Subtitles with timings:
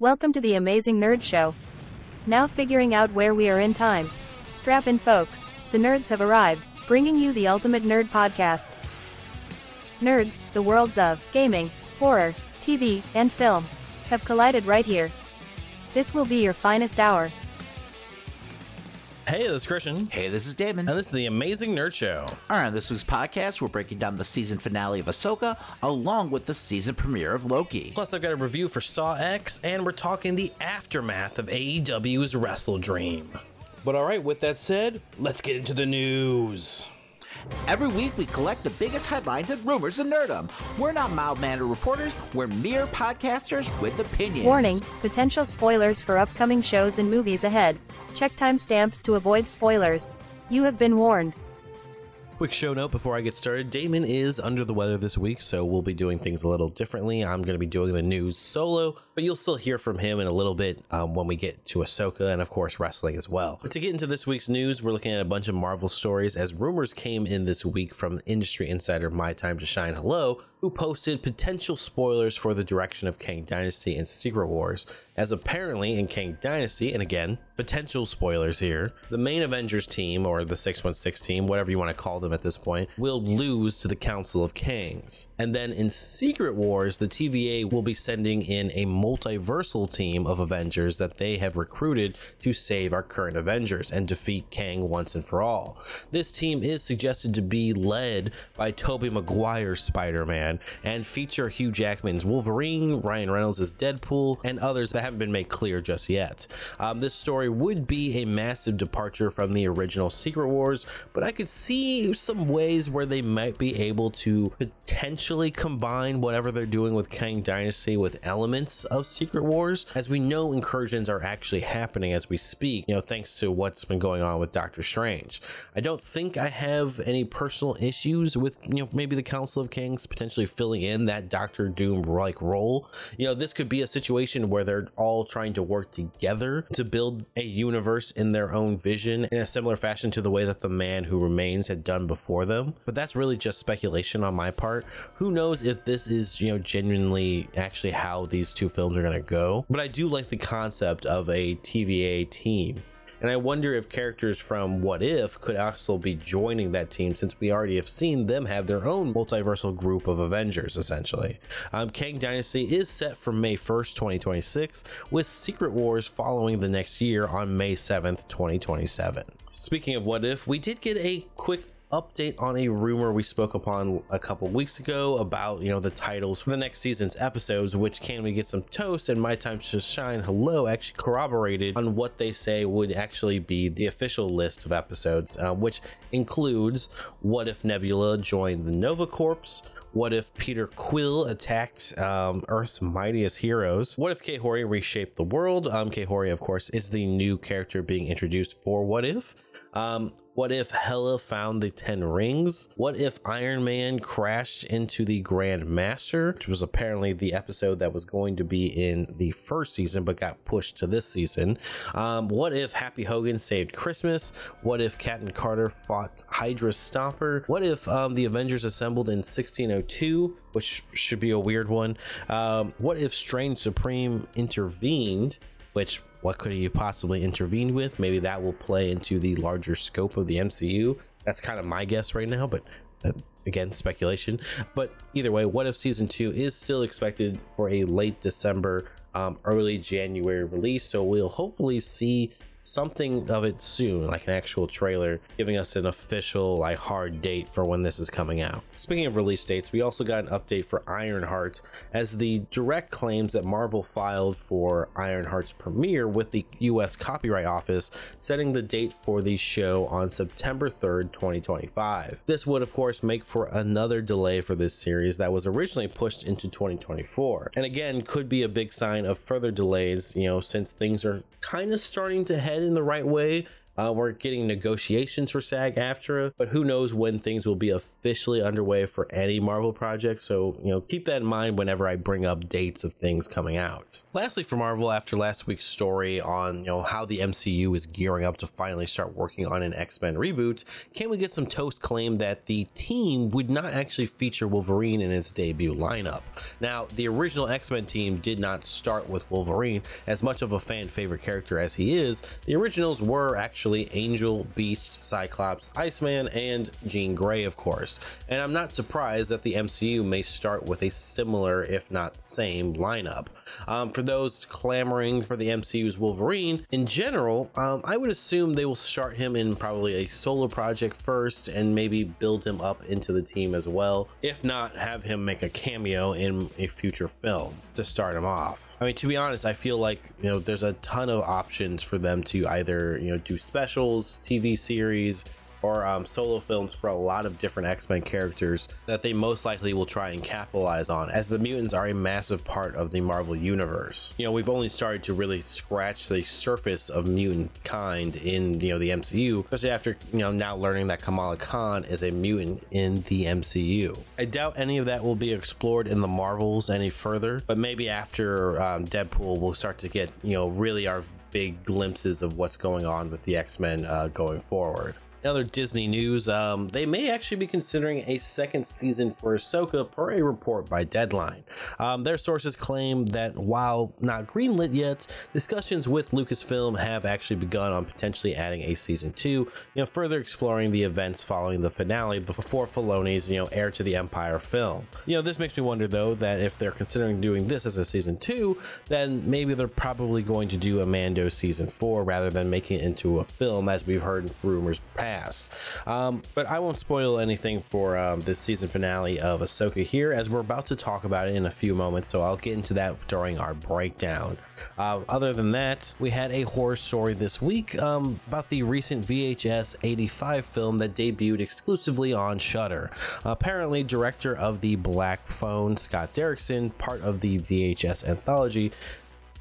[0.00, 1.54] Welcome to the Amazing Nerd Show.
[2.26, 4.10] Now figuring out where we are in time.
[4.48, 5.46] Strap in, folks.
[5.72, 8.74] The nerds have arrived, bringing you the ultimate nerd podcast.
[10.00, 13.66] Nerds, the worlds of gaming, horror, TV, and film
[14.08, 15.10] have collided right here.
[15.92, 17.30] This will be your finest hour.
[19.30, 20.06] Hey, this is Christian.
[20.06, 20.88] Hey, this is Damon.
[20.88, 22.26] And this is the Amazing Nerd Show.
[22.50, 26.46] All right, this week's podcast, we're breaking down the season finale of Ahsoka along with
[26.46, 27.92] the season premiere of Loki.
[27.94, 32.34] Plus, I've got a review for Saw X, and we're talking the aftermath of AEW's
[32.34, 33.30] Wrestle Dream.
[33.84, 36.88] But all right, with that said, let's get into the news.
[37.66, 40.50] Every week, we collect the biggest headlines and rumors of nerdom.
[40.78, 44.46] We're not mild mannered reporters, we're mere podcasters with opinions.
[44.46, 47.78] Warning potential spoilers for upcoming shows and movies ahead.
[48.14, 50.14] Check timestamps to avoid spoilers.
[50.48, 51.34] You have been warned.
[52.40, 55.62] Quick show note before I get started Damon is under the weather this week, so
[55.62, 57.22] we'll be doing things a little differently.
[57.22, 60.26] I'm going to be doing the news solo, but you'll still hear from him in
[60.26, 63.58] a little bit um, when we get to Ahsoka and, of course, wrestling as well.
[63.60, 66.34] But to get into this week's news, we're looking at a bunch of Marvel stories
[66.34, 70.70] as rumors came in this week from industry insider My Time to Shine Hello, who
[70.70, 74.86] posted potential spoilers for the direction of Kang Dynasty and Secret Wars,
[75.20, 80.46] as apparently in Kang Dynasty, and again, potential spoilers here, the main Avengers team, or
[80.46, 83.86] the 616 team, whatever you want to call them at this point, will lose to
[83.86, 85.26] the Council of Kangs.
[85.38, 90.40] And then in Secret Wars, the TVA will be sending in a multiversal team of
[90.40, 95.22] Avengers that they have recruited to save our current Avengers and defeat Kang once and
[95.22, 95.76] for all.
[96.12, 102.24] This team is suggested to be led by Tobey Maguire's Spider-Man and feature Hugh Jackman's
[102.24, 106.46] Wolverine, Ryan Reynolds' Deadpool, and others that haven't been made clear just yet.
[106.78, 111.32] Um, this story would be a massive departure from the original Secret Wars, but I
[111.32, 116.94] could see some ways where they might be able to potentially combine whatever they're doing
[116.94, 122.12] with Kang Dynasty with elements of Secret Wars, as we know incursions are actually happening
[122.12, 125.42] as we speak, you know, thanks to what's been going on with Doctor Strange.
[125.74, 129.70] I don't think I have any personal issues with, you know, maybe the Council of
[129.70, 132.88] Kangs potentially filling in that Doctor Doom like role.
[133.18, 136.84] You know, this could be a situation where they're all trying to work together to
[136.84, 140.60] build a universe in their own vision in a similar fashion to the way that
[140.60, 142.74] the man who remains had done before them.
[142.84, 144.84] But that's really just speculation on my part.
[145.14, 149.14] Who knows if this is, you know, genuinely actually how these two films are going
[149.14, 149.64] to go.
[149.70, 152.82] But I do like the concept of a TVA team
[153.20, 157.38] and I wonder if characters from What If could also be joining that team since
[157.38, 161.38] we already have seen them have their own multiversal group of Avengers, essentially.
[161.72, 167.00] Um, Kang Dynasty is set for May 1st, 2026, with Secret Wars following the next
[167.00, 169.24] year on May 7th, 2027.
[169.48, 173.54] Speaking of What If, we did get a quick update on a rumor we spoke
[173.54, 177.76] upon a couple weeks ago about you know the titles for the next season's episodes
[177.76, 180.20] which can we get some toast and my time to shine?
[180.20, 185.36] Hello actually corroborated on what they say would actually be the official list of episodes
[185.38, 185.80] uh, which
[186.12, 186.88] includes
[187.22, 189.62] what if nebula joined the nova corps?
[189.92, 193.98] What if peter quill attacked um, earth's mightiest heroes?
[193.98, 195.66] What if Kahori reshaped the world?
[195.66, 199.34] Um, Kahori of course is the new character being introduced for what if?
[199.74, 202.68] Um, what if Hela found the Ten Rings?
[202.76, 207.92] What if Iron Man crashed into the Grand Master, which was apparently the episode that
[207.92, 211.58] was going to be in the first season but got pushed to this season?
[211.94, 214.32] Um, what if Happy Hogan saved Christmas?
[214.62, 217.46] What if Captain Carter fought Hydra Stomper?
[217.48, 220.36] What if um, the Avengers assembled in 1602?
[220.52, 221.96] Which should be a weird one.
[222.28, 225.38] Um, what if Strange Supreme intervened?
[225.72, 227.98] Which what could he possibly intervene with?
[227.98, 230.98] Maybe that will play into the larger scope of the MCU.
[231.24, 232.62] That's kind of my guess right now, but
[233.04, 233.12] uh,
[233.46, 234.40] again, speculation.
[234.74, 239.38] But either way, what if season two is still expected for a late December, um,
[239.44, 240.84] early January release?
[240.84, 242.30] So we'll hopefully see
[242.62, 247.48] something of it soon, like an actual trailer, giving us an official, like hard date
[247.52, 248.62] for when this is coming out.
[248.74, 251.62] Speaking of release dates, we also got an update for Ironheart
[251.92, 257.90] as the direct claims that Marvel filed for Ironheart's premiere with the US Copyright Office,
[258.18, 262.22] setting the date for the show on September 3rd, 2025.
[262.26, 266.24] This would, of course, make for another delay for this series that was originally pushed
[266.24, 267.52] into 2024.
[267.56, 271.22] And again, could be a big sign of further delays, you know, since things are
[271.40, 273.46] kind of starting to head in the right way.
[273.80, 278.42] Uh, we're getting negotiations for SAG AFTRA, but who knows when things will be officially
[278.42, 280.20] underway for any Marvel project.
[280.20, 283.56] So, you know, keep that in mind whenever I bring up dates of things coming
[283.56, 284.02] out.
[284.12, 288.26] Lastly, for Marvel, after last week's story on, you know, how the MCU is gearing
[288.26, 291.80] up to finally start working on an X Men reboot, can we get some toast
[291.80, 296.20] claim that the team would not actually feature Wolverine in its debut lineup?
[296.60, 299.82] Now, the original X Men team did not start with Wolverine.
[300.06, 304.44] As much of a fan favorite character as he is, the originals were actually Angel,
[304.54, 307.98] Beast, Cyclops, Iceman, and Jean Grey, of course.
[308.28, 312.74] And I'm not surprised that the MCU may start with a similar, if not same,
[312.74, 313.26] lineup.
[313.66, 318.64] Um, for those clamoring for the MCU's Wolverine, in general, um, I would assume they
[318.64, 323.12] will start him in probably a solo project first and maybe build him up into
[323.12, 324.08] the team as well.
[324.22, 328.76] If not, have him make a cameo in a future film to start him off.
[328.80, 331.82] I mean, to be honest, I feel like, you know, there's a ton of options
[331.82, 335.24] for them to either, you know, do specials, TV series,
[335.62, 339.74] or um, solo films for a lot of different X-Men characters that they most likely
[339.74, 343.36] will try and capitalize on, as the mutants are a massive part of the Marvel
[343.36, 344.14] universe.
[344.16, 348.70] You know, we've only started to really scratch the surface of mutant kind in you
[348.70, 352.64] know the MCU, especially after you know now learning that Kamala Khan is a mutant
[352.70, 353.98] in the MCU.
[354.18, 357.88] I doubt any of that will be explored in the Marvels any further, but maybe
[357.88, 362.56] after um, Deadpool, we'll start to get you know really our big glimpses of what's
[362.56, 364.94] going on with the X-Men uh, going forward.
[365.22, 369.90] In other Disney news, um, they may actually be considering a second season for Ahsoka
[369.90, 371.44] per a report by Deadline.
[371.78, 377.70] Um, their sources claim that while not greenlit yet, discussions with Lucasfilm have actually begun
[377.70, 379.28] on potentially adding a season two,
[379.74, 383.82] you know, further exploring the events following the finale before Filoni's, you know, Heir to
[383.82, 384.86] the Empire film.
[385.04, 387.84] You know, this makes me wonder though that if they're considering doing this as a
[387.84, 388.56] season two,
[388.88, 392.84] then maybe they're probably going to do a Mando season four rather than making it
[392.84, 395.09] into a film, as we've heard rumors past
[395.86, 400.28] Um, but I won't spoil anything for um, this season finale of Ahsoka here, as
[400.28, 402.08] we're about to talk about it in a few moments.
[402.08, 404.38] So I'll get into that during our breakdown.
[404.78, 409.06] Uh, other than that, we had a horror story this week um, about the recent
[409.06, 412.90] VHS 85 film that debuted exclusively on Shudder.
[413.24, 418.72] apparently, director of the Black Phone, Scott Derrickson, part of the VHS anthology,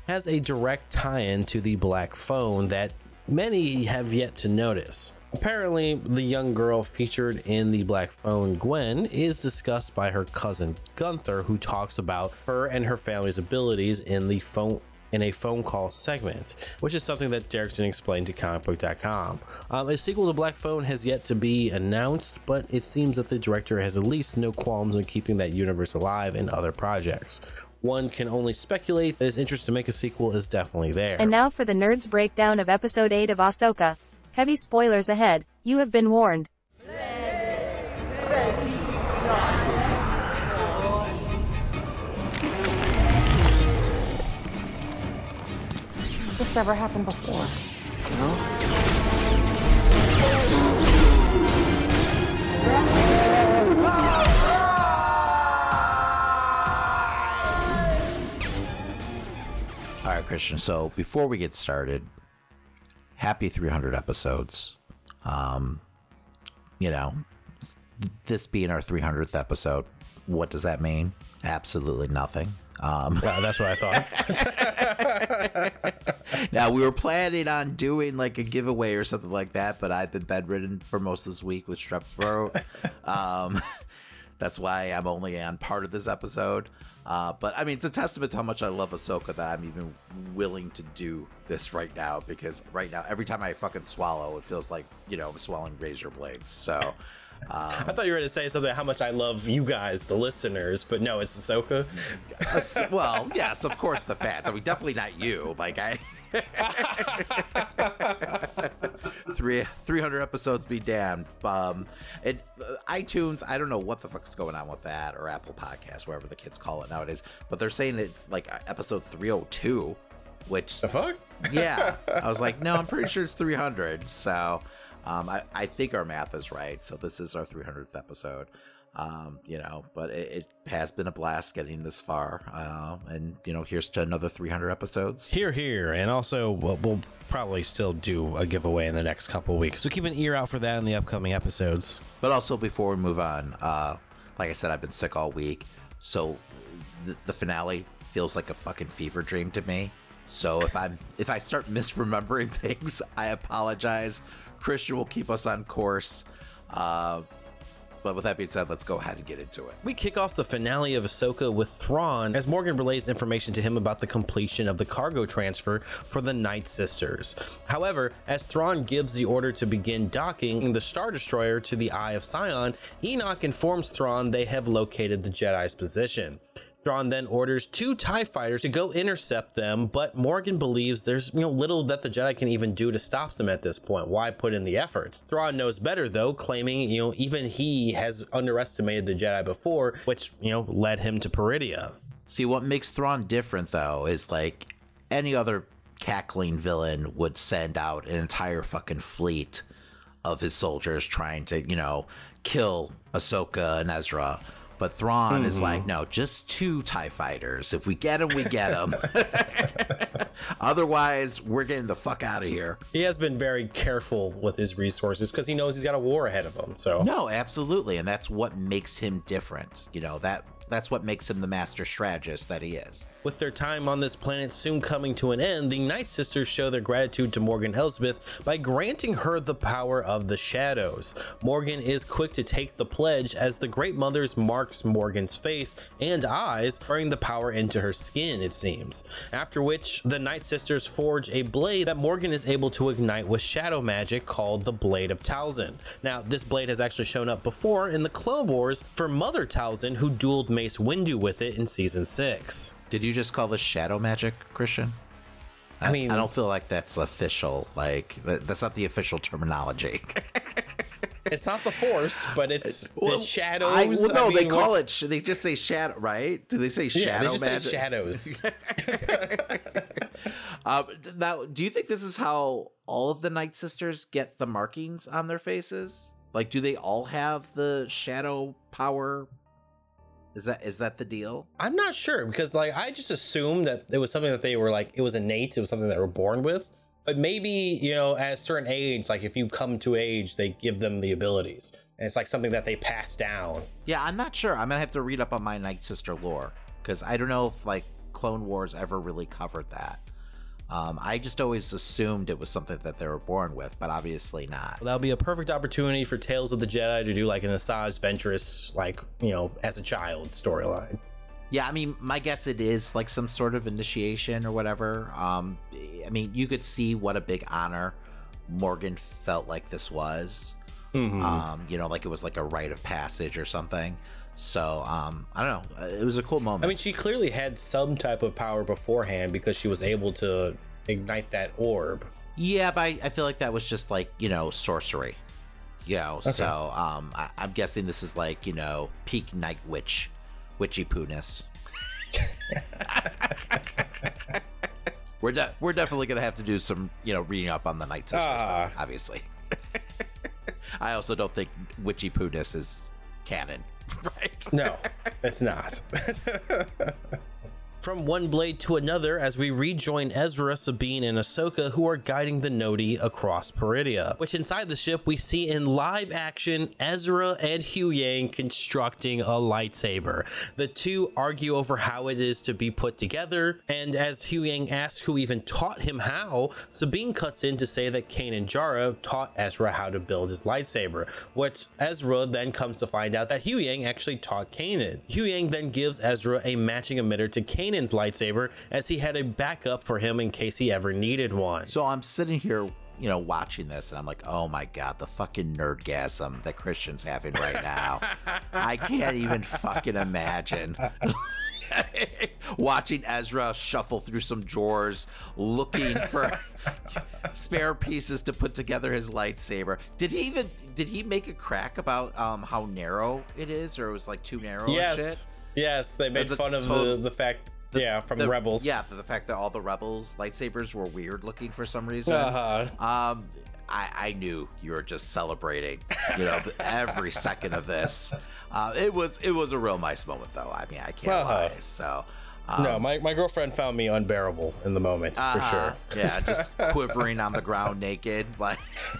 [0.07, 2.93] has a direct tie in to the Black Phone that
[3.27, 5.13] many have yet to notice.
[5.31, 10.75] Apparently, the young girl featured in the Black Phone, Gwen, is discussed by her cousin
[10.95, 14.81] Gunther, who talks about her and her family's abilities in the phone
[15.11, 19.39] in a phone call segment, which is something that Derrickson explained to comicbook.com.
[19.71, 23.29] Um, a sequel to Black Phone has yet to be announced, but it seems that
[23.29, 27.41] the director has at least no qualms in keeping that universe alive in other projects.
[27.81, 31.15] One can only speculate that his interest to make a sequel is definitely there.
[31.19, 33.97] And now for the nerds breakdown of episode 8 of Ahsoka.
[34.39, 35.43] Heavy spoilers ahead.
[35.65, 36.47] You have been warned.
[46.37, 47.45] This never happened before.
[48.15, 48.27] No?
[60.05, 60.57] All right, Christian.
[60.57, 62.03] So before we get started,
[63.19, 64.77] happy 300 episodes.
[65.25, 65.81] Um,
[66.79, 67.13] you know,
[68.25, 69.83] this being our 300th episode,
[70.25, 71.11] what does that mean?
[71.43, 72.53] Absolutely nothing.
[72.81, 74.07] Um, Yeah, that's what I thought.
[76.53, 80.13] now we were planning on doing like a giveaway or something like that, but I've
[80.13, 82.55] been bedridden for most of this week with strep throat.
[83.03, 83.59] um,
[84.39, 86.69] that's why I'm only on part of this episode.
[87.05, 89.65] Uh, but I mean, it's a testament to how much I love Ahsoka that I'm
[89.65, 89.93] even
[90.33, 94.43] willing to do this right now because right now, every time I fucking swallow, it
[94.43, 96.49] feels like, you know, I'm swallowing razor blades.
[96.49, 96.79] So,
[97.51, 100.15] I thought you were going to say something how much I love you guys, the
[100.15, 101.85] listeners, but no, it's Ahsoka.
[102.91, 104.47] well, yes, of course, the fans.
[104.47, 105.55] I mean, definitely not you.
[105.57, 105.97] Like, I.
[109.33, 111.25] Three, 300 episodes be damned.
[111.43, 111.85] Um,
[112.23, 115.53] and uh, iTunes, I don't know what the fuck's going on with that, or Apple
[115.53, 117.23] Podcasts, wherever the kids call it nowadays.
[117.49, 119.95] But they're saying it's like uh, episode 302,
[120.47, 121.15] which The fuck?
[121.53, 124.59] yeah i was like no i'm pretty sure it's 300 so
[125.05, 128.47] um, I, I think our math is right so this is our 300th episode
[128.99, 133.35] um, you know but it, it has been a blast getting this far uh, and
[133.45, 137.93] you know here's to another 300 episodes Here, here, and also we'll, we'll probably still
[137.93, 139.81] do a giveaway in the next couple weeks.
[139.81, 141.99] So keep an ear out for that in the upcoming episodes.
[142.21, 143.95] but also before we move on uh,
[144.37, 145.65] like i said i've been sick all week
[145.99, 146.37] so
[147.05, 149.91] the, the finale feels like a fucking fever dream to me
[150.25, 154.21] So if I'm if I start misremembering things, I apologize.
[154.59, 156.23] Christian will keep us on course.
[156.69, 157.23] Uh,
[158.03, 159.75] but with that being said, let's go ahead and get into it.
[159.83, 163.77] We kick off the finale of Ahsoka with Thrawn as Morgan relays information to him
[163.77, 167.35] about the completion of the cargo transfer for the Night Sisters.
[167.65, 172.13] However, as Thrawn gives the order to begin docking the Star Destroyer to the Eye
[172.13, 176.39] of Sion, Enoch informs Thrawn they have located the Jedi's position.
[176.89, 181.41] Thrawn then orders two TIE fighters to go intercept them, but Morgan believes there's you
[181.41, 184.07] know little that the Jedi can even do to stop them at this point.
[184.07, 185.19] Why put in the effort?
[185.27, 190.31] Thrawn knows better though, claiming, you know, even he has underestimated the Jedi before, which,
[190.41, 191.93] you know, led him to Peridea.
[192.25, 194.73] See, what makes Thrawn different though is like
[195.11, 195.65] any other
[195.99, 199.61] cackling villain would send out an entire fucking fleet
[200.25, 202.07] of his soldiers trying to, you know,
[202.41, 204.39] kill Ahsoka and Ezra.
[204.79, 205.89] But Thrawn is like, mm-hmm.
[205.89, 207.73] no, just two TIE fighters.
[207.73, 208.95] If we get them, we get them.
[210.61, 212.79] Otherwise, we're getting the fuck out of here.
[212.93, 216.27] He has been very careful with his resources because he knows he's got a war
[216.27, 216.77] ahead of him.
[216.77, 217.97] So No, absolutely.
[217.97, 219.89] And that's what makes him different.
[219.91, 223.05] You know, that that's what makes him the master strategist that he is.
[223.21, 226.69] With their time on this planet soon coming to an end, the Night Sisters show
[226.69, 231.15] their gratitude to Morgan Elsbeth by granting her the power of the shadows.
[231.41, 236.23] Morgan is quick to take the pledge as the Great Mothers marks Morgan's face and
[236.23, 239.03] eyes, burning the power into her skin, it seems.
[239.33, 243.41] After which, the Night Sisters forge a blade that Morgan is able to ignite with
[243.41, 245.73] shadow magic called the Blade of Talzin.
[246.03, 249.97] Now, this blade has actually shown up before in the Clone Wars for Mother Talzin,
[249.97, 252.73] who dueled Mace Windu with it in Season 6.
[252.89, 254.93] Did you just call this shadow magic, Christian?
[255.81, 257.67] I, mean- I don't feel like that's official.
[257.75, 260.01] Like that's not the official terminology.
[261.31, 263.71] It's not the Force, but it's the shadows.
[263.71, 265.09] I, well, no, I they call what- it.
[265.09, 266.47] They just say shadow, right?
[266.49, 267.61] Do they say Yeah, shadow they just magic?
[267.61, 268.41] say shadows.
[270.65, 274.45] Um, now, do you think this is how all of the Night Sisters get the
[274.47, 276.09] markings on their faces?
[276.33, 279.27] Like, do they all have the shadow power?
[280.35, 281.47] Is that is that the deal?
[281.59, 284.69] I'm not sure because, like, I just assumed that it was something that they were
[284.69, 285.57] like, it was innate.
[285.57, 286.71] It was something that they were born with.
[287.05, 290.49] But maybe you know, at a certain age, like if you come to age, they
[290.61, 293.63] give them the abilities, and it's like something that they pass down.
[293.85, 294.53] Yeah, I'm not sure.
[294.53, 297.47] I'm gonna have to read up on my Night Sister lore because I don't know
[297.47, 299.99] if like Clone Wars ever really covered that.
[300.71, 304.45] Um, I just always assumed it was something that they were born with, but obviously
[304.45, 304.79] not.
[304.83, 307.49] That would be a perfect opportunity for Tales of the Jedi to do like an
[307.49, 310.99] Asajj Ventress, like you know, as a child storyline.
[311.51, 315.11] Yeah, I mean, my guess it is like some sort of initiation or whatever.
[315.15, 315.57] Um,
[316.05, 317.95] I mean, you could see what a big honor
[318.47, 320.55] Morgan felt like this was.
[320.93, 321.21] Mhm.
[321.21, 323.97] Um, you know, like it was like a rite of passage or something.
[324.35, 325.85] So, um, I don't know.
[325.87, 326.63] It was a cool moment.
[326.63, 330.55] I mean, she clearly had some type of power beforehand because she was able to
[330.87, 332.05] ignite that orb.
[332.37, 335.15] yeah, but I, I feel like that was just like you know sorcery.
[335.85, 340.09] You know, so um, I, I'm guessing this is like you know peak night witch,
[340.57, 341.43] witchy pooness.
[345.21, 347.85] we're de- we're definitely gonna have to do some you know reading up on the
[347.85, 348.71] night sisters, Ah.
[348.77, 349.21] obviously.
[350.81, 351.49] I also don't think
[351.83, 352.89] witchy pooness is
[353.25, 353.63] canon,
[354.03, 354.53] right?
[354.53, 354.77] No,
[355.23, 355.81] it's not.
[357.81, 362.41] From one blade to another as we rejoin Ezra, Sabine, and Ahsoka, who are guiding
[362.41, 364.19] the Noti across Peridea.
[364.19, 370.25] Which inside the ship we see in live action Ezra and Huyang constructing a lightsaber.
[370.57, 374.99] The two argue over how it is to be put together, and as Huyang asks
[374.99, 379.71] who even taught him how, Sabine cuts in to say that Kanan Jarrus taught Ezra
[379.71, 381.07] how to build his lightsaber.
[381.33, 384.99] Which Ezra then comes to find out that Huyang actually taught Kanan.
[385.09, 389.83] Huyang then gives Ezra a matching emitter to Kanan's lightsaber as he had a backup
[389.83, 391.67] for him in case he ever needed one.
[391.67, 392.63] So I'm sitting here,
[392.99, 397.03] you know, watching this, and I'm like, oh my god, the fucking nerdgasm that Christian's
[397.03, 398.01] having right now.
[398.53, 400.75] I can't even fucking imagine.
[402.57, 405.05] watching Ezra shuffle through some drawers,
[405.37, 406.39] looking for
[407.31, 409.77] spare pieces to put together his lightsaber.
[409.97, 413.89] Did he even did he make a crack about um how narrow it is, or
[413.89, 414.67] it was like too narrow?
[414.67, 415.25] yes, shit?
[415.55, 418.65] yes, they made fun of total- the, the fact, yeah, from The- Rebels.
[418.65, 422.13] Yeah, the fact that all the rebels lightsabers were weird looking for some reason.
[422.13, 422.67] Uh-huh.
[422.83, 423.25] Um,
[423.67, 425.79] I, I knew you were just celebrating,
[426.17, 428.11] you know, every second of this.
[428.51, 430.49] Uh, it was it was a real nice moment, though.
[430.51, 431.33] I mean, I can't Uh-huh.
[431.33, 431.51] lie.
[431.59, 432.03] So,
[432.47, 435.75] um, No, my, my girlfriend found me unbearable in the moment, for uh, sure.
[435.95, 438.57] yeah, just quivering on the ground naked, like,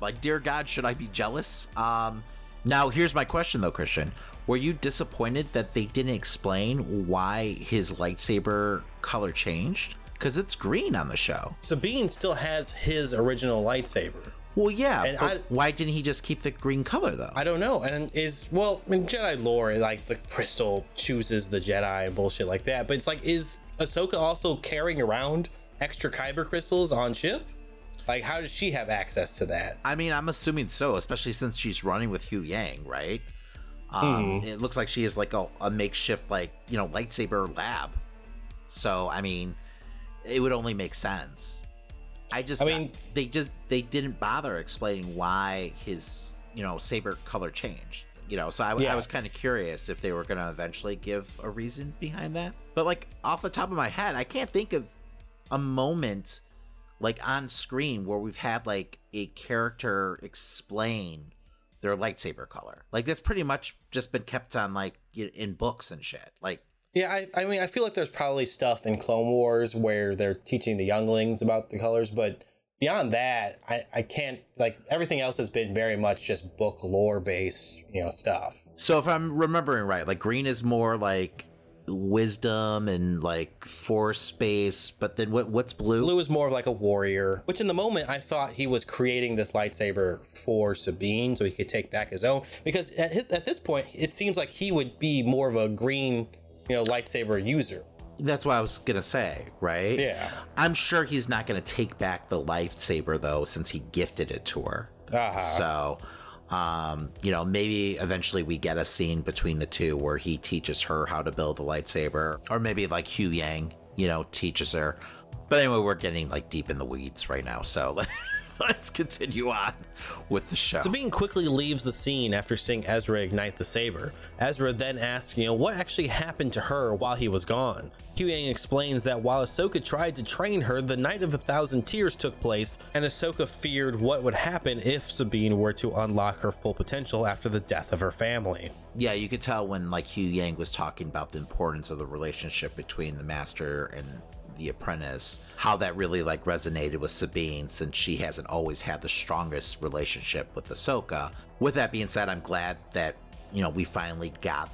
[0.00, 1.68] like, dear God, should I be jealous?
[1.76, 2.22] Um,
[2.64, 4.12] now here's my question though, Christian.
[4.48, 9.94] Were you disappointed that they didn't explain why his lightsaber color changed?
[10.14, 11.54] Because it's green on the show.
[11.60, 14.30] Sabine still has his original lightsaber.
[14.56, 17.30] Well, yeah, And but I- why didn't he just keep the green color though?
[17.36, 17.82] I don't know.
[17.82, 22.64] And is well in Jedi lore, like the crystal chooses the Jedi and bullshit like
[22.64, 22.88] that.
[22.88, 25.50] But it's like, is Ahsoka also carrying around
[25.80, 27.46] extra kyber crystals on ship?
[28.08, 29.76] Like, how does she have access to that?
[29.84, 33.20] I mean, I'm assuming so, especially since she's running with Huyang, right?
[33.90, 37.90] Um, It looks like she is like a, a makeshift, like you know, lightsaber lab.
[38.66, 39.54] So, I mean,
[40.24, 41.62] it would only make sense.
[42.30, 47.18] I just, I mean- they just they didn't bother explaining why his you know saber
[47.24, 48.04] color changed.
[48.28, 50.96] You know, so I, I was kind of curious if they were going to eventually
[50.96, 52.52] give a reason behind that.
[52.74, 54.86] But like off the top of my head, I can't think of
[55.50, 56.42] a moment
[57.00, 61.32] like on screen where we've had like a character explain
[61.80, 62.84] their lightsaber color.
[62.92, 66.32] Like that's pretty much just been kept on like in books and shit.
[66.40, 70.14] Like Yeah, I, I mean, I feel like there's probably stuff in Clone Wars where
[70.14, 72.44] they're teaching the younglings about the colors, but
[72.80, 77.20] beyond that, I, I can't, like, everything else has been very much just book lore
[77.20, 78.62] based, you know, stuff.
[78.76, 81.47] so if I'm remembering right, like green is more like
[81.88, 86.02] wisdom and like force space, but then what what's blue?
[86.02, 88.84] Blue is more of like a warrior, which in the moment I thought he was
[88.84, 92.42] creating this lightsaber for Sabine so he could take back his own.
[92.64, 96.28] Because at, at this point, it seems like he would be more of a green,
[96.68, 97.84] you know, lightsaber user.
[98.20, 99.98] That's what I was gonna say, right?
[99.98, 100.30] Yeah.
[100.56, 104.62] I'm sure he's not gonna take back the lightsaber though, since he gifted it to
[104.62, 104.90] her.
[105.12, 105.40] Uh-huh.
[105.40, 105.98] So,
[106.50, 110.80] um, you know, maybe eventually we get a scene between the two where he teaches
[110.82, 114.98] her how to build a lightsaber, or maybe like Huyang, you know, teaches her.
[115.48, 118.00] But anyway, we're getting like deep in the weeds right now, so
[118.60, 119.72] let's continue on
[120.28, 120.80] with the show.
[120.80, 124.12] Sabine quickly leaves the scene after seeing Ezra ignite the saber.
[124.38, 127.90] Ezra then asks, you know, what actually happened to her while he was gone.
[128.16, 132.16] Huyang explains that while Ahsoka tried to train her, the Night of a Thousand Tears
[132.16, 136.74] took place, and Ahsoka feared what would happen if Sabine were to unlock her full
[136.74, 138.70] potential after the death of her family.
[138.96, 142.74] yeah, you could tell when like Huyang was talking about the importance of the relationship
[142.74, 144.06] between the master and
[144.58, 149.08] the apprentice, how that really like resonated with Sabine since she hasn't always had the
[149.08, 151.32] strongest relationship with Ahsoka.
[151.60, 153.16] With that being said, I'm glad that,
[153.52, 154.70] you know, we finally got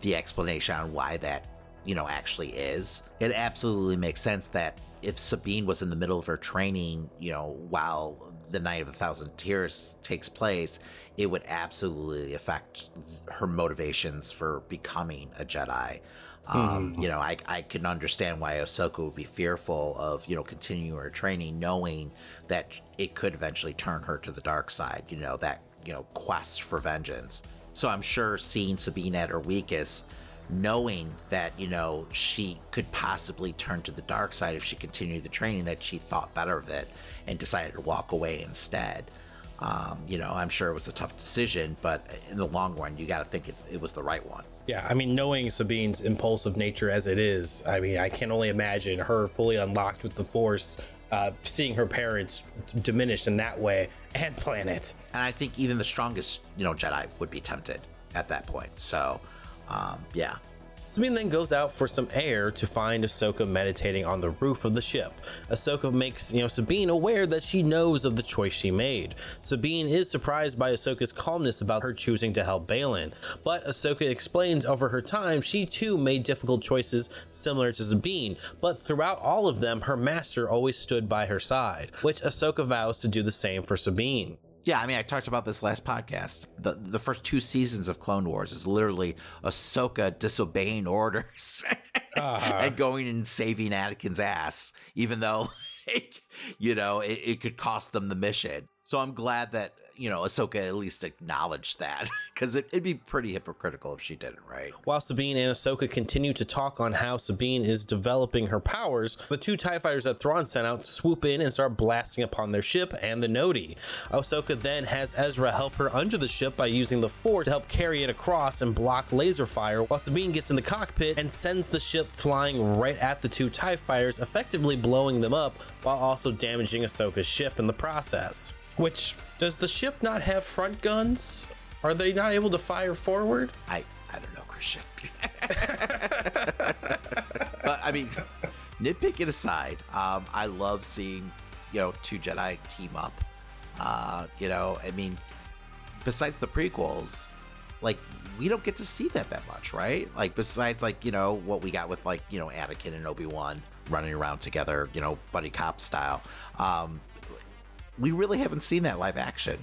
[0.00, 1.46] the explanation on why that,
[1.84, 3.02] you know, actually is.
[3.20, 7.32] It absolutely makes sense that if Sabine was in the middle of her training, you
[7.32, 10.78] know, while the Night of a Thousand Tears takes place,
[11.16, 12.90] it would absolutely affect
[13.30, 16.00] her motivations for becoming a Jedi.
[16.48, 20.42] Um, You know, I, I can understand why Ahsoka would be fearful of, you know,
[20.42, 22.12] continuing her training, knowing
[22.48, 26.04] that it could eventually turn her to the dark side, you know, that, you know,
[26.14, 27.42] quest for vengeance.
[27.74, 30.12] So I'm sure seeing Sabine at her weakest,
[30.48, 35.24] knowing that, you know, she could possibly turn to the dark side if she continued
[35.24, 36.88] the training, that she thought better of it
[37.26, 39.10] and decided to walk away instead.
[39.58, 42.96] Um, you know, I'm sure it was a tough decision, but in the long run,
[42.96, 44.44] you got to think it, it was the right one.
[44.66, 48.48] Yeah, I mean, knowing Sabine's impulsive nature as it is, I mean, I can only
[48.48, 50.78] imagine her fully unlocked with the Force,
[51.12, 52.42] uh, seeing her parents
[52.82, 54.94] diminished in that way and planet.
[55.14, 57.80] And I think even the strongest, you know, Jedi would be tempted
[58.16, 58.70] at that point.
[58.78, 59.20] So,
[59.68, 60.36] um, yeah.
[60.90, 64.72] Sabine then goes out for some air to find Ahsoka meditating on the roof of
[64.72, 65.12] the ship.
[65.50, 69.14] Ahsoka makes, you know, Sabine aware that she knows of the choice she made.
[69.42, 73.12] Sabine is surprised by Ahsoka's calmness about her choosing to help Baylan,
[73.44, 78.80] but Ahsoka explains over her time she too made difficult choices similar to Sabine, but
[78.80, 83.08] throughout all of them, her master always stood by her side, which Ahsoka vows to
[83.08, 84.38] do the same for Sabine.
[84.66, 86.46] Yeah, I mean, I talked about this last podcast.
[86.58, 91.64] The the first two seasons of Clone Wars is literally Ahsoka disobeying orders
[92.16, 92.58] uh-huh.
[92.62, 95.50] and going and saving Anakin's ass, even though,
[95.86, 96.20] like,
[96.58, 98.68] you know, it, it could cost them the mission.
[98.82, 102.94] So I'm glad that you know Ahsoka at least acknowledged that because it, it'd be
[102.94, 104.72] pretty hypocritical if she didn't, right?
[104.84, 109.36] While Sabine and Ahsoka continue to talk on how Sabine is developing her powers, the
[109.36, 112.94] two TIE fighters that Thrawn sent out swoop in and start blasting upon their ship
[113.02, 113.76] and the Noti.
[114.10, 117.68] Ahsoka then has Ezra help her under the ship by using the Force to help
[117.68, 121.68] carry it across and block laser fire, while Sabine gets in the cockpit and sends
[121.68, 126.30] the ship flying right at the two TIE fighters, effectively blowing them up while also
[126.32, 128.54] damaging Ahsoka's ship in the process.
[128.76, 131.50] Which, does the ship not have front guns?
[131.82, 133.52] Are they not able to fire forward?
[133.68, 134.82] I I don't know, Christian.
[137.62, 138.08] but I mean,
[138.80, 141.30] nitpicking aside, um, I love seeing
[141.72, 143.12] you know two Jedi team up.
[143.78, 145.18] Uh, you know, I mean,
[146.04, 147.28] besides the prequels,
[147.82, 147.98] like
[148.38, 150.08] we don't get to see that that much, right?
[150.16, 153.26] Like besides like you know what we got with like you know Anakin and Obi
[153.26, 156.22] Wan running around together, you know, buddy cop style.
[156.58, 157.00] Um,
[157.98, 159.58] we really haven't seen that live action,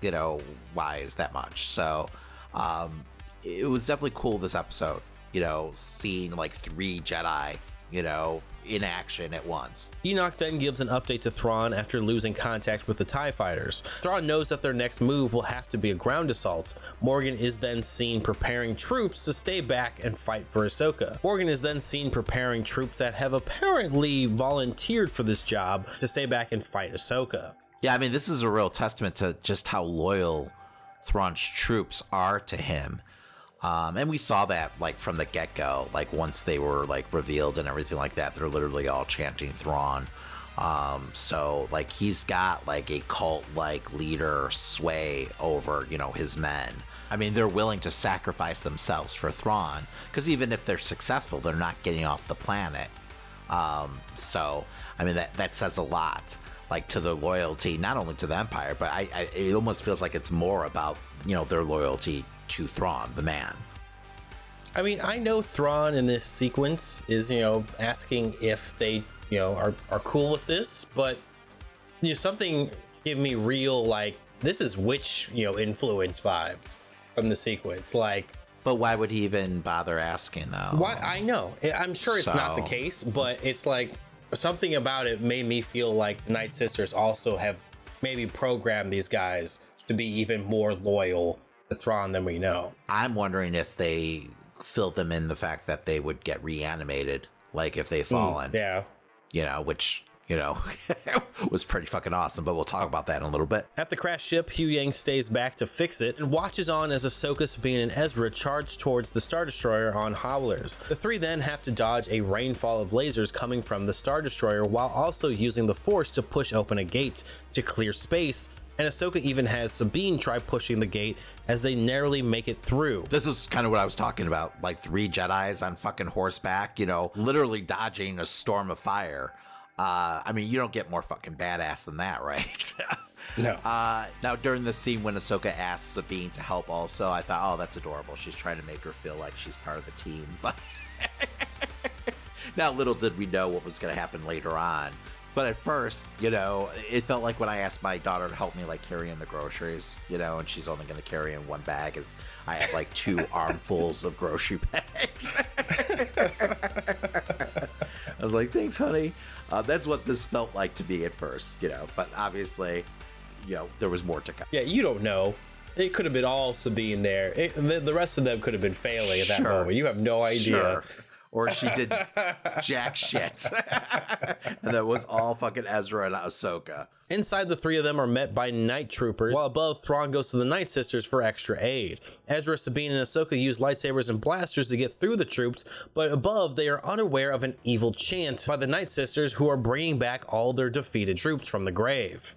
[0.00, 0.40] you know,
[0.74, 1.66] wise that much.
[1.66, 2.08] So
[2.54, 3.04] um,
[3.42, 7.56] it was definitely cool this episode, you know, seeing like three Jedi,
[7.90, 9.90] you know, in action at once.
[10.04, 13.82] Enoch then gives an update to Thrawn after losing contact with the TIE fighters.
[14.00, 16.74] Thrawn knows that their next move will have to be a ground assault.
[17.00, 21.22] Morgan is then seen preparing troops to stay back and fight for Ahsoka.
[21.22, 26.26] Morgan is then seen preparing troops that have apparently volunteered for this job to stay
[26.26, 27.52] back and fight Ahsoka.
[27.82, 30.50] Yeah, I mean, this is a real testament to just how loyal
[31.02, 33.02] Thrawn's troops are to him.
[33.62, 37.12] Um, and we saw that like from the get go, like once they were like
[37.12, 40.08] revealed and everything like that, they're literally all chanting Thrawn.
[40.58, 46.36] Um, so like he's got like a cult like leader sway over, you know, his
[46.36, 46.72] men.
[47.10, 51.54] I mean, they're willing to sacrifice themselves for Thrawn because even if they're successful, they're
[51.54, 52.88] not getting off the planet.
[53.48, 54.64] Um, so
[54.98, 56.36] I mean that that says a lot,
[56.70, 60.02] like to their loyalty, not only to the Empire, but I, I it almost feels
[60.02, 63.54] like it's more about you know their loyalty to Thrawn, the man.
[64.74, 69.38] I mean, I know Thrawn in this sequence is, you know, asking if they, you
[69.38, 71.18] know, are, are cool with this, but
[72.02, 72.70] you know, something
[73.02, 76.76] give me real like this is witch, you know, influence vibes
[77.14, 77.94] from the sequence.
[77.94, 80.76] Like But why would he even bother asking though?
[80.76, 81.56] why I know.
[81.76, 83.94] I'm sure it's not the case, but it's like
[84.32, 87.56] something about it made me feel like the Night Sisters also have
[88.02, 91.38] maybe programmed these guys to be even more loyal
[91.70, 92.74] to Thrawn than we know.
[92.88, 94.28] I'm wondering if they
[94.62, 98.50] filled them in the fact that they would get reanimated, like if they mm, fallen,
[98.52, 98.82] Yeah.
[99.32, 100.58] you know, which you know
[101.50, 102.44] was pretty fucking awesome.
[102.44, 103.66] But we'll talk about that in a little bit.
[103.76, 107.48] At the crash ship, Huyang stays back to fix it and watches on as Ahsoka,
[107.48, 110.78] Sabine, and Ezra charge towards the Star Destroyer on Howlers.
[110.88, 114.64] The three then have to dodge a rainfall of lasers coming from the Star Destroyer
[114.64, 118.50] while also using the Force to push open a gate to clear space.
[118.78, 121.16] And Ahsoka even has Sabine try pushing the gate
[121.48, 123.06] as they narrowly make it through.
[123.08, 126.78] This is kind of what I was talking about, like three Jedi's on fucking horseback,
[126.78, 129.32] you know, literally dodging a storm of fire.
[129.78, 132.74] Uh, I mean, you don't get more fucking badass than that, right?
[133.38, 133.50] No.
[133.64, 137.56] Uh, now, during the scene when Ahsoka asks Sabine to help, also, I thought, oh,
[137.56, 138.14] that's adorable.
[138.14, 140.26] She's trying to make her feel like she's part of the team.
[142.56, 144.92] now, little did we know what was going to happen later on.
[145.34, 148.56] But at first, you know, it felt like when I asked my daughter to help
[148.56, 151.46] me, like carry in the groceries, you know, and she's only going to carry in
[151.46, 155.34] one bag, as I have like two armfuls of grocery bags.
[158.18, 159.12] I was like, thanks, honey.
[159.50, 162.84] Uh, that's what this felt like to me at first, you know, but obviously,
[163.46, 164.46] you know, there was more to come.
[164.50, 165.34] Yeah, you don't know.
[165.76, 167.32] It could have been all Sabine there.
[167.36, 169.50] It, the, the rest of them could have been failing at that Sure.
[169.50, 169.76] moment.
[169.76, 170.40] You have no idea.
[170.42, 170.84] Sure.
[171.36, 171.92] Or she did
[172.62, 173.44] jack shit.
[174.62, 176.86] and that was all fucking Ezra and Ahsoka.
[177.10, 180.38] Inside, the three of them are met by night troopers, while above, Thrawn goes to
[180.38, 182.00] the Night Sisters for extra aid.
[182.26, 186.56] Ezra, Sabine, and Ahsoka use lightsabers and blasters to get through the troops, but above,
[186.56, 190.24] they are unaware of an evil chant by the Night Sisters who are bringing back
[190.32, 192.34] all their defeated troops from the grave.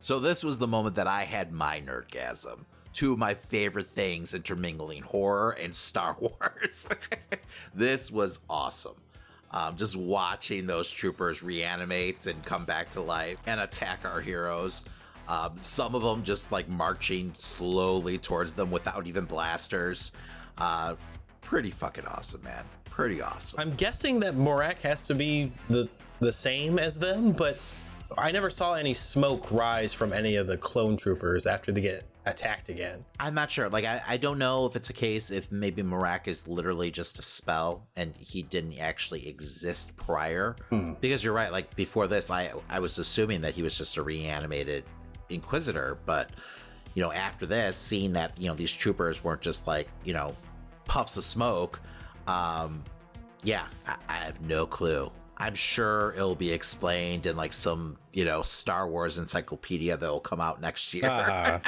[0.00, 2.64] So this was the moment that I had my nerdgasm.
[2.92, 6.88] Two of my favorite things intermingling horror and Star Wars.
[7.74, 8.96] this was awesome.
[9.50, 14.84] Um, just watching those troopers reanimate and come back to life and attack our heroes.
[15.26, 20.12] Um, some of them just like marching slowly towards them without even blasters.
[20.58, 20.96] Uh,
[21.40, 22.64] pretty fucking awesome, man.
[22.84, 23.60] Pretty awesome.
[23.60, 25.88] I'm guessing that Marrok has to be the
[26.20, 27.60] the same as them, but
[28.16, 32.02] I never saw any smoke rise from any of the clone troopers after they get
[32.28, 33.04] attacked again.
[33.18, 33.68] I'm not sure.
[33.68, 37.18] Like, I, I don't know if it's a case if maybe Marrok is literally just
[37.18, 40.56] a spell and he didn't actually exist prior.
[41.00, 41.52] Because you're right.
[41.52, 44.84] Like before this, I I was assuming that he was just a reanimated
[45.28, 45.98] Inquisitor.
[46.06, 46.30] But
[46.94, 50.34] you know, after this, seeing that you know these troopers weren't just like you know
[50.84, 51.80] puffs of smoke.
[52.26, 52.82] Um,
[53.42, 55.10] yeah, I, I have no clue.
[55.38, 60.20] I'm sure it'll be explained in like some you know Star Wars encyclopedia that will
[60.20, 61.06] come out next year.
[61.06, 61.60] Uh-huh.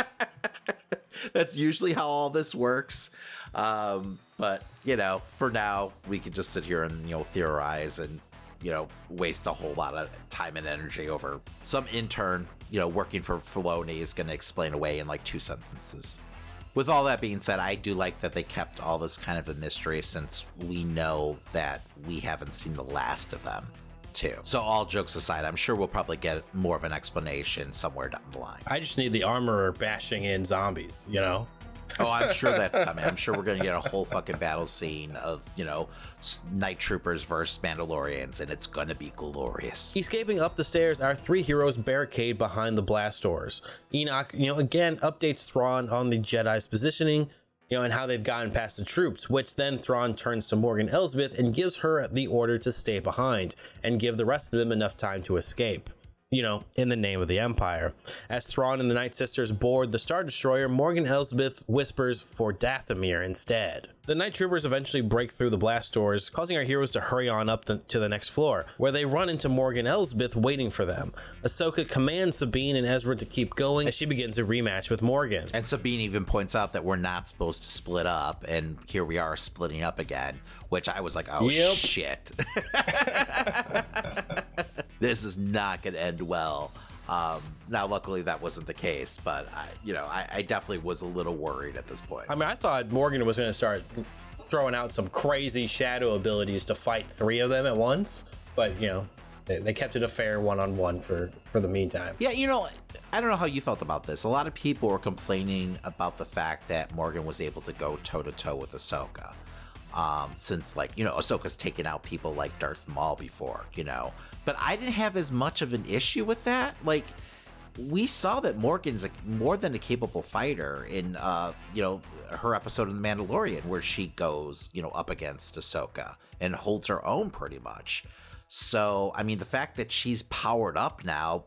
[1.33, 3.11] That's usually how all this works.
[3.55, 7.99] Um, but you know, for now, we can just sit here and you know theorize
[7.99, 8.21] and
[8.63, 12.89] you know waste a whole lot of time and energy over some intern you know
[12.89, 16.17] working for Filoni is going to explain away in like two sentences.
[16.75, 19.49] With all that being said, I do like that they kept all this kind of
[19.49, 23.67] a mystery since we know that we haven't seen the last of them,
[24.13, 24.37] too.
[24.45, 28.23] So, all jokes aside, I'm sure we'll probably get more of an explanation somewhere down
[28.31, 28.61] the line.
[28.69, 31.49] I just need the armorer bashing in zombies, you know?
[31.99, 33.05] Oh, I'm sure that's coming.
[33.05, 35.89] I'm sure we're going to get a whole fucking battle scene of, you know,
[36.53, 39.97] night troopers versus Mandalorians, and it's going to be glorious.
[39.97, 43.63] Escaping up the stairs, our three heroes barricade behind the blast doors.
[43.93, 47.31] Enoch, you know, again updates Thrawn on the Jedi's positioning,
[47.69, 50.89] you know, and how they've gotten past the troops, which then Thrawn turns to Morgan
[50.89, 54.73] Elsbeth and gives her the order to stay behind and give the rest of them
[54.73, 55.89] enough time to escape
[56.31, 57.93] you know, in the name of the Empire.
[58.29, 63.25] As Thrawn and the Night Sisters board the Star Destroyer, Morgan Elsbeth whispers for Dathomir
[63.25, 63.89] instead.
[64.07, 67.49] The Night Troopers eventually break through the blast doors, causing our heroes to hurry on
[67.49, 71.13] up the, to the next floor, where they run into Morgan Elsbeth waiting for them.
[71.43, 75.49] Ahsoka commands Sabine and Ezra to keep going as she begins a rematch with Morgan.
[75.53, 79.19] And Sabine even points out that we're not supposed to split up, and here we
[79.19, 80.39] are splitting up again,
[80.69, 81.75] which I was like, oh yep.
[81.75, 82.31] shit.
[85.01, 86.73] this is not going to end well.
[87.09, 91.03] Um, now, luckily, that wasn't the case, but I, you know, I, I definitely was
[91.03, 92.27] a little worried at this point.
[92.29, 93.83] I mean, I thought Morgan was going to start
[94.49, 98.89] throwing out some crazy shadow abilities to fight three of them at once, but you
[98.89, 99.07] know,
[99.47, 102.15] they, they kept it a fair one-on-one for for the meantime.
[102.21, 102.69] Yeah, you know,
[103.13, 104.23] I don't know how you felt about this.
[104.23, 107.99] A lot of people were complaining about the fact that Morgan was able to go
[108.05, 109.33] toe to toe with Ahsoka.
[109.95, 114.13] Um, since like you know Ahsoka's taken out people like Darth Maul before, you know,
[114.45, 116.75] but I didn't have as much of an issue with that.
[116.85, 117.05] Like
[117.79, 122.01] we saw that Morgan's a, more than a capable fighter in uh, you know
[122.31, 126.89] her episode of The Mandalorian where she goes you know up against Ahsoka and holds
[126.89, 128.05] her own pretty much.
[128.49, 131.45] So I mean the fact that she's powered up now,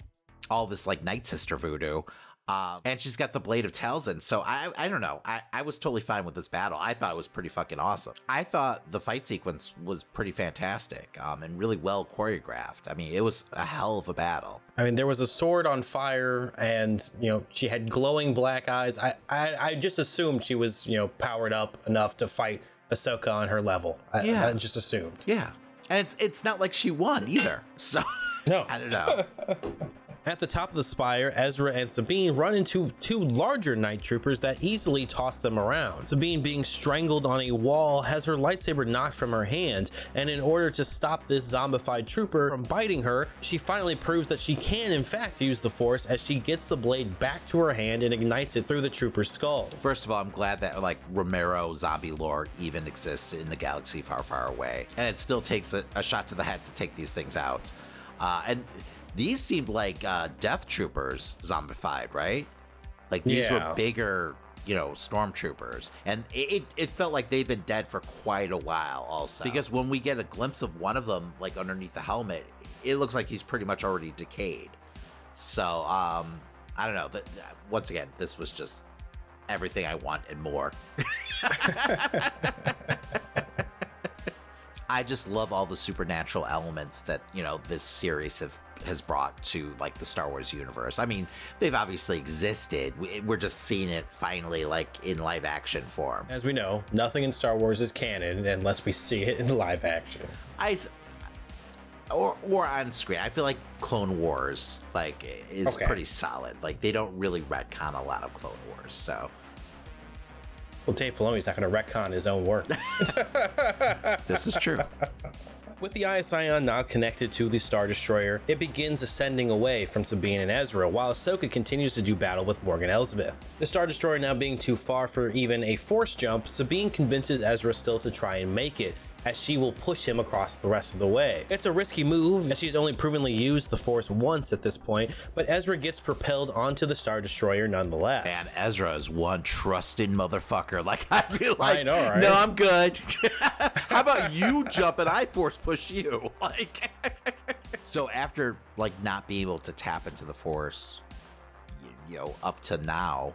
[0.49, 2.03] all this like Night Sister voodoo,
[2.49, 4.21] um, and she's got the blade of Talzin.
[4.21, 5.21] So I, I don't know.
[5.23, 6.77] I, I was totally fine with this battle.
[6.79, 8.13] I thought it was pretty fucking awesome.
[8.27, 12.91] I thought the fight sequence was pretty fantastic um, and really well choreographed.
[12.91, 14.61] I mean, it was a hell of a battle.
[14.77, 18.67] I mean, there was a sword on fire, and you know she had glowing black
[18.67, 18.97] eyes.
[18.97, 23.33] I, I, I just assumed she was you know powered up enough to fight Ahsoka
[23.33, 23.99] on her level.
[24.11, 25.19] I, yeah, I just assumed.
[25.25, 25.51] Yeah,
[25.89, 27.61] and it's it's not like she won either.
[27.77, 28.01] So
[28.47, 29.25] no, I don't know.
[30.25, 34.39] At the top of the spire, Ezra and Sabine run into two larger night troopers
[34.39, 36.01] that easily toss them around.
[36.01, 40.39] Sabine, being strangled on a wall, has her lightsaber knocked from her hand, and in
[40.39, 44.93] order to stop this zombified trooper from biting her, she finally proves that she can
[44.93, 48.13] in fact use the Force as she gets the blade back to her hand and
[48.13, 49.65] ignites it through the trooper's skull.
[49.81, 54.01] First of all, I'm glad that like Romero zombie lore even exists in the galaxy
[54.01, 56.95] far, far away, and it still takes a, a shot to the head to take
[56.95, 57.73] these things out.
[58.21, 58.63] Uh, and
[59.15, 62.47] these seemed like uh, Death Troopers zombified, right?
[63.11, 63.69] Like these yeah.
[63.69, 68.51] were bigger, you know, stormtroopers, and it, it felt like they've been dead for quite
[68.51, 69.43] a while, also.
[69.43, 72.45] Because when we get a glimpse of one of them, like underneath the helmet,
[72.83, 74.71] it looks like he's pretty much already decayed.
[75.33, 76.39] So, um,
[76.77, 77.09] I don't know.
[77.69, 78.83] Once again, this was just
[79.49, 80.71] everything I want and more.
[84.89, 89.41] I just love all the supernatural elements that you know this series have has brought
[89.43, 90.99] to like the Star Wars universe.
[90.99, 91.27] I mean,
[91.59, 92.93] they've obviously existed.
[93.25, 96.25] We're just seeing it finally like in live action form.
[96.29, 99.85] As we know, nothing in Star Wars is canon unless we see it in live
[99.85, 100.27] action.
[100.59, 100.77] I
[102.11, 103.19] or or on screen.
[103.19, 105.85] I feel like Clone Wars like is okay.
[105.85, 106.55] pretty solid.
[106.61, 109.29] Like they don't really retcon a lot of Clone Wars, so
[110.85, 112.67] well, Dave Filoni's not going to retcon his own work.
[114.27, 114.77] this is true.
[115.83, 120.39] With the Eye-Sion now connected to the Star Destroyer, it begins ascending away from Sabine
[120.39, 123.35] and Ezra, while Ahsoka continues to do battle with Morgan Elsbeth.
[123.59, 127.73] The Star Destroyer now being too far for even a force jump, Sabine convinces Ezra
[127.73, 130.99] still to try and make it, as she will push him across the rest of
[130.99, 131.45] the way.
[131.49, 135.11] It's a risky move, as she's only provenly used the Force once at this point,
[135.35, 138.51] but Ezra gets propelled onto the Star Destroyer nonetheless.
[138.55, 140.83] And Ezra is one trusting motherfucker.
[140.93, 142.19] Like, I'd be like, I know, right?
[142.19, 142.97] no, I'm good.
[143.39, 146.29] How about you jump and I Force push you?
[146.41, 146.91] Like,
[147.83, 151.01] so after, like, not being able to tap into the Force,
[152.09, 153.33] you know, up to now,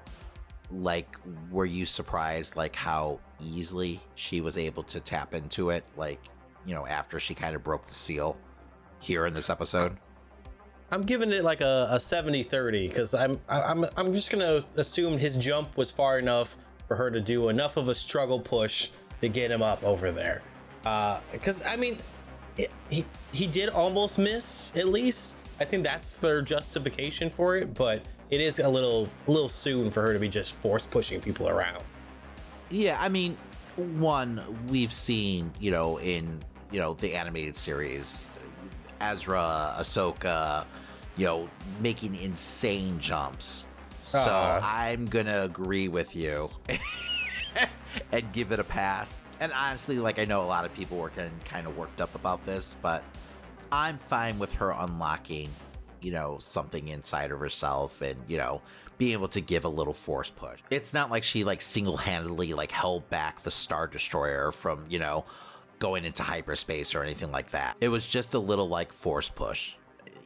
[0.70, 1.16] like
[1.50, 6.20] were you surprised like how easily she was able to tap into it like
[6.66, 8.36] you know after she kind of broke the seal
[9.00, 9.96] here in this episode?
[10.90, 15.18] I'm giving it like a, a 70 30 because i'm i'm i'm just gonna assume
[15.18, 19.28] his jump was far enough for her to do enough of a struggle push to
[19.28, 20.42] get him up over there.
[21.32, 21.98] Because uh, i mean
[22.56, 25.36] it, he he did almost miss at least.
[25.60, 29.90] I think that's their justification for it but it is a little a little soon
[29.90, 31.82] for her to be just force pushing people around.
[32.70, 33.36] Yeah, I mean,
[33.76, 38.28] one we've seen, you know, in you know the animated series,
[39.00, 40.66] Ezra, Ahsoka,
[41.16, 41.48] you know,
[41.80, 43.66] making insane jumps.
[44.02, 44.60] So Aw.
[44.62, 46.48] I'm gonna agree with you
[48.12, 49.24] and give it a pass.
[49.40, 52.14] And honestly, like I know a lot of people were getting kind of worked up
[52.14, 53.04] about this, but
[53.70, 55.50] I'm fine with her unlocking,
[56.02, 58.62] you know, something inside of herself and, you know,
[58.98, 60.58] being able to give a little force push.
[60.70, 65.24] It's not like she like single-handedly like held back the Star Destroyer from, you know,
[65.78, 67.76] going into hyperspace or anything like that.
[67.80, 69.74] It was just a little like force push.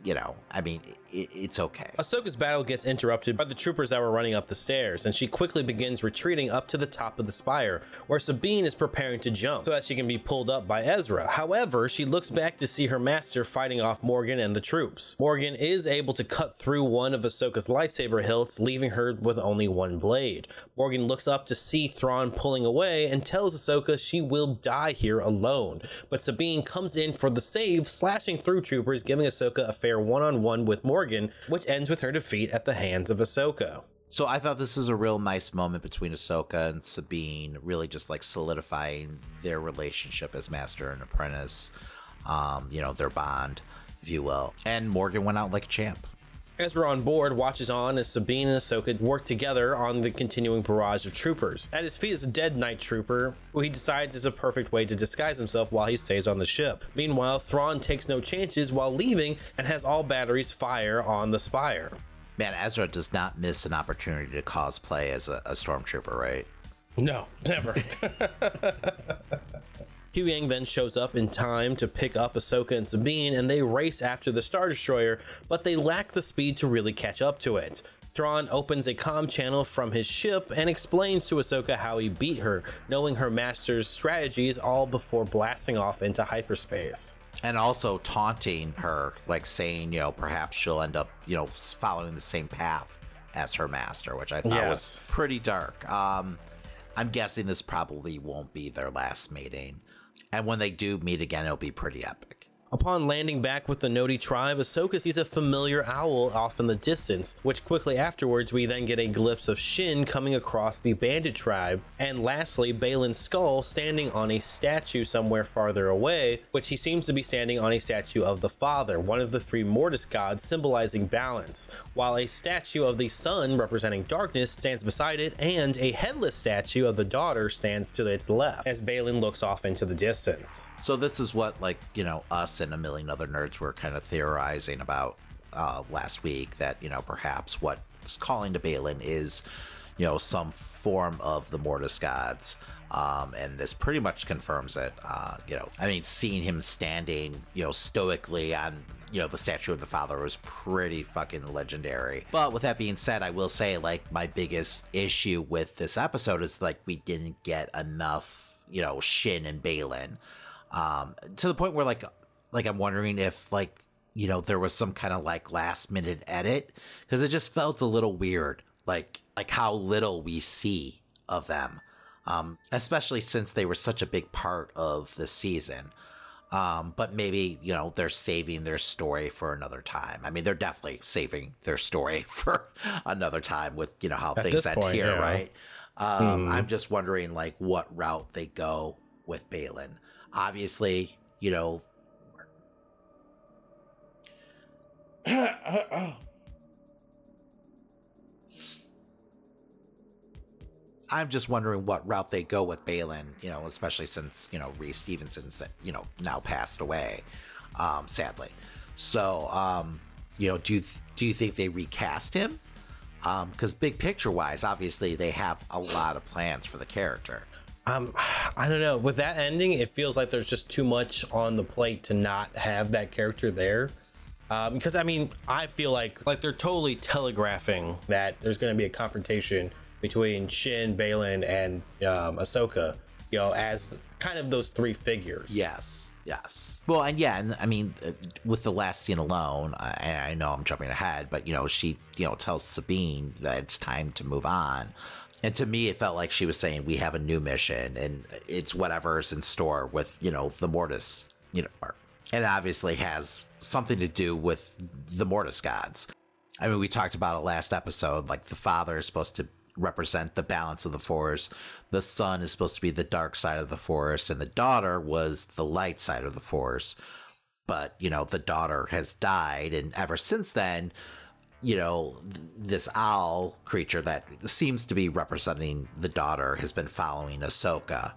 [0.04, 0.80] You know, I mean,
[1.12, 1.90] it, it's okay.
[1.98, 5.26] Ahsoka's battle gets interrupted by the troopers that were running up the stairs, and she
[5.26, 9.30] quickly begins retreating up to the top of the spire, where Sabine is preparing to
[9.30, 11.28] jump so that she can be pulled up by Ezra.
[11.28, 15.16] However, she looks back to see her master fighting off Morgan and the troops.
[15.18, 19.68] Morgan is able to cut through one of Ahsoka's lightsaber hilts, leaving her with only
[19.68, 20.48] one blade.
[20.76, 25.20] Morgan looks up to see Thrawn pulling away and tells Ahsoka she will die here
[25.20, 25.82] alone.
[26.08, 30.64] But Sabine comes in for the save, slashing through troopers, giving Ahsoka a fair one-on-one
[30.64, 31.01] with Morgan,
[31.48, 33.82] which ends with her defeat at the hands of Ahsoka.
[34.08, 38.10] So I thought this was a real nice moment between Ahsoka and Sabine, really just
[38.10, 41.72] like solidifying their relationship as master and apprentice,
[42.28, 43.62] um, you know, their bond,
[44.02, 44.52] if you will.
[44.66, 46.06] And Morgan went out like a champ.
[46.58, 51.06] Ezra on board watches on as Sabine and Ahsoka work together on the continuing barrage
[51.06, 51.68] of troopers.
[51.72, 54.84] At his feet is a dead night trooper, who he decides is a perfect way
[54.84, 56.84] to disguise himself while he stays on the ship.
[56.94, 61.90] Meanwhile, Thrawn takes no chances while leaving and has all batteries fire on the spire.
[62.36, 66.46] Man, Ezra does not miss an opportunity to cosplay as a, a stormtrooper, right?
[66.98, 67.74] No, never.
[70.14, 74.02] Huyang then shows up in time to pick up Ahsoka and Sabine, and they race
[74.02, 77.82] after the Star Destroyer, but they lack the speed to really catch up to it.
[78.14, 82.40] Thrawn opens a comm channel from his ship and explains to Ahsoka how he beat
[82.40, 87.16] her, knowing her master's strategies all before blasting off into hyperspace.
[87.42, 92.14] And also taunting her, like saying, you know, perhaps she'll end up, you know, following
[92.14, 92.98] the same path
[93.34, 94.68] as her master, which I thought Yes.
[94.68, 95.90] was pretty dark.
[95.90, 96.38] Um,
[96.94, 99.80] I'm guessing this probably won't be their last meeting.
[100.32, 102.41] And when they do meet again, it'll be pretty epic.
[102.74, 106.74] Upon landing back with the Noti tribe, Ahsoka sees a familiar owl off in the
[106.74, 111.34] distance, which quickly afterwards we then get a glimpse of Shin coming across the bandit
[111.34, 117.04] tribe, and lastly, Baylan Skoll standing on a statue somewhere farther away, which he seems
[117.04, 120.46] to be standing on a statue of the father, one of the three Mortis gods
[120.46, 125.92] symbolizing balance, while a statue of the son representing darkness stands beside it, and a
[125.92, 129.94] headless statue of the daughter stands to its left, as Baylan looks off into the
[129.94, 130.70] distance.
[130.80, 133.96] So this is what, like, you know, us and a million other nerds were kind
[133.96, 135.18] of theorizing about
[135.52, 139.42] uh, last week that, you know, perhaps what's calling to Baylan is,
[139.98, 142.56] you know, some form of the Mortis gods.
[142.90, 144.92] Um, and this pretty much confirms it.
[145.04, 149.38] Uh, you know, I mean, seeing him standing, you know, stoically on, you know, the
[149.38, 152.26] statue of the father was pretty fucking legendary.
[152.30, 156.42] But with that being said, I will say, like, my biggest issue with this episode
[156.42, 160.18] is, like, we didn't get enough, you know, Shin and Baylan
[160.72, 162.04] um, to the point where like
[162.52, 163.84] like I'm wondering if like
[164.14, 167.80] you know there was some kind of like last minute edit because it just felt
[167.80, 171.80] a little weird like like how little we see of them
[172.26, 175.90] um, especially since they were such a big part of the season
[176.52, 180.20] um, but maybe you know they're saving their story for another time.
[180.22, 182.68] I mean, they're definitely saving their story for
[183.06, 185.18] another time with you know how At things end point, here, yeah.
[185.18, 185.52] right?
[185.96, 189.92] Um, I'm just wondering like what route they go with Baylan.
[190.34, 191.82] Obviously, you know.
[201.10, 204.72] I'm just wondering what route they go with Baylan, you know, especially since, you know,
[204.78, 207.20] Ray Stevenson's, you know, now passed away,
[207.78, 208.48] um, sadly.
[208.94, 210.00] So, um,
[210.38, 210.82] you know, do you,
[211.16, 212.58] do you think they recast him?
[213.24, 217.44] Um, because big picture wise, obviously they have a lot of plans for the character.
[217.86, 218.14] Um,
[218.56, 218.96] I don't know.
[218.96, 222.54] With that ending, it feels like there's just too much on the plate to not
[222.56, 223.90] have that character there.
[224.52, 228.76] Um, because I mean, I feel like like they're totally telegraphing that there's going to
[228.76, 232.96] be a confrontation between Shin, Baylan, and um, Ahsoka.
[233.30, 235.56] You know, as kind of those three figures.
[235.56, 236.82] Yes, yes.
[236.86, 238.10] Well, and yeah, and I mean, uh,
[238.44, 241.96] with the last scene alone, I, I know I'm jumping ahead, but you know, she
[242.18, 244.88] you know tells Sabine that it's time to move on.
[245.42, 248.26] And to me, it felt like she was saying, "We have a new mission, and
[248.46, 251.96] it's whatever's in store with you know the Mortis, you know, part."
[252.32, 254.76] It obviously has something to do with
[255.16, 256.08] the Mortis gods.
[256.60, 258.28] I mean, we talked about it last episode.
[258.28, 261.48] Like the father is supposed to represent the balance of the force,
[261.90, 265.00] the son is supposed to be the dark side of the force, and the daughter
[265.00, 266.94] was the light side of the force.
[267.66, 270.92] But you know, the daughter has died, and ever since then,
[271.62, 276.88] you know, th- this owl creature that seems to be representing the daughter has been
[276.88, 278.12] following Ahsoka.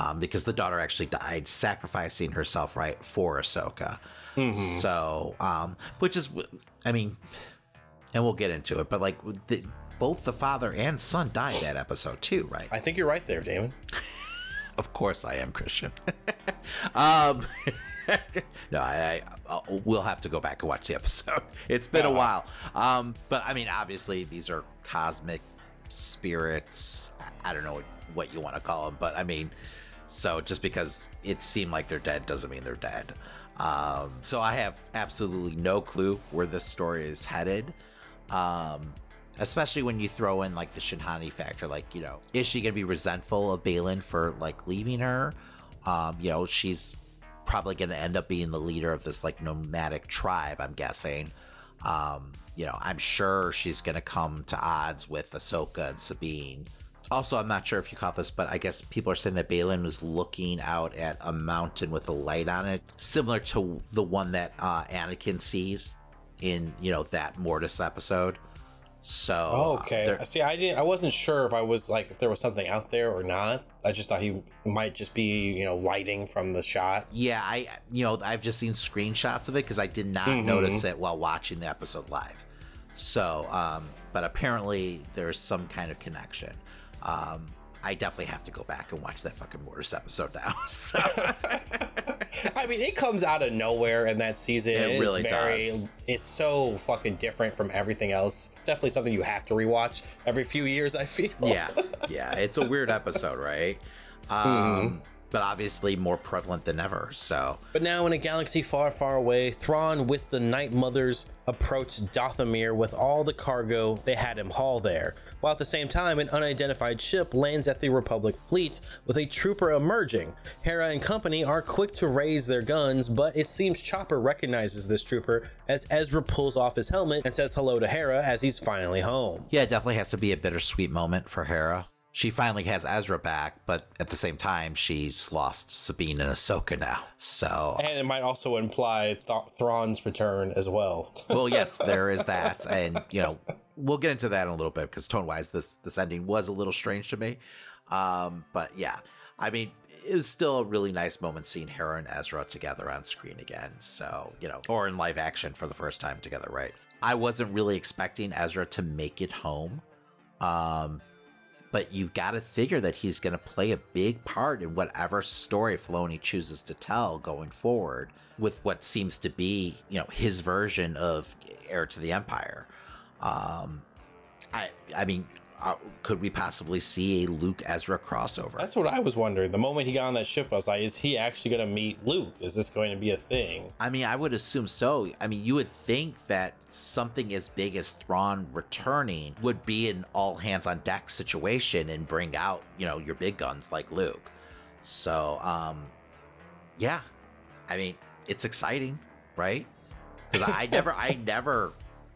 [0.00, 3.98] Um, because the daughter actually died sacrificing herself right for Ahsoka.
[4.54, 6.28] So, um, which is,
[6.84, 7.16] I mean,
[8.14, 9.18] and we'll get into it, but like
[9.48, 9.64] the,
[9.98, 12.68] both the father and son died that episode too, right?
[12.70, 13.72] I think you're right there, Damon.
[14.78, 15.90] Of course, I am Christian.
[16.94, 17.44] um,
[18.70, 21.42] no, I, I I'll- we'll have to go back and watch the episode.
[21.68, 22.46] It's been a while.
[22.76, 25.40] Um, but I mean, obviously, these are cosmic
[25.88, 27.10] spirits.
[27.44, 27.84] I don't know what,
[28.14, 29.50] what you want to call them, but I mean,
[30.08, 33.12] so just because it seemed like they're dead doesn't mean they're dead.
[33.58, 37.72] Um, so I have absolutely no clue where this story is headed.
[38.30, 38.92] Um,
[39.38, 42.60] especially when you throw in like the Shin Hati factor, like you know, is she
[42.60, 45.32] gonna be resentful of Baylan for like leaving her?
[45.86, 46.94] Um, you know, she's
[47.46, 50.60] probably gonna end up being the leader of this like nomadic tribe.
[50.60, 51.30] I'm guessing.
[51.84, 56.66] Um, you know, I'm sure she's gonna come to odds with Ahsoka and Sabine.
[57.10, 59.48] Also, I'm not sure if you caught this, but I guess people are saying that
[59.48, 64.02] Baylan was looking out at a mountain with a light on it, similar to the
[64.02, 65.94] one that uh, Anakin sees
[66.42, 68.38] in you know that Mortis episode.
[69.00, 70.06] So Oh, uh, okay.
[70.06, 70.78] there- See, I didn't.
[70.78, 73.64] I wasn't sure if I was like if there was something out there or not.
[73.84, 77.06] I just thought he might just be, you know, lighting from the shot.
[77.10, 80.84] yeah, I you know I've just seen screenshots of it because I did not notice
[80.84, 82.44] it while watching the episode live.
[82.92, 86.52] So, um, but apparently there's some kind of connection.
[87.02, 87.46] Um,
[87.84, 90.54] I definitely have to go back and watch that fucking Mortis episode now.
[90.66, 90.98] So,
[92.54, 94.74] I mean, it comes out of nowhere in that season.
[94.74, 95.88] It It's really very, does.
[96.06, 98.50] It's so fucking different from everything else.
[98.52, 100.94] It's definitely something you have to rewatch every few years.
[100.94, 101.30] I feel.
[101.42, 101.70] yeah,
[102.08, 103.78] yeah, it's a weird episode, right?
[104.28, 107.10] Um, But obviously more prevalent than ever.
[107.12, 112.12] So, But now, in a galaxy far, far away, Thrawn with the Night Mothers approached
[112.12, 116.18] Dathomir with all the cargo they had him haul there, while at the same time,
[116.18, 120.32] an unidentified ship lands at the Republic fleet with a trooper emerging.
[120.62, 125.02] Hera and company are quick to raise their guns, but it seems Chopper recognizes this
[125.02, 129.00] trooper as Ezra pulls off his helmet and says hello to Hera as he's finally
[129.00, 129.44] home.
[129.50, 131.88] yeah, it definitely has to be a bittersweet moment for Hera.
[132.10, 136.76] She finally has Ezra back, but at the same time, she's lost Sabine and Ahsoka
[136.76, 137.04] now.
[137.16, 141.14] So, And it might also imply Th- Thrawn's return as well.
[141.28, 143.38] well, yes, there is that, and you know,
[143.78, 146.48] we'll get into that in a little bit because tone wise, this this ending was
[146.48, 147.38] a little strange to me.
[147.90, 148.96] Um, but yeah,
[149.38, 149.70] I mean,
[150.06, 153.72] it was still a really nice moment seeing Hera and Ezra together on screen again.
[153.78, 156.74] So you know, or in live action for the first time together, right?
[157.02, 159.80] I wasn't really expecting Ezra to make it home.
[160.40, 161.00] Um,
[161.70, 165.20] but you've got to figure that he's going to play a big part in whatever
[165.20, 170.40] story Filoni chooses to tell going forward with what seems to be, you know, his
[170.40, 171.36] version of
[171.68, 172.66] Heir to the Empire.
[173.20, 173.82] Um,
[174.52, 175.26] I, I mean,
[175.60, 178.56] uh, could we possibly see a Luke Ezra crossover?
[178.56, 179.50] That's what I was wondering.
[179.50, 181.74] The moment he got on that ship, I was like, is he actually going to
[181.74, 182.32] meet Luke?
[182.40, 183.72] Is this going to be a thing?
[183.80, 185.08] I mean, I would assume so.
[185.20, 190.04] I mean, you would think that something as big as Thrawn returning would be an
[190.12, 194.30] all hands on deck situation and bring out, you know, your big guns like Luke.
[194.80, 195.84] So, um,
[196.78, 197.00] yeah,
[197.68, 197.96] I mean,
[198.28, 198.96] it's exciting,
[199.34, 199.66] right?
[200.30, 201.72] Because I never, I never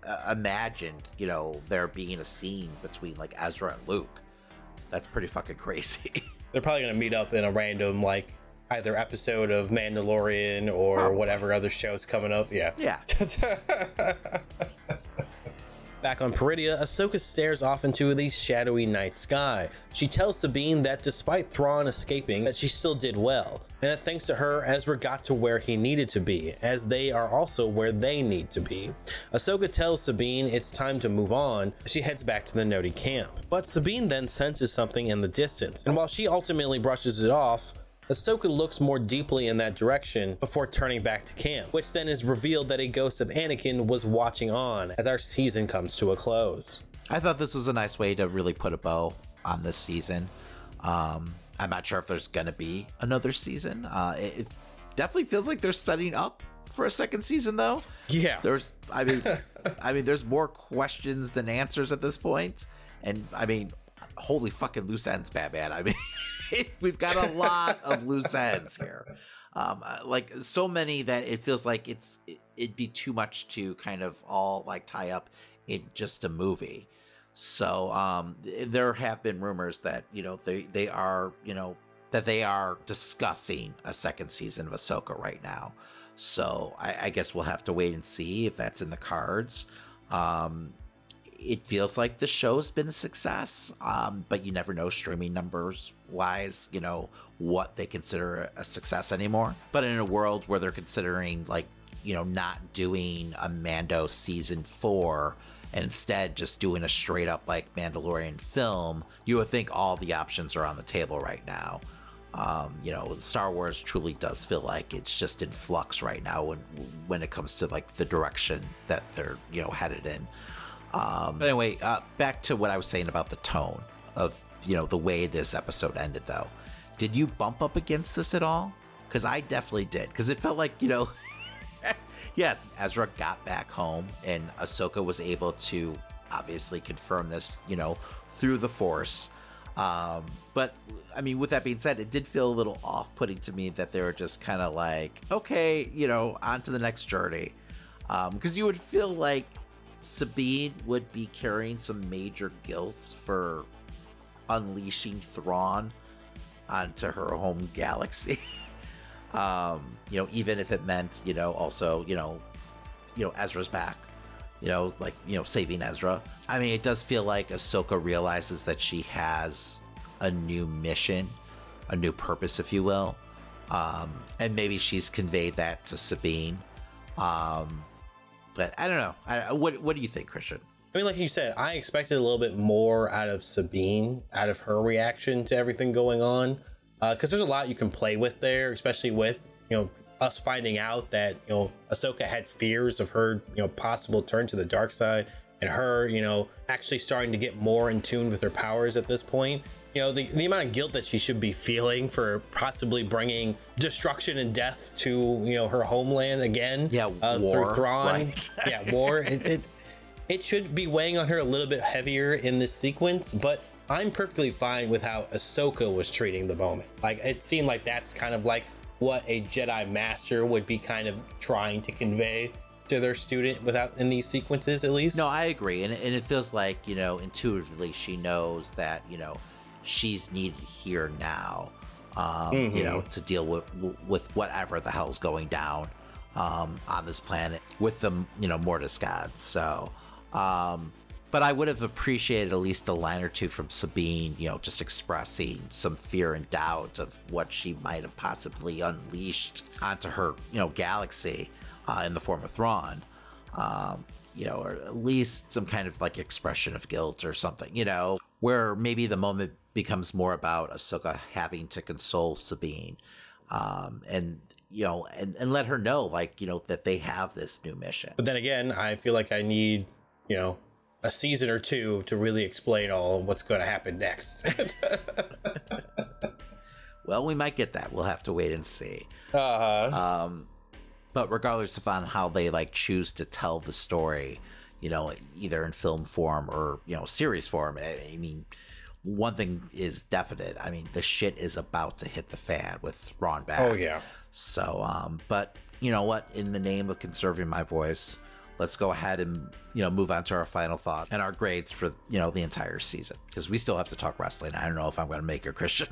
[0.07, 4.21] uh, imagined, you know, there being a scene between like Ezra and Luke.
[4.91, 6.13] That's pretty fucking crazy.
[6.53, 8.35] They're probably to meet up in a random, like,
[8.73, 11.17] either episode of Mandalorian or Probably.
[11.17, 12.51] whatever other show's coming up.
[12.51, 12.73] Yeah.
[12.79, 13.01] yeah.
[16.03, 19.69] Back on Peridea, Ahsoka stares off into the shadowy night sky.
[19.93, 24.37] She tells Sabine that despite Thrawn escaping, that she still did well, and thanks to
[24.37, 28.23] her, Ezra got to where he needed to be, as they are also where they
[28.23, 28.93] need to be.
[29.35, 31.73] Ahsoka tells Sabine it's time to move on.
[31.87, 35.85] She heads back to the Noti camp, but Sabine then senses something in the distance,
[35.85, 37.75] and while she ultimately brushes it off,
[38.09, 42.25] Ahsoka looks more deeply in that direction before turning back to camp, which then is
[42.25, 46.17] revealed that a ghost of Anakin was watching on as our season comes to a
[46.17, 46.83] close.
[47.11, 49.15] I thought this was a nice way to really put a bow
[49.45, 50.29] on this season.
[50.81, 53.87] Um, I'm not sure if there's gonna be another season.
[53.87, 54.47] Uh, it, it
[54.97, 56.43] definitely feels like they're setting up
[56.73, 57.83] for a second season, though.
[58.09, 58.41] Yeah.
[58.43, 59.23] There's, I mean,
[59.83, 62.67] I mean, there's more questions than answers at this point,
[63.03, 63.71] and I mean,
[64.17, 65.73] holy fucking loose ends, Batman.
[65.73, 65.83] I
[66.53, 69.07] mean, we've got a lot of loose ends here.
[69.55, 73.49] Um, uh, like so many that it feels like it's it, it'd be too much
[73.49, 75.29] to kind of all like tie up
[75.67, 76.89] in just a movie.
[77.35, 81.77] So um, there have been rumors that you know they they are you know
[82.11, 85.73] that they are discussing a second season of Ahsoka right now.
[86.15, 89.67] So I, I guess we'll have to wait and see if that's in the cards.
[90.11, 90.75] Um,
[91.39, 95.93] it feels like the show's been a success, um, but you never know streaming numbers
[96.09, 97.09] wise, you know,
[97.39, 99.57] what they consider a success anymore.
[99.73, 101.67] But in a world where they're considering, like,
[102.05, 105.37] you know, not doing a Mando season four,
[105.75, 110.57] instead just doing a straight up, like, Mandalorian film, you would think all the options
[110.57, 111.81] are on the table right now.
[112.35, 116.43] Um, you know, Star Wars truly does feel like it's just in flux right now
[116.45, 116.59] when
[117.07, 120.27] when it comes to like the direction that they're you know headed in.
[120.95, 123.83] Um, but anyway, uh, back to what I was saying about the tone
[124.17, 126.23] of you know the way this episode ended.
[126.25, 126.49] Though,
[126.97, 128.73] did you bump up against this at all?
[129.09, 130.09] Because I definitely did.
[130.09, 131.11] Because it felt like you know,
[132.35, 135.95] yes, Ezra got back home and Ahsoka was able to
[136.31, 137.97] obviously confirm this, you know,
[138.29, 139.29] through the Force.
[139.77, 140.75] Um, but
[141.17, 143.93] I mean, with that being said, it did feel a little off-putting to me that
[143.93, 147.53] they were just kind of like, okay, you know, on to the next journey.
[148.01, 149.47] Because um, you would feel like
[150.01, 153.65] Sabine would be carrying some major guilt for
[154.49, 155.93] unleashing Thrawn
[156.69, 158.41] onto her home galaxy.
[159.35, 162.41] um, you know, even if it meant, you know, also, you know,
[163.17, 163.97] you know, Ezra's back.
[164.61, 166.23] You know, like, you know, saving Ezra.
[166.49, 169.81] I mean, it does feel like Ahsoka realizes that she has
[170.21, 171.29] a new mission,
[171.89, 173.17] a new purpose, if you will.
[173.73, 176.59] Um, and maybe she's conveyed that to Sabine.
[177.19, 177.83] Um,
[178.55, 179.15] but I don't know.
[179.27, 180.61] I, what what do you think, Christian?
[180.95, 184.49] I mean, like you said, I expected a little bit more out of Sabine, out
[184.49, 186.61] of her reaction to everything going on,
[187.11, 189.91] because uh, there's a lot you can play with there, especially with you know
[190.21, 194.47] us finding out that you know Ahsoka had fears of her you know possible turn
[194.47, 195.27] to the dark side,
[195.61, 199.09] and her you know actually starting to get more in tune with her powers at
[199.09, 199.63] this point.
[199.95, 203.57] You know the, the amount of guilt that she should be feeling for possibly bringing
[203.79, 208.15] destruction and death to you know her homeland again yeah uh, war, through Thrawn.
[208.15, 208.51] Right.
[208.67, 209.19] yeah war.
[209.19, 209.61] It, it,
[210.29, 213.63] it should be weighing on her a little bit heavier in this sequence but
[213.93, 218.15] I'm perfectly fine with how Ahsoka was treating the moment like it seemed like that's
[218.15, 218.65] kind of like
[218.99, 222.53] what a Jedi master would be kind of trying to convey
[222.89, 226.25] to their student without in these sequences at least no I agree and, and it
[226.25, 229.35] feels like you know intuitively she knows that you know
[229.83, 231.71] she's needed here now.
[232.17, 232.77] Um, mm-hmm.
[232.77, 233.65] You know, to deal with
[234.07, 235.89] with whatever the hell's going down
[236.37, 239.41] um, on this planet with the you know Mortis gods.
[239.41, 239.91] So,
[240.33, 240.93] um,
[241.33, 244.37] but I would have appreciated at least a line or two from Sabine.
[244.39, 249.65] You know, just expressing some fear and doubt of what she might have possibly unleashed
[249.81, 251.51] onto her you know galaxy
[251.89, 253.03] uh, in the form of Thrawn.
[253.57, 254.05] Um,
[254.35, 257.85] you know, or at least some kind of like expression of guilt or something, you
[257.85, 262.97] know, where maybe the moment becomes more about Ahsoka having to console Sabine,
[263.51, 267.35] um, and you know, and, and let her know, like, you know, that they have
[267.35, 268.15] this new mission.
[268.17, 269.85] But then again, I feel like I need,
[270.29, 270.57] you know,
[271.03, 274.47] a season or two to really explain all what's going to happen next.
[277.07, 277.93] well, we might get that.
[277.93, 279.07] We'll have to wait and see.
[279.35, 280.25] Uh-huh.
[280.25, 280.47] Um,
[281.13, 284.41] but regardless of on how they like choose to tell the story,
[284.81, 288.45] you know, either in film form or you know series form, I, I mean,
[289.03, 290.57] one thing is definite.
[290.61, 293.61] I mean, the shit is about to hit the fan with Thrawn back.
[293.61, 294.01] Oh yeah.
[294.31, 296.29] So, um, but you know what?
[296.35, 298.17] In the name of conserving my voice,
[298.63, 301.73] let's go ahead and you know move on to our final thought and our grades
[301.73, 304.55] for you know the entire season because we still have to talk wrestling.
[304.55, 305.89] I don't know if I'm going to make a Christian.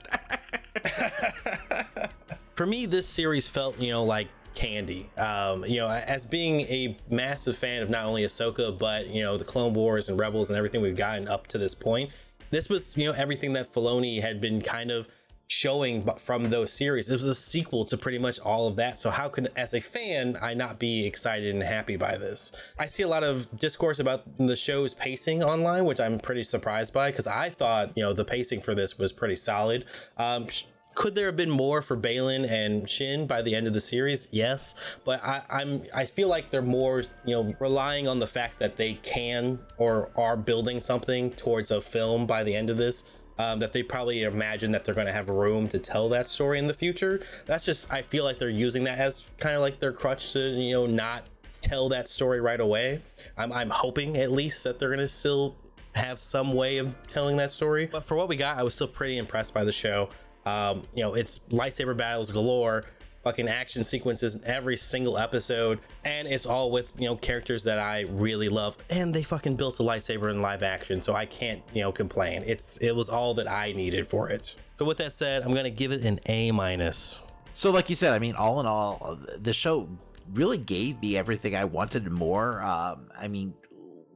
[2.55, 5.11] for me, this series felt you know like candy.
[5.17, 9.37] Um, you know, as being a massive fan of not only Ahsoka, but you know
[9.37, 12.11] the Clone Wars and Rebels and everything we've gotten up to this point,
[12.51, 15.09] this was you know everything that Filoni had been kind of
[15.51, 17.09] showing from those series.
[17.09, 19.01] It was a sequel to pretty much all of that.
[19.01, 22.53] So how could, as a fan, I not be excited and happy by this?
[22.79, 26.93] I see a lot of discourse about the show's pacing online, which I'm pretty surprised
[26.93, 29.87] by because I thought you know the pacing for this was pretty solid.
[30.17, 33.75] Um, sh- could there have been more for Baylan and Shin by the end of
[33.75, 34.29] the series?
[34.31, 38.61] Yes, but I, I'm I feel like they're more you know relying on the fact
[38.61, 43.03] that they can or are building something towards a film by the end of this.
[43.41, 46.59] Um, that they probably imagine that they're going to have room to tell that story
[46.59, 47.23] in the future.
[47.47, 50.41] That's just I feel like they're using that as kind of like their crutch to
[50.41, 51.25] you know not
[51.63, 53.01] tell that story right away.
[53.39, 55.57] I'm I'm hoping at least that they're going to still
[55.95, 57.87] have some way of telling that story.
[57.87, 60.11] But for what we got, I was still pretty impressed by the show.
[60.45, 62.85] Um, you know, it's lightsaber battles galore,
[63.23, 67.79] fucking action sequences in every single episode, and it's all with you know characters that
[67.79, 68.77] I really love.
[68.89, 72.43] And they fucking built a lightsaber in live action, so I can't you know complain.
[72.47, 74.57] It's it was all that I needed for it.
[74.79, 77.21] So with that said, I'm gonna give it an A minus.
[77.53, 79.89] So like you said, I mean, all in all, the show
[80.33, 82.63] really gave me everything I wanted more.
[82.63, 83.55] Um, I mean,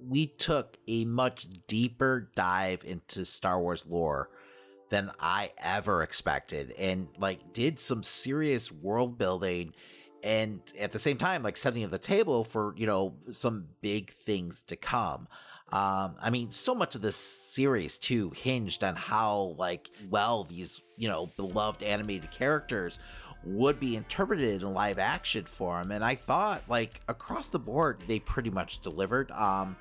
[0.09, 4.31] we took a much deeper dive into Star Wars lore
[4.95, 9.75] than I ever expected and like did some serious world building
[10.23, 14.11] and at the same time like setting up the table for, you know, some big
[14.11, 15.27] things to come.
[15.73, 20.81] Um, I mean, so much of this series too hinged on how like well these,
[20.97, 23.01] you know, beloved animated characters
[23.43, 25.91] would be interpreted in live action form.
[25.91, 29.33] And I thought like across the board they pretty much delivered.
[29.33, 29.75] Um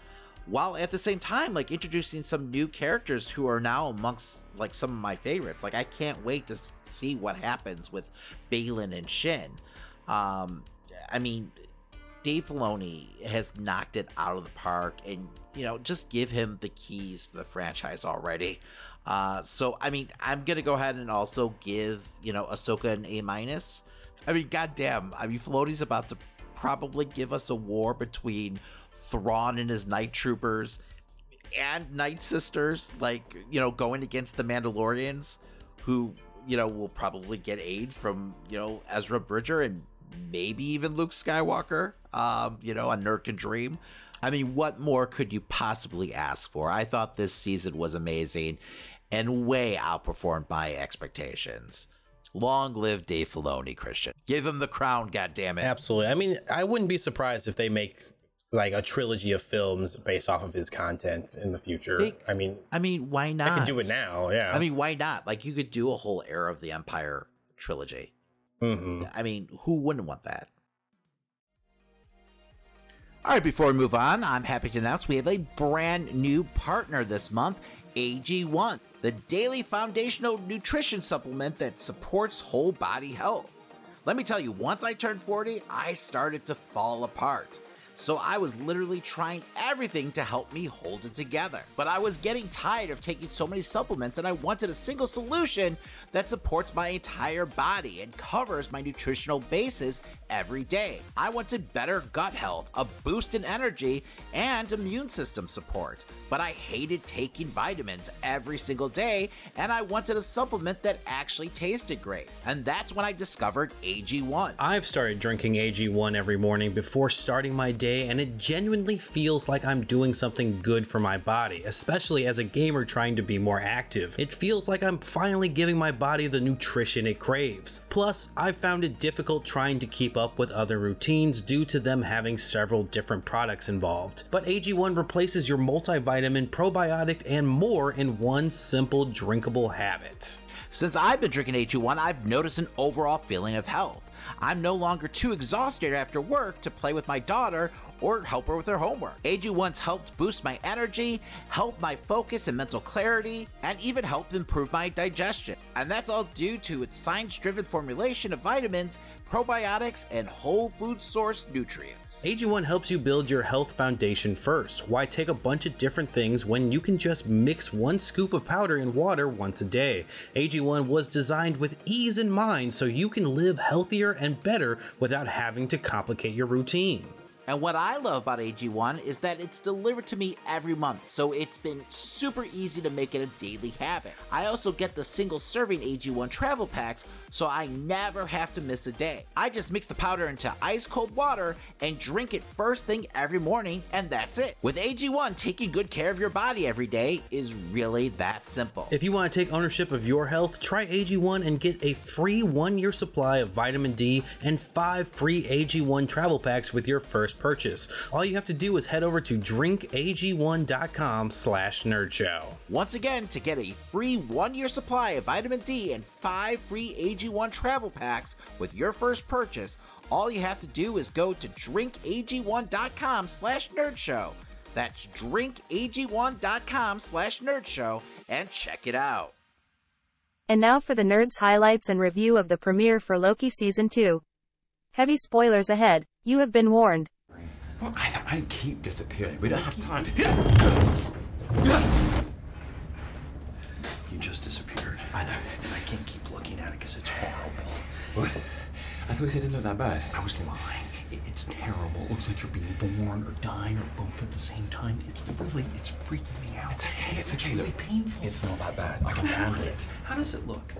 [0.45, 4.73] while at the same time like introducing some new characters who are now amongst like
[4.73, 5.63] some of my favorites.
[5.63, 8.09] Like I can't wait to see what happens with
[8.51, 9.51] Baylan and Shin.
[10.07, 10.63] Um
[11.09, 11.51] I mean
[12.23, 16.57] Dave Filoni has knocked it out of the park and you know just give him
[16.61, 18.59] the keys to the franchise already.
[19.05, 23.05] Uh so I mean I'm gonna go ahead and also give, you know, Ahsoka an
[23.05, 23.83] A minus.
[24.27, 26.17] I mean goddamn, I mean Filoni's about to
[26.53, 28.59] probably give us a war between
[28.93, 30.79] Thrawn and his night troopers
[31.57, 35.37] and night sisters, like, you know, going against the Mandalorians,
[35.81, 36.13] who,
[36.47, 39.83] you know, will probably get aid from, you know, Ezra Bridger and
[40.31, 43.77] maybe even Luke Skywalker, um, you know, a nerd can dream.
[44.21, 46.71] I mean, what more could you possibly ask for?
[46.71, 48.57] I thought this season was amazing
[49.11, 51.87] and way outperformed my expectations.
[52.33, 54.13] Long live Dave Filoni, Christian.
[54.25, 55.61] Give him the crown, goddammit.
[55.61, 56.07] Absolutely.
[56.07, 58.05] I mean, I wouldn't be surprised if they make
[58.53, 61.97] like a trilogy of films based off of his content in the future.
[61.97, 63.51] They- I mean, I mean, why not?
[63.51, 64.29] I could do it now.
[64.29, 64.51] Yeah.
[64.53, 65.25] I mean, why not?
[65.27, 67.27] Like, you could do a whole Heir to the Empire
[67.57, 68.13] trilogy.
[68.61, 70.47] hmm I mean, who wouldn't want that?
[73.25, 76.43] All right, before we move on, I'm happy to announce we have a brand new
[76.43, 77.59] partner this month,
[77.95, 83.49] AG1, the daily foundational nutrition supplement that supports whole body health.
[84.05, 87.61] Let me tell you, once I turned 40, I started to fall apart.
[87.95, 91.61] So I was literally trying everything to help me hold it together.
[91.75, 95.07] But I was getting tired of taking so many supplements and I wanted a single
[95.07, 95.77] solution
[96.11, 100.01] that supports my entire body and covers my nutritional bases
[100.33, 100.99] every day.
[101.15, 104.03] I wanted better gut health, a boost in energy,
[104.33, 106.05] and immune system support.
[106.31, 111.49] But I hated taking vitamins every single day and I wanted a supplement that actually
[111.49, 112.29] tasted great.
[112.47, 114.55] And that's when I discovered AG1.
[114.57, 119.63] I've started drinking AG1 every morning before starting my day, and it genuinely feels like
[119.65, 123.59] I'm doing something good for my body, especially as a gamer trying to be more
[123.59, 124.15] active.
[124.17, 127.81] It feels like I'm finally giving my body the nutrition it craves.
[127.89, 132.01] Plus, I've found it difficult trying to keep up with other routines due to them
[132.01, 134.23] having several different products involved.
[134.31, 140.37] But AG1 replaces your multivitamin, probiotic, and more in one simple drinkable habit.
[140.69, 144.09] Since I've been drinking AG1, I've noticed an overall feeling of health.
[144.39, 147.71] I'm no longer too exhausted after work to play with my daughter
[148.01, 149.21] or help her with her homework.
[149.23, 154.71] AG1's helped boost my energy, help my focus and mental clarity, and even help improve
[154.73, 155.55] my digestion.
[155.75, 158.99] And that's all due to its science driven formulation of vitamins,
[159.33, 162.21] probiotics, and whole food source nutrients.
[162.23, 164.87] AG1 helps you build your health foundation first.
[164.87, 168.45] Why take a bunch of different things when you can just mix one scoop of
[168.45, 170.05] powder in water once a day?
[170.35, 175.27] AG1 was designed with ease in mind so you can live healthier and better without
[175.27, 177.07] having to complicate your routine.
[177.47, 181.33] And what I love about AG1 is that it's delivered to me every month, so
[181.33, 184.13] it's been super easy to make it a daily habit.
[184.31, 188.87] I also get the single serving AG1 travel packs, so I never have to miss
[188.87, 189.25] a day.
[189.35, 193.39] I just mix the powder into ice cold water and drink it first thing every
[193.39, 194.55] morning, and that's it.
[194.61, 198.87] With AG1, taking good care of your body every day is really that simple.
[198.89, 202.41] If you want to take ownership of your health, try AG1 and get a free
[202.41, 207.32] one year supply of vitamin D and five free AG1 travel packs with your first
[207.33, 207.87] purchase.
[208.11, 212.45] All you have to do is head over to drinkag1.com slash nerdshow.
[212.69, 216.95] Once again, to get a free one year supply of vitamin D and five free
[216.99, 219.77] AG1 travel packs with your first purchase,
[220.09, 224.31] all you have to do is go to drinkag1.com slash nerdshow.
[224.73, 229.33] That's drinkag1.com slash nerdshow and check it out.
[230.49, 234.21] And now for the nerds highlights and review of the premiere for Loki season 2.
[234.91, 236.05] Heavy spoilers ahead.
[236.23, 237.09] You have been warned.
[237.83, 239.41] Well, I, I keep disappearing.
[239.41, 240.05] We don't have time.
[244.09, 245.01] You just disappeared.
[245.13, 245.31] I know,
[245.63, 247.71] and I can't keep looking at it because it's horrible.
[248.15, 248.29] What?
[249.09, 250.01] I thought you said it didn't look that bad.
[250.13, 250.85] I was lying.
[251.11, 252.03] It, it's terrible.
[252.05, 254.97] It looks like you're being born or dying or both at the same time.
[255.09, 255.21] It's
[255.53, 256.71] really, it's freaking me out.
[256.71, 257.19] It's okay.
[257.19, 257.49] It's okay.
[257.49, 257.77] really look.
[257.77, 258.25] painful.
[258.25, 259.05] It's not that bad.
[259.05, 259.85] I can handle it.
[260.05, 260.73] How does it look?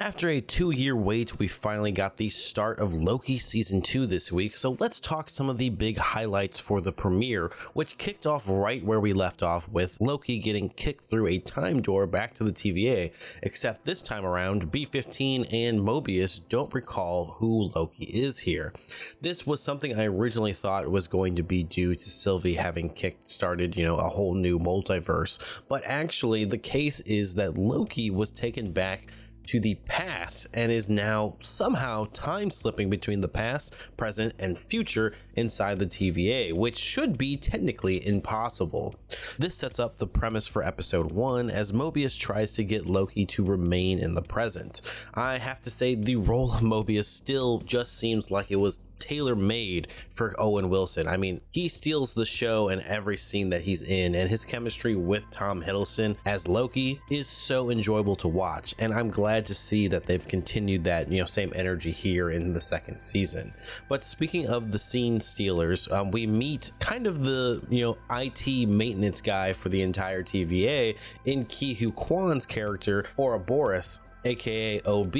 [0.00, 4.32] After a two year wait, we finally got the start of Loki Season 2 this
[4.32, 8.48] week, so let's talk some of the big highlights for the premiere, which kicked off
[8.48, 12.44] right where we left off with Loki getting kicked through a time door back to
[12.44, 13.12] the TVA,
[13.44, 18.74] except this time around, B 15 and Mobius don't recall who Loki is here.
[19.20, 23.30] This was something I originally thought was going to be due to Sylvie having kicked
[23.30, 28.32] started, you know, a whole new multiverse, but actually, the case is that Loki was
[28.32, 29.06] taken back
[29.46, 35.12] to the past and is now somehow time slipping between the past, present, and future
[35.34, 38.94] inside the TVA, which should be technically impossible.
[39.38, 43.44] This sets up the premise for episode 1 as Mobius tries to get Loki to
[43.44, 44.80] remain in the present.
[45.14, 49.36] I have to say, the role of Mobius still just seems like it was tailor
[49.36, 51.08] made for Owen Wilson.
[51.08, 54.94] I mean, he steals the show and every scene that he's in, and his chemistry
[54.94, 58.74] with Tom Hiddleston as Loki is so enjoyable to watch.
[58.78, 62.52] And I'm glad to see that they've continued that, you know, same energy here in
[62.52, 63.52] the second season.
[63.88, 68.68] But speaking of the scene stealers, um, we meet kind of the, you know, IT
[68.68, 75.14] maintenance guy for the entire TVA in Ke Huy Quan's character, Ouroboros aka OB,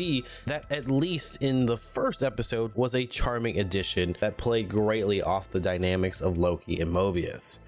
[0.46, 5.50] that at least in the first episode was a charming addition that played greatly off
[5.50, 7.61] the dynamics of Loki and Mobius.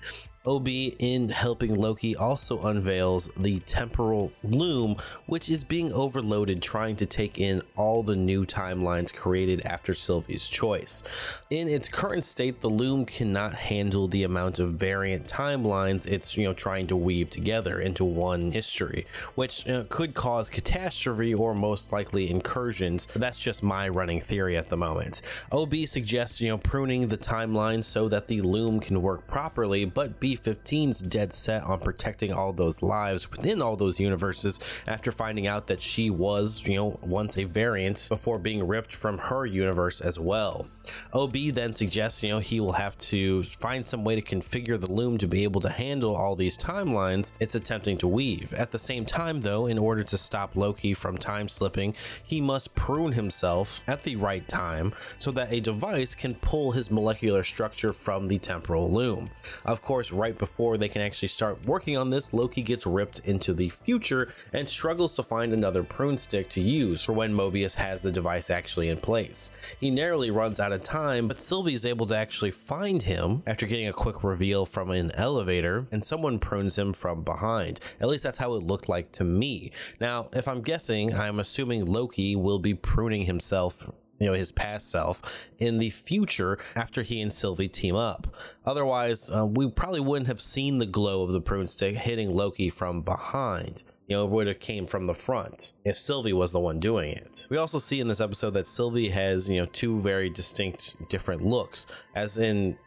[0.47, 7.07] OB in helping Loki also unveils the temporal loom, which is being overloaded trying to
[7.07, 11.03] take in all the new timelines created after Sylvie's choice.
[11.51, 16.45] In its current state, the loom cannot handle the amount of variant timelines it's you
[16.45, 21.93] know trying to weave together into one history, which uh, could cause catastrophe or most
[21.93, 23.07] likely incursions.
[23.17, 25.23] That's just my running theory at the moment.
[25.51, 30.21] OB suggests you know pruning the timelines so that the loom can work properly, but
[30.21, 35.47] be 15's dead set on protecting all those lives within all those universes after finding
[35.47, 40.01] out that she was, you know, once a variant before being ripped from her universe
[40.01, 40.67] as well.
[41.13, 44.91] OB then suggests, you know, he will have to find some way to configure the
[44.91, 48.53] loom to be able to handle all these timelines it's attempting to weave.
[48.55, 52.75] At the same time, though, in order to stop Loki from time slipping, he must
[52.75, 57.93] prune himself at the right time so that a device can pull his molecular structure
[57.93, 59.31] from the temporal loom.
[59.65, 63.21] Of course, right right before they can actually start working on this, Loki gets ripped
[63.21, 67.77] into the future and struggles to find another prune stick to use for when Mobius
[67.77, 69.53] has the device actually in place.
[69.79, 73.67] He narrowly runs out of time, but Sylvie is able to actually find him after
[73.67, 77.79] getting a quick reveal from an elevator, and someone prunes him from behind.
[78.01, 79.71] At least that's how it looked like to me.
[80.01, 83.89] Now, if I'm guessing, I'm assuming Loki will be pruning himself
[84.19, 88.35] you know his past self in the future after he and Sylvie team up.
[88.65, 92.71] Otherwise, uh, we probably wouldn't have seen the glow of the prune stick hitting Loki
[92.71, 93.83] from behind.
[94.07, 97.13] You know, it would have came from the front if Sylvie was the one doing
[97.13, 97.47] it.
[97.51, 101.43] We also see in this episode that Sylvie has, you know, two very distinct different
[101.43, 101.89] looks.
[102.15, 102.79] As in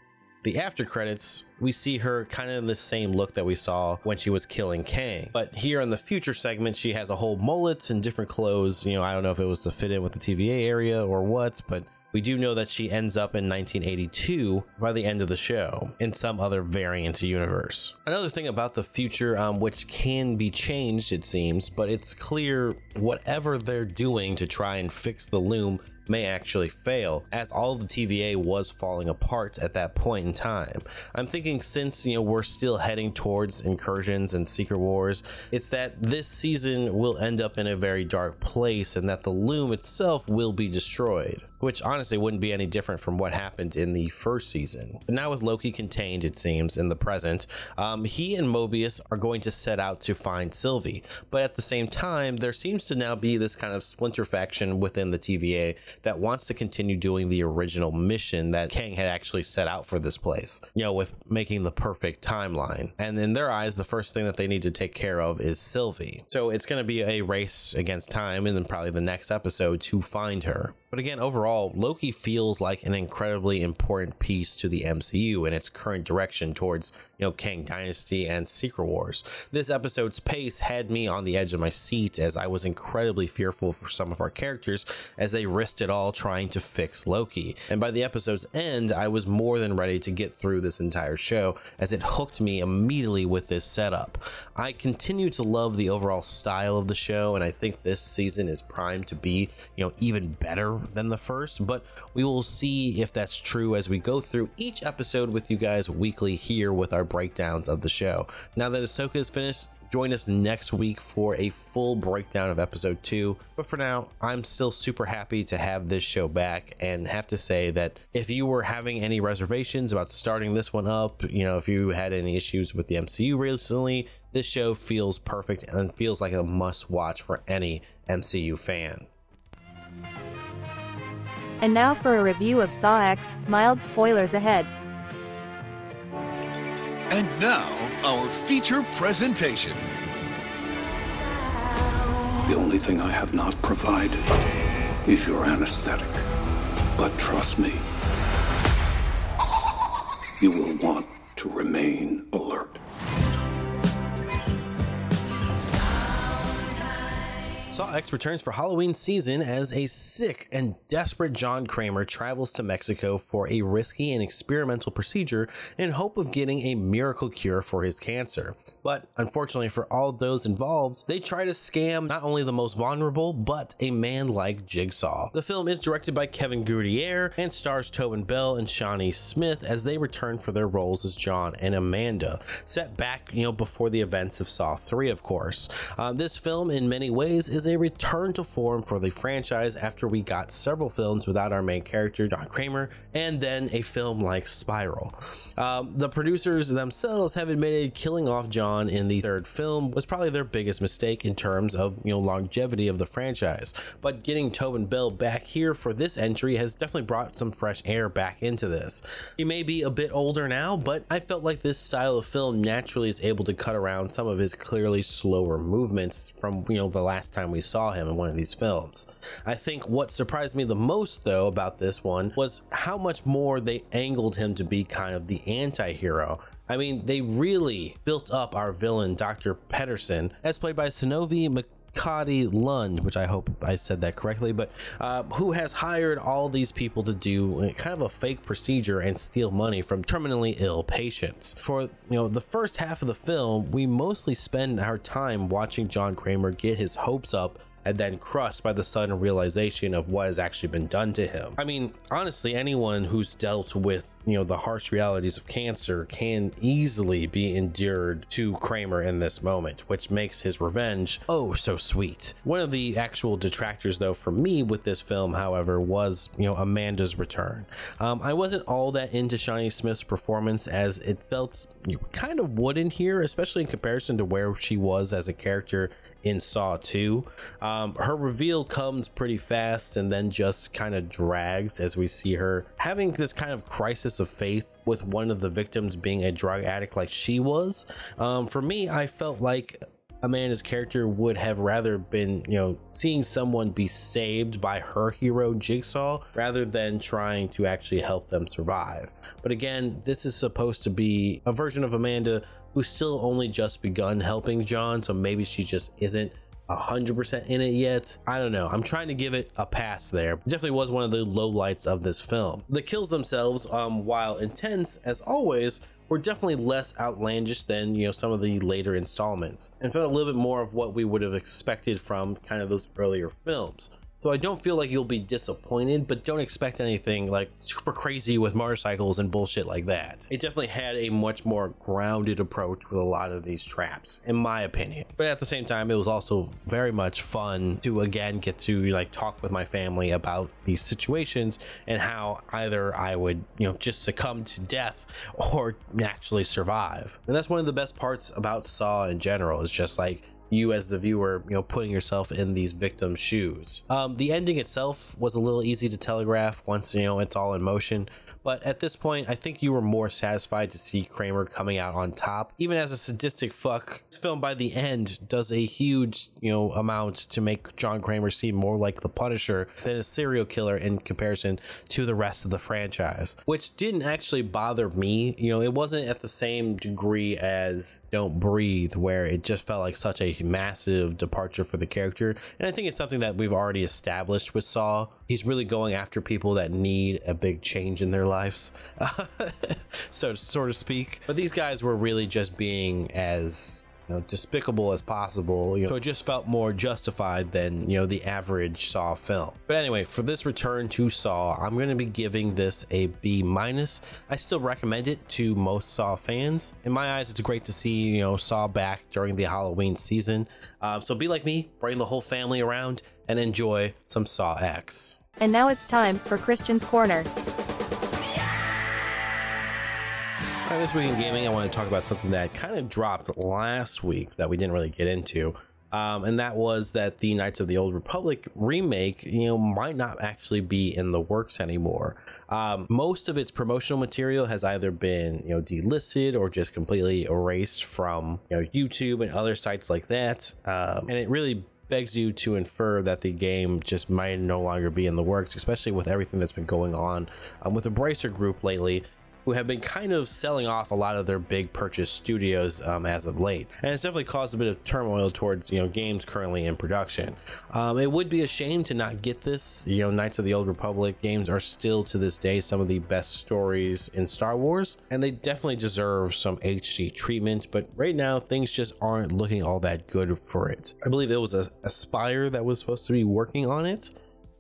[0.44, 4.18] the after credits, we see her kind of the same look that we saw when
[4.18, 5.30] she was killing Kang.
[5.34, 8.86] But here in the future segment, she has a whole mullet and different clothes.
[8.86, 11.06] You know, I don't know if it was to fit in with the TVA area
[11.06, 15.22] or what, but we do know that she ends up in 1982 by the end
[15.22, 17.94] of the show in some other variant universe.
[18.08, 22.76] Another thing about the future, um, which can be changed, it seems, but it's clear
[22.98, 25.80] whatever they're doing to try and fix the loom
[26.10, 30.34] may actually fail, as all of the TVA was falling apart at that point in
[30.34, 30.82] time.
[31.16, 36.02] I'm thinking since, you know, we're still heading towards incursions and secret wars, it's that
[36.02, 40.28] this season will end up in a very dark place and that the loom itself
[40.28, 44.50] will be destroyed which honestly wouldn't be any different from what happened in the first
[44.50, 45.00] season.
[45.06, 47.48] But now with Loki contained, it seems, in the present,
[47.78, 51.04] um, he and Mobius are going to set out to find Sylvie.
[51.32, 54.80] But at the same time, there seems to now be this kind of splinter faction
[54.80, 59.44] within the TVA that wants to continue doing the original mission that Kang had actually
[59.44, 62.92] set out for this place, you know, with making the perfect timeline.
[62.98, 65.60] And in their eyes, the first thing that they need to take care of is
[65.60, 66.24] Sylvie.
[66.28, 69.82] So it's going to be a race against time and then probably the next episode
[69.82, 70.74] to find her.
[70.90, 75.70] But again, overall, Loki feels like an incredibly important piece to the MCU in its
[75.70, 79.24] current direction towards, you know, Kang Dynasty and Secret Wars.
[79.52, 83.28] This episode's pace had me on the edge of my seat as I was incredibly
[83.28, 84.86] fearful for some of our characters
[85.18, 87.58] as they risked it all trying to fix Loki.
[87.70, 91.18] And by the episode's end, I was more than ready to get through this entire
[91.18, 94.18] show as it hooked me immediately with this setup.
[94.56, 98.48] I continue to love the overall style of the show, and I think this season
[98.48, 103.02] is primed to be, you know, even better than the first, but we will see
[103.02, 106.94] if that's true as we go through each episode with you guys weekly here with
[106.94, 108.28] our breakdowns of the show.
[108.56, 113.02] Now that Ahsoka is finished, Join us next week for a full breakdown of episode
[113.02, 113.38] two.
[113.56, 117.38] But for now, I'm still super happy to have this show back and have to
[117.38, 121.58] say that if you were having any reservations about starting this one up, you know,
[121.58, 126.22] if you had any issues with the MCU recently, this show feels perfect and feels
[126.22, 129.08] like a must watch for any MCU fan.
[131.62, 134.68] And now for a review of Saw X, mild spoilers ahead.
[137.12, 137.68] And now,
[138.04, 139.74] our feature presentation.
[142.48, 144.20] The only thing I have not provided
[145.08, 146.08] is your anesthetic.
[146.98, 147.74] But trust me,
[150.40, 151.08] you will want
[151.38, 152.78] to remain alert.
[157.80, 162.62] Saw X returns for Halloween season as a sick and desperate John Kramer travels to
[162.62, 167.84] Mexico for a risky and experimental procedure in hope of getting a miracle cure for
[167.84, 168.58] his cancer.
[168.84, 173.32] But unfortunately for all those involved, they try to scam not only the most vulnerable,
[173.32, 175.30] but a man like Jigsaw.
[175.32, 179.86] The film is directed by Kevin Greutert and stars Tobin Bell and Shawnee Smith as
[179.86, 184.02] they return for their roles as John and Amanda, set back, you know, before the
[184.02, 185.70] events of Saw 3, of course.
[185.98, 190.08] Uh, this film, in many ways, is a return to form for the franchise after
[190.08, 194.48] we got several films without our main character, John Kramer, and then a film like
[194.48, 195.14] Spiral.
[195.58, 200.30] Um, the producers themselves have admitted killing off John in the third film was probably
[200.30, 203.74] their biggest mistake in terms of you know longevity of the franchise.
[204.02, 208.10] But getting Tobin Bell back here for this entry has definitely brought some fresh air
[208.10, 209.02] back into this.
[209.38, 212.62] He may be a bit older now, but I felt like this style of film
[212.62, 216.88] naturally is able to cut around some of his clearly slower movements from you know
[216.88, 219.06] the last time we saw him in one of these films.
[219.46, 223.60] I think what surprised me the most though about this one was how much more
[223.60, 226.40] they angled him to be kind of the anti-hero.
[226.68, 229.56] I mean, they really built up our villain, Dr.
[229.56, 231.66] Pedersen, as played by Synnøve
[231.96, 236.50] Macody Lund, which I hope I said that correctly, but uh, who has hired all
[236.50, 240.84] these people to do kind of a fake procedure and steal money from terminally ill
[240.84, 241.56] patients.
[241.60, 245.88] For you know the first half of the film, we mostly spend our time watching
[245.88, 250.28] John Kramer get his hopes up and then crushed by the sudden realization of what
[250.28, 251.54] has actually been done to him.
[251.58, 256.52] I mean, honestly, anyone who's dealt with you know the harsh realities of cancer can
[256.62, 262.34] easily be endured to Kramer in this moment, which makes his revenge oh so sweet.
[262.44, 266.56] One of the actual detractors, though, for me with this film, however, was you know
[266.56, 267.66] Amanda's return.
[268.00, 271.68] Um, I wasn't all that into Shawnee Smith's performance as it felt
[272.12, 275.90] kind of wooden here, especially in comparison to where she was as a character
[276.24, 277.24] in Saw 2.
[277.62, 282.36] Um, her reveal comes pretty fast and then just kind of drags as we see
[282.36, 286.32] her having this kind of crisis of faith with one of the victims being a
[286.32, 287.86] drug addict like she was.
[288.18, 289.82] Um, for me, I felt like
[290.22, 295.54] Amanda's character would have rather been, you know, seeing someone be saved by her hero
[295.54, 299.14] Jigsaw rather than trying to actually help them survive.
[299.42, 302.44] But again, this is supposed to be a version of Amanda
[302.74, 306.32] who's still only just begun helping John, so maybe she just isn't
[306.70, 308.18] 100% in it yet.
[308.28, 308.68] I don't know.
[308.72, 310.38] I'm trying to give it a pass there.
[310.48, 312.64] Definitely was one of the low lights of this film.
[312.70, 318.12] The kills themselves, um, while intense as always, were definitely less outlandish than you know
[318.12, 321.22] some of the later installments and felt a little bit more of what we would
[321.22, 325.20] have expected from kind of those earlier films so I don't feel like you'll be
[325.20, 330.28] disappointed, but don't expect anything like super crazy with motorcycles and bullshit like that.
[330.30, 334.36] It definitely had a much more grounded approach with a lot of these traps, in
[334.36, 335.06] my opinion.
[335.18, 338.84] But at the same time, it was also very much fun to again get to
[338.88, 343.78] like talk with my family about these situations and how either I would, you know,
[343.78, 345.06] just succumb to death
[345.54, 347.20] or actually survive.
[347.28, 350.74] And that's one of the best parts about Saw in general, is just like you
[350.74, 353.84] as the viewer, you know, putting yourself in these victims' shoes.
[353.90, 357.54] Um, the ending itself was a little easy to telegraph once you know it's all
[357.54, 358.10] in motion,
[358.44, 361.96] but at this point, I think you were more satisfied to see Kramer coming out
[361.96, 362.54] on top.
[362.58, 366.72] Even as a sadistic fuck, this film by the end does a huge, you know,
[366.72, 371.00] amount to make John Kramer seem more like the Punisher than a serial killer in
[371.00, 371.60] comparison
[371.90, 375.36] to the rest of the franchise, which didn't actually bother me.
[375.38, 379.82] You know, it wasn't at the same degree as Don't Breathe, where it just felt
[379.82, 382.36] like such a massive departure for the character.
[382.60, 385.08] And I think it's something that we've already established with Saw.
[385.30, 388.72] He's really going after people that need a big change in their lives,
[390.10, 391.22] so so to speak.
[391.28, 395.78] But these guys were really just being as you know, despicable as possible.
[395.78, 399.52] You know, so it just felt more justified than you know the average Saw film.
[399.68, 403.44] But anyway, for this return to Saw, I'm going to be giving this a B
[403.44, 404.02] minus.
[404.30, 406.74] I still recommend it to most Saw fans.
[406.84, 410.48] In my eyes, it's great to see you know Saw back during the Halloween season.
[410.82, 415.19] Uh, so be like me, bring the whole family around and enjoy some Saw X.
[415.42, 417.24] And now it's time for Christian's Corner.
[420.66, 422.90] All right, this week in gaming, I want to talk about something that kind of
[422.90, 425.56] dropped last week that we didn't really get into.
[425.92, 429.96] Um, and that was that the Knights of the Old Republic remake, you know, might
[429.96, 432.16] not actually be in the works anymore.
[432.50, 437.26] Um, most of its promotional material has either been, you know, delisted or just completely
[437.26, 440.54] erased from, you know, YouTube and other sites like that.
[440.66, 444.90] Um, and it really begs you to infer that the game just might no longer
[444.90, 447.28] be in the works, especially with everything that's been going on
[447.64, 449.04] um, with the Bracer Group lately
[449.50, 453.08] who have been kind of selling off a lot of their big purchase studios um,
[453.08, 453.80] as of late.
[453.82, 457.36] And it's definitely caused a bit of turmoil towards, you know, games currently in production.
[457.72, 459.88] Um, it would be a shame to not get this.
[459.88, 462.88] You know, Knights of the Old Republic games are still to this day some of
[462.88, 467.70] the best stories in Star Wars, and they definitely deserve some HD treatment.
[467.72, 470.94] But right now, things just aren't looking all that good for it.
[471.04, 474.12] I believe it was a Aspyr that was supposed to be working on it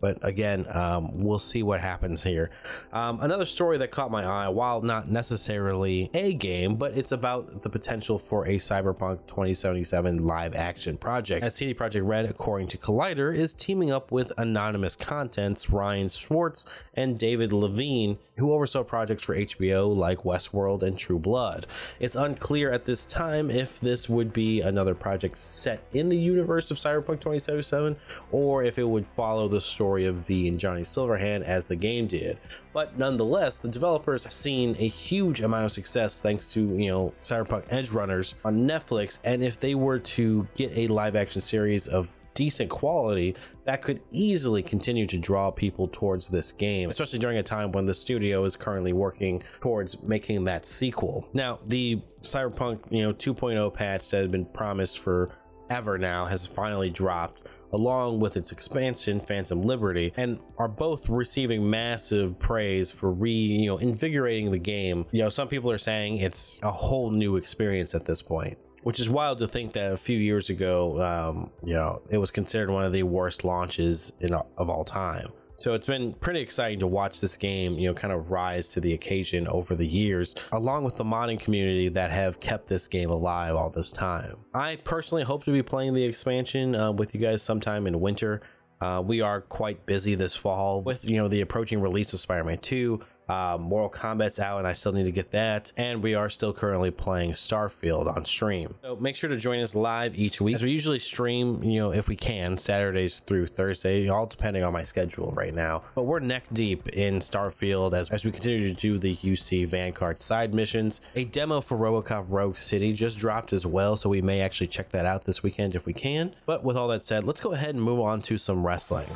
[0.01, 2.49] but again, um, we'll see what happens here.
[2.93, 7.61] Um, another story that caught my eye, while not necessarily a game, but it's about
[7.61, 11.43] the potential for a Cyberpunk 2077 live action project.
[11.43, 16.65] As CD Projekt Red, according to Collider, is teaming up with Anonymous Contents, Ryan Schwartz,
[16.93, 21.65] and David Levine, who oversaw projects for HBO like Westworld and True Blood.
[21.99, 26.71] It's unclear at this time if this would be another project set in the universe
[26.71, 27.95] of Cyberpunk 2077
[28.31, 32.07] or if it would follow the story of V and Johnny Silverhand as the game
[32.07, 32.37] did.
[32.73, 37.13] But nonetheless, the developers have seen a huge amount of success thanks to, you know,
[37.21, 39.19] Cyberpunk Edgerunners on Netflix.
[39.23, 44.01] And if they were to get a live action series of decent quality that could
[44.11, 48.45] easily continue to draw people towards this game, especially during a time when the studio
[48.45, 51.27] is currently working towards making that sequel.
[51.33, 55.29] Now, the Cyberpunk, you know, 2.0 patch that had been promised for
[55.69, 61.69] ever now has finally dropped along with its expansion phantom liberty and are both receiving
[61.69, 66.17] massive praise for re you know invigorating the game you know some people are saying
[66.17, 69.97] it's a whole new experience at this point which is wild to think that a
[69.97, 74.33] few years ago um, you know it was considered one of the worst launches in,
[74.33, 78.13] of all time so it's been pretty exciting to watch this game, you know, kind
[78.13, 82.39] of rise to the occasion over the years, along with the modding community that have
[82.39, 84.37] kept this game alive all this time.
[84.53, 88.41] I personally hope to be playing the expansion uh, with you guys sometime in winter.
[88.79, 92.59] Uh, we are quite busy this fall with you know the approaching release of Spider-Man
[92.59, 95.71] 2, uh, Mortal Kombat's out, and I still need to get that.
[95.77, 98.75] And we are still currently playing Starfield on stream.
[98.81, 100.55] So make sure to join us live each week.
[100.55, 104.73] As we usually stream, you know, if we can, Saturdays through Thursday, all depending on
[104.73, 105.83] my schedule right now.
[105.93, 110.19] But we're neck deep in Starfield as, as we continue to do the UC Vanguard
[110.19, 111.01] side missions.
[111.15, 114.89] A demo for Robocop Rogue City just dropped as well, so we may actually check
[114.89, 116.35] that out this weekend if we can.
[116.45, 119.09] But with all that said, let's go ahead and move on to some wrestling.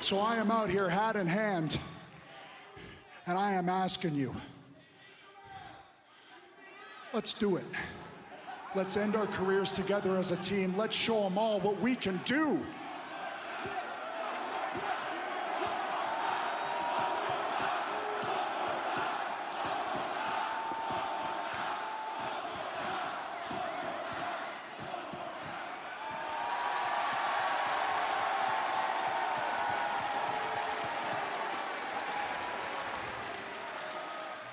[0.00, 1.78] So I am out here hat in hand,
[3.26, 4.34] and I am asking you
[7.12, 7.64] let's do it.
[8.74, 10.76] Let's end our careers together as a team.
[10.76, 12.60] Let's show them all what we can do.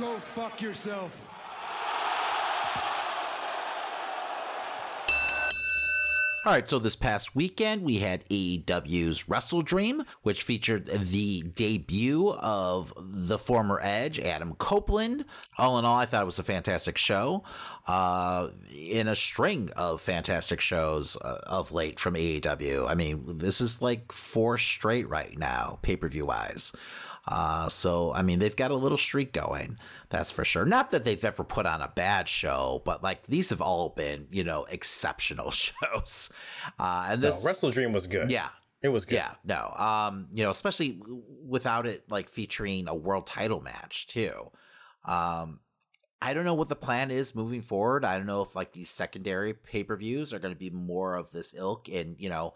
[0.06, 1.32] Go fuck yourself.
[6.46, 12.30] All right, so this past weekend we had AEW's Wrestle Dream, which featured the debut
[12.34, 15.26] of the former Edge, Adam Copeland.
[15.58, 17.42] All in all, I thought it was a fantastic show,
[17.88, 22.88] uh, in a string of fantastic shows uh, of late from AEW.
[22.88, 26.74] I mean, this is like four straight right now, pay per view wise.
[27.28, 29.78] Uh, so, I mean, they've got a little streak going,
[30.10, 30.66] that's for sure.
[30.66, 34.28] Not that they've ever put on a bad show, but like these have all been,
[34.32, 36.30] you know, exceptional shows.
[36.80, 38.30] Uh, and this no, Wrestle Dream was good.
[38.30, 38.50] Yeah.
[38.82, 39.16] It was good.
[39.16, 39.74] Yeah, no.
[39.76, 41.02] Um, you know, especially
[41.44, 44.52] without it like featuring a world title match too.
[45.04, 45.60] Um,
[46.22, 48.06] I don't know what the plan is moving forward.
[48.06, 51.56] I don't know if like these secondary pay-per-views are going to be more of this
[51.58, 52.54] ilk and, you know,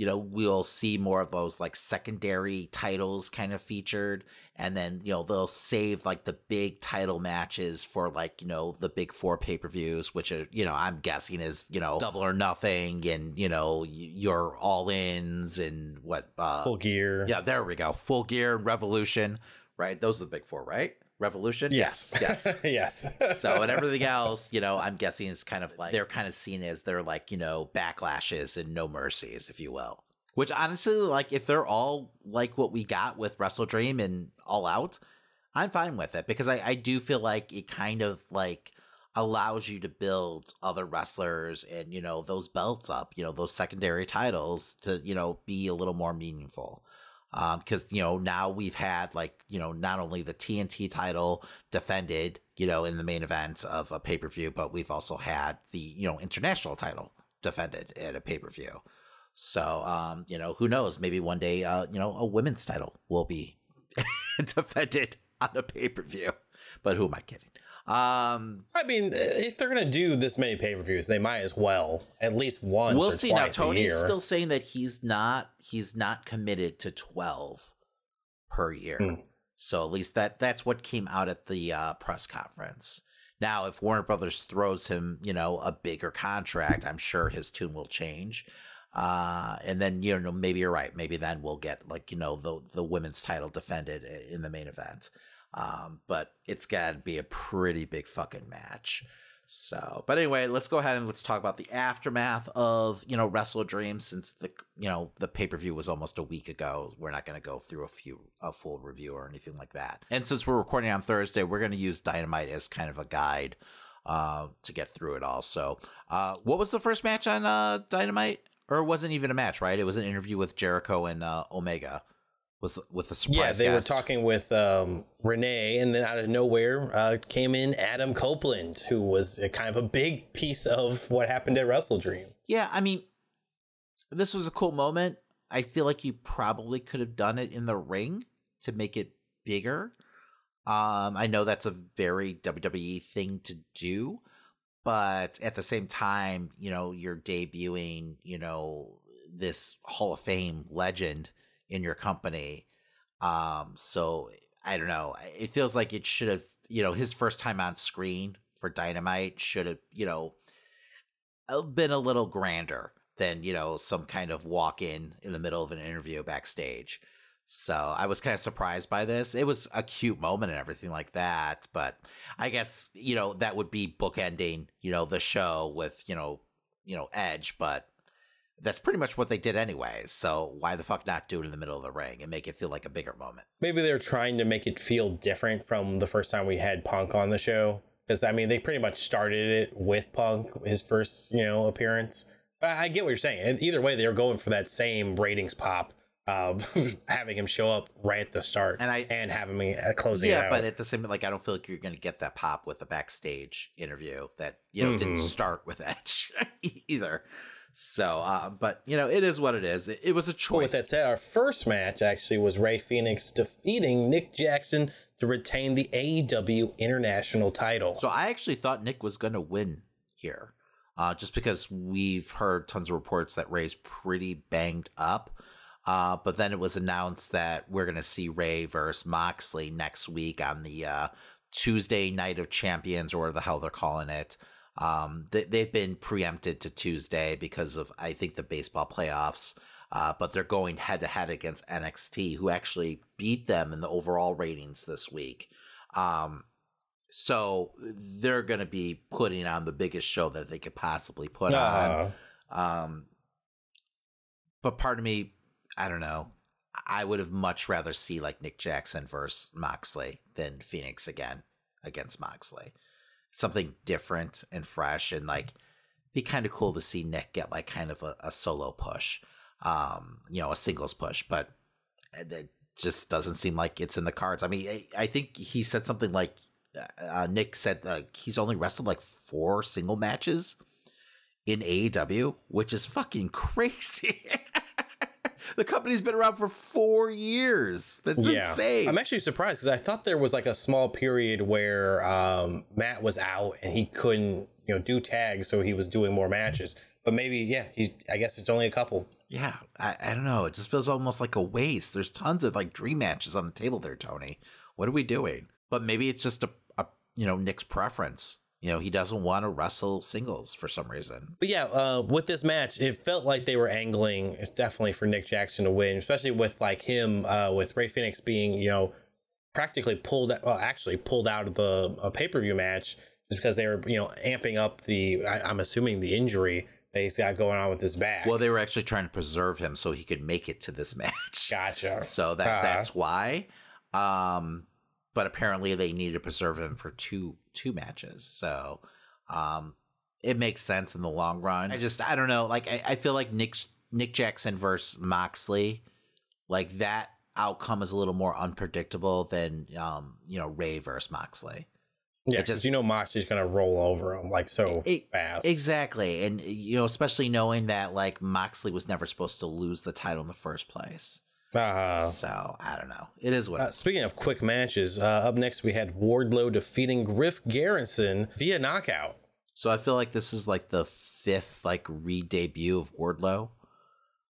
[0.00, 4.24] you know, we'll see more of those like secondary titles kind of featured.
[4.56, 8.74] And then, you know, they'll save like the big title matches for like, you know,
[8.80, 11.98] the big four pay per views, which are, you know, I'm guessing is, you know,
[12.00, 17.26] double or nothing and, you know, your all ins and what, uh, full gear.
[17.28, 17.92] Yeah, there we go.
[17.92, 19.38] Full gear and revolution,
[19.76, 20.00] right?
[20.00, 20.96] Those are the big four, right?
[21.20, 21.70] Revolution?
[21.72, 22.14] Yes.
[22.20, 22.56] Yes.
[22.64, 23.38] yes.
[23.38, 26.34] so, and everything else, you know, I'm guessing is kind of like they're kind of
[26.34, 30.02] seen as they're like, you know, backlashes and no mercies, if you will.
[30.34, 34.66] Which honestly, like, if they're all like what we got with Wrestle Dream and All
[34.66, 34.98] Out,
[35.54, 38.72] I'm fine with it because I, I do feel like it kind of like
[39.16, 43.52] allows you to build other wrestlers and, you know, those belts up, you know, those
[43.52, 46.82] secondary titles to, you know, be a little more meaningful
[47.32, 51.44] because um, you know now we've had like you know not only the TNT title
[51.70, 55.16] defended you know in the main event of a pay per view, but we've also
[55.16, 57.12] had the you know international title
[57.42, 58.80] defended at a pay per view.
[59.32, 60.98] So um, you know who knows?
[60.98, 63.58] Maybe one day uh, you know a women's title will be
[64.44, 66.32] defended on a pay per view.
[66.82, 67.49] But who am I kidding?
[67.90, 71.56] Um, I mean, if they're gonna do this many pay per views, they might as
[71.56, 72.96] well at least once.
[72.96, 73.32] We'll see.
[73.32, 77.72] Now Tony's still saying that he's not he's not committed to twelve
[78.48, 78.98] per year.
[78.98, 79.14] Hmm.
[79.56, 83.02] So at least that that's what came out at the uh, press conference.
[83.40, 87.72] Now, if Warner Brothers throws him, you know, a bigger contract, I'm sure his tune
[87.72, 88.46] will change.
[88.92, 90.94] Uh, and then you know maybe you're right.
[90.94, 94.68] Maybe then we'll get like you know the the women's title defended in the main
[94.68, 95.10] event.
[95.54, 99.04] Um, but it's got to be a pretty big fucking match.
[99.52, 103.26] So, but anyway, let's go ahead and let's talk about the aftermath of you know
[103.26, 104.48] Wrestle Dream since the
[104.78, 106.94] you know the pay per view was almost a week ago.
[106.96, 110.04] We're not going to go through a few a full review or anything like that.
[110.08, 113.04] And since we're recording on Thursday, we're going to use Dynamite as kind of a
[113.04, 113.56] guide
[114.06, 115.42] uh, to get through it all.
[115.42, 118.38] So, uh, what was the first match on uh, Dynamite?
[118.68, 119.80] Or it wasn't even a match, right?
[119.80, 122.04] It was an interview with Jericho and uh, Omega
[122.60, 123.36] with with a surprise.
[123.36, 123.88] Yeah, they guest.
[123.88, 128.80] were talking with um, Renee, and then out of nowhere uh, came in Adam Copeland,
[128.88, 132.26] who was a, kind of a big piece of what happened at Wrestle Dream.
[132.46, 133.02] Yeah, I mean,
[134.10, 135.16] this was a cool moment.
[135.50, 138.24] I feel like you probably could have done it in the ring
[138.62, 139.12] to make it
[139.44, 139.92] bigger.
[140.66, 144.20] Um, I know that's a very WWE thing to do,
[144.84, 149.00] but at the same time, you know, you're debuting, you know,
[149.32, 151.30] this Hall of Fame legend
[151.70, 152.66] in your company.
[153.20, 154.30] Um, so
[154.64, 155.14] I don't know.
[155.38, 159.40] It feels like it should have, you know, his first time on screen for Dynamite
[159.40, 160.34] should have, you know,
[161.74, 165.62] been a little grander than, you know, some kind of walk in in the middle
[165.62, 167.00] of an interview backstage.
[167.52, 169.34] So I was kind of surprised by this.
[169.34, 171.98] It was a cute moment and everything like that, but
[172.38, 176.40] I guess, you know, that would be bookending, you know, the show with, you know,
[176.84, 177.88] you know, Edge, but
[178.62, 180.12] that's pretty much what they did anyways.
[180.12, 182.46] So why the fuck not do it in the middle of the ring and make
[182.46, 183.46] it feel like a bigger moment?
[183.60, 187.14] Maybe they're trying to make it feel different from the first time we had Punk
[187.14, 187.82] on the show.
[188.06, 192.26] Because I mean, they pretty much started it with Punk, his first you know appearance.
[192.60, 193.58] But I get what you're saying.
[193.60, 195.94] Either way, they're going for that same ratings pop.
[196.28, 196.60] Um,
[197.08, 200.30] having him show up right at the start and I and having me uh, closing
[200.30, 202.36] yeah, but at the same like I don't feel like you're going to get that
[202.36, 204.98] pop with a backstage interview that you know mm-hmm.
[204.98, 206.30] didn't start with Edge
[206.86, 207.24] either.
[207.72, 209.88] So, uh, but you know, it is what it is.
[209.88, 210.62] It, it was a choice.
[210.64, 214.90] With that said, our first match actually was Rey Fénix defeating Nick Jackson
[215.20, 217.98] to retain the AEW International title.
[218.00, 219.82] So I actually thought Nick was going to win
[220.14, 220.54] here,
[220.96, 225.30] uh, just because we've heard tons of reports that Rey's pretty banged up.
[225.86, 230.08] Uh, but then it was announced that we're going to see Rey versus Moxley next
[230.08, 231.08] week on the uh,
[231.52, 234.36] Tuesday Night of Champions, or the hell they're calling it.
[234.80, 239.54] Um, they, they've been preempted to Tuesday because of, I think, the baseball playoffs.
[239.92, 243.88] Uh, but they're going head to head against NXT, who actually beat them in the
[243.88, 245.50] overall ratings this week.
[245.96, 246.44] Um,
[247.10, 251.52] so they're going to be putting on the biggest show that they could possibly put
[251.52, 252.12] uh.
[252.52, 252.84] on.
[252.84, 253.06] Um,
[254.62, 255.32] but part of me,
[255.76, 256.28] I don't know.
[256.86, 261.42] I would have much rather see like Nick Jackson versus Moxley than Fénix again
[261.82, 262.72] against Moxley
[263.30, 265.52] something different and fresh and like
[266.12, 269.20] be kind of cool to see Nick get like kind of a, a solo push,
[269.64, 271.50] um, you know, a singles push, but
[272.12, 274.42] it just doesn't seem like it's in the cards.
[274.42, 276.34] I mean, I, I think he said something like
[276.76, 280.56] uh, uh Nick said uh, he's only wrestled like four single matches
[281.46, 284.22] in AEW, which is fucking crazy.
[285.56, 288.00] The company's been around for four years.
[288.04, 288.48] That's yeah.
[288.48, 288.88] insane.
[288.88, 293.02] I'm actually surprised because I thought there was like a small period where um, Matt
[293.02, 296.76] was out and he couldn't, you know, do tags, so he was doing more matches.
[297.04, 297.94] But maybe, yeah, he.
[298.12, 299.08] I guess it's only a couple.
[299.28, 300.44] yeah, I, I don't know.
[300.44, 301.94] It just feels almost like a waste.
[301.94, 304.38] There's tons of like dream matches on the table there, Tony.
[304.76, 305.46] What are we doing?
[305.70, 306.86] But maybe it's just a, a
[307.16, 308.38] you know Nick's preference.
[308.60, 311.36] You know, he doesn't want to wrestle singles for some reason.
[311.38, 315.26] But yeah, uh, with this match, it felt like they were angling definitely for Nick
[315.26, 318.92] Jackson to win, especially with like him, uh, with Rey Fénix being, you know,
[319.54, 322.96] practically pulled, well, actually pulled out of the uh, pay per view match
[323.30, 327.00] just because they were, you know, amping up the, I, I'm assuming the injury that
[327.02, 328.26] he's got going on with his back.
[328.26, 330.94] Well, they were actually trying to preserve him so he could make it to this
[330.96, 331.48] match.
[331.50, 332.04] Gotcha.
[332.04, 332.62] So that Uh-huh.
[332.62, 333.46] that's why.
[333.94, 334.64] Um,
[335.14, 338.24] but apparently they needed to preserve him for two two matches.
[338.24, 338.80] So,
[339.28, 339.74] um,
[340.22, 341.72] it makes sense in the long run.
[341.72, 342.46] I just I don't know.
[342.46, 343.54] Like I, I feel like Nick
[343.92, 345.82] Nick Jackson versus Moxley,
[346.48, 351.66] like that outcome is a little more unpredictable than um you know Rey versus Moxley.
[352.26, 355.46] yeah, because you know Moxley's gonna roll over him like so It- fast.
[355.46, 356.24] Exactly.
[356.24, 360.20] And you know, especially knowing that like Moxley was never supposed to lose the title
[360.22, 361.20] in the first place.
[361.54, 363.08] Uh, So I don't know.
[363.18, 367.04] It is what uh, speaking of quick matches, uh, up next we had Wardlow defeating
[367.04, 369.16] Griff Garrison via knockout.
[369.54, 373.48] So I feel like this is like the fifth like re-debut of Wardlow.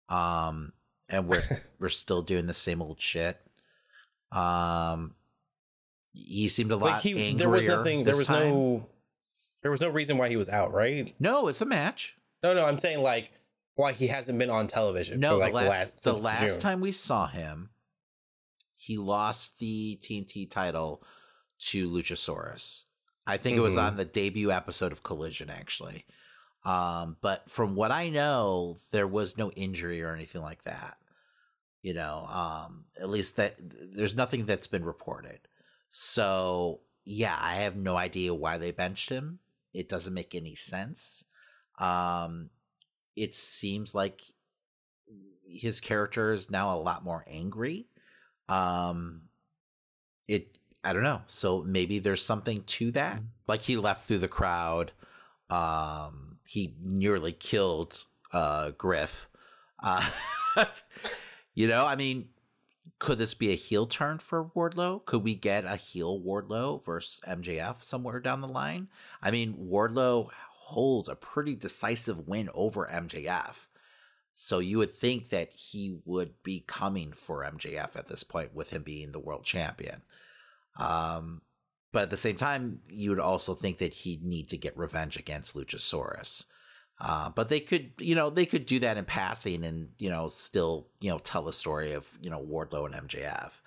[0.10, 0.74] Um
[1.10, 1.44] and we're
[1.80, 3.40] we're still doing the same old shit.
[4.32, 5.16] Um
[6.14, 7.38] he seemed a lot Like he, angrier.
[7.38, 8.04] there was nothing.
[8.04, 8.50] There was time.
[8.50, 8.90] no.
[9.62, 11.14] There was no reason why he was out, right?
[11.20, 12.16] No, it's a match.
[12.42, 12.66] No, no.
[12.66, 13.32] I'm saying like
[13.78, 15.20] why he hasn't been on television.
[15.20, 17.70] No, for, like the last the since last time we saw him,
[18.76, 21.04] he lost the TNT title
[21.60, 22.84] to Luchasaurus.
[23.26, 23.84] I think it was Mhm.
[23.88, 26.06] on the debut episode of Collision, actually.
[26.64, 30.98] Um, but from what I know, there was no injury or anything like that.
[31.82, 35.48] You know, um, at least that there's nothing that's been reported.
[35.90, 39.40] So yeah, I have no idea why they benched him.
[39.74, 41.24] It doesn't make any sense.
[41.80, 42.50] Um,
[43.18, 44.22] it seems like
[45.46, 47.88] his character is now a lot more angry.
[48.48, 49.24] Um,
[50.28, 51.24] it I don't know.
[51.26, 53.22] So maybe there's something to that.
[53.48, 54.94] Like he left through the crowd.
[55.50, 59.28] Um, he nearly killed uh Griff.
[59.84, 60.08] Uh,
[61.56, 62.30] you know, I mean,
[63.00, 65.06] could this be a heel turn for Wardlow?
[65.06, 68.88] Could we get a heel Wardlow versus MJF somewhere down the line?
[69.22, 70.30] I mean, Wardlow
[70.68, 73.68] holds a pretty decisive win over MJF.
[74.34, 78.72] So you would think that he would be coming for MJF at this point with
[78.72, 80.02] him being the world champion.
[80.78, 81.42] Um,
[81.94, 85.16] but at the same time, you would also think that he'd need to get revenge
[85.16, 86.44] against Luchasaurus.
[87.00, 90.28] Uh, but they could, you know, they could do that in passing and, you know,
[90.28, 93.62] still, you know, tell the story of, you know, Wardlow and MJF.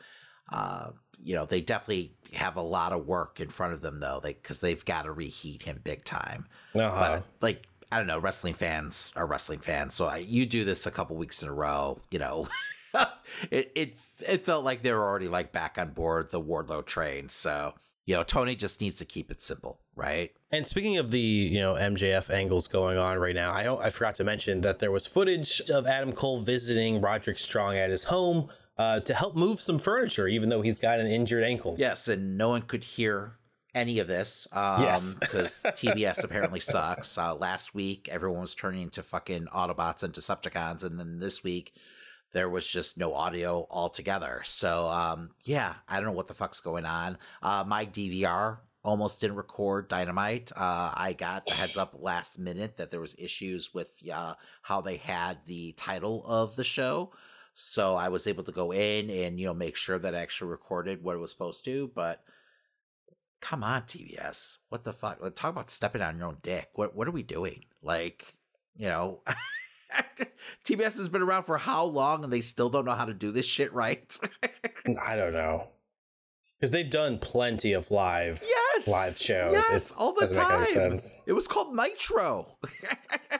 [0.53, 0.91] Uh,
[1.23, 4.33] you know, they definitely have a lot of work in front of them though, they
[4.33, 6.47] because they've got to reheat him big time.
[6.75, 7.21] Uh-huh.
[7.21, 9.95] But like, I don't know, wrestling fans are wrestling fans.
[9.95, 12.49] So I, you do this a couple weeks in a row, you know.
[13.51, 17.29] it it it felt like they were already like back on board the Wardlow train.
[17.29, 17.75] So
[18.07, 20.33] you know, Tony just needs to keep it simple, right?
[20.51, 24.17] And speaking of the you know MJF angles going on right now, I I forgot
[24.17, 28.49] to mention that there was footage of Adam Cole visiting Roderick Strong at his home
[28.81, 31.77] uh, to help move some furniture, even though he's got an injured ankle.
[31.79, 33.37] Yes, and no one could hear
[33.75, 34.49] any of this.
[34.53, 35.15] Um, Yes.
[35.21, 37.19] because TBS apparently sucks.
[37.19, 41.75] Uh, last week, everyone was turning into fucking Autobots and Decepticons, and then this week,
[42.33, 44.41] there was just no audio altogether.
[44.45, 47.19] So, um, yeah, I don't know what the fuck's going on.
[47.43, 50.53] Uh, my DVR almost didn't record Dynamite.
[50.57, 54.81] Uh, I got the heads up last minute that there was issues with uh, how
[54.81, 57.13] they had the title of the show.
[57.53, 60.51] So I was able to go in and you know make sure that I actually
[60.51, 62.23] recorded what it was supposed to, but
[63.41, 64.59] come on, TBS.
[64.69, 65.21] What the fuck?
[65.21, 66.71] Like, talk about stepping on your own dick.
[66.75, 67.65] What what are we doing?
[67.83, 68.37] Like,
[68.77, 69.23] you know,
[70.65, 73.33] TBS has been around for how long and they still don't know how to do
[73.33, 74.17] this shit right?
[75.03, 75.69] I don't know
[76.61, 78.87] because they've done plenty of live yes.
[78.87, 79.53] live shows.
[79.53, 80.65] Yes, It's- all the time.
[80.67, 81.17] sense.
[81.27, 82.57] It was called Nitro.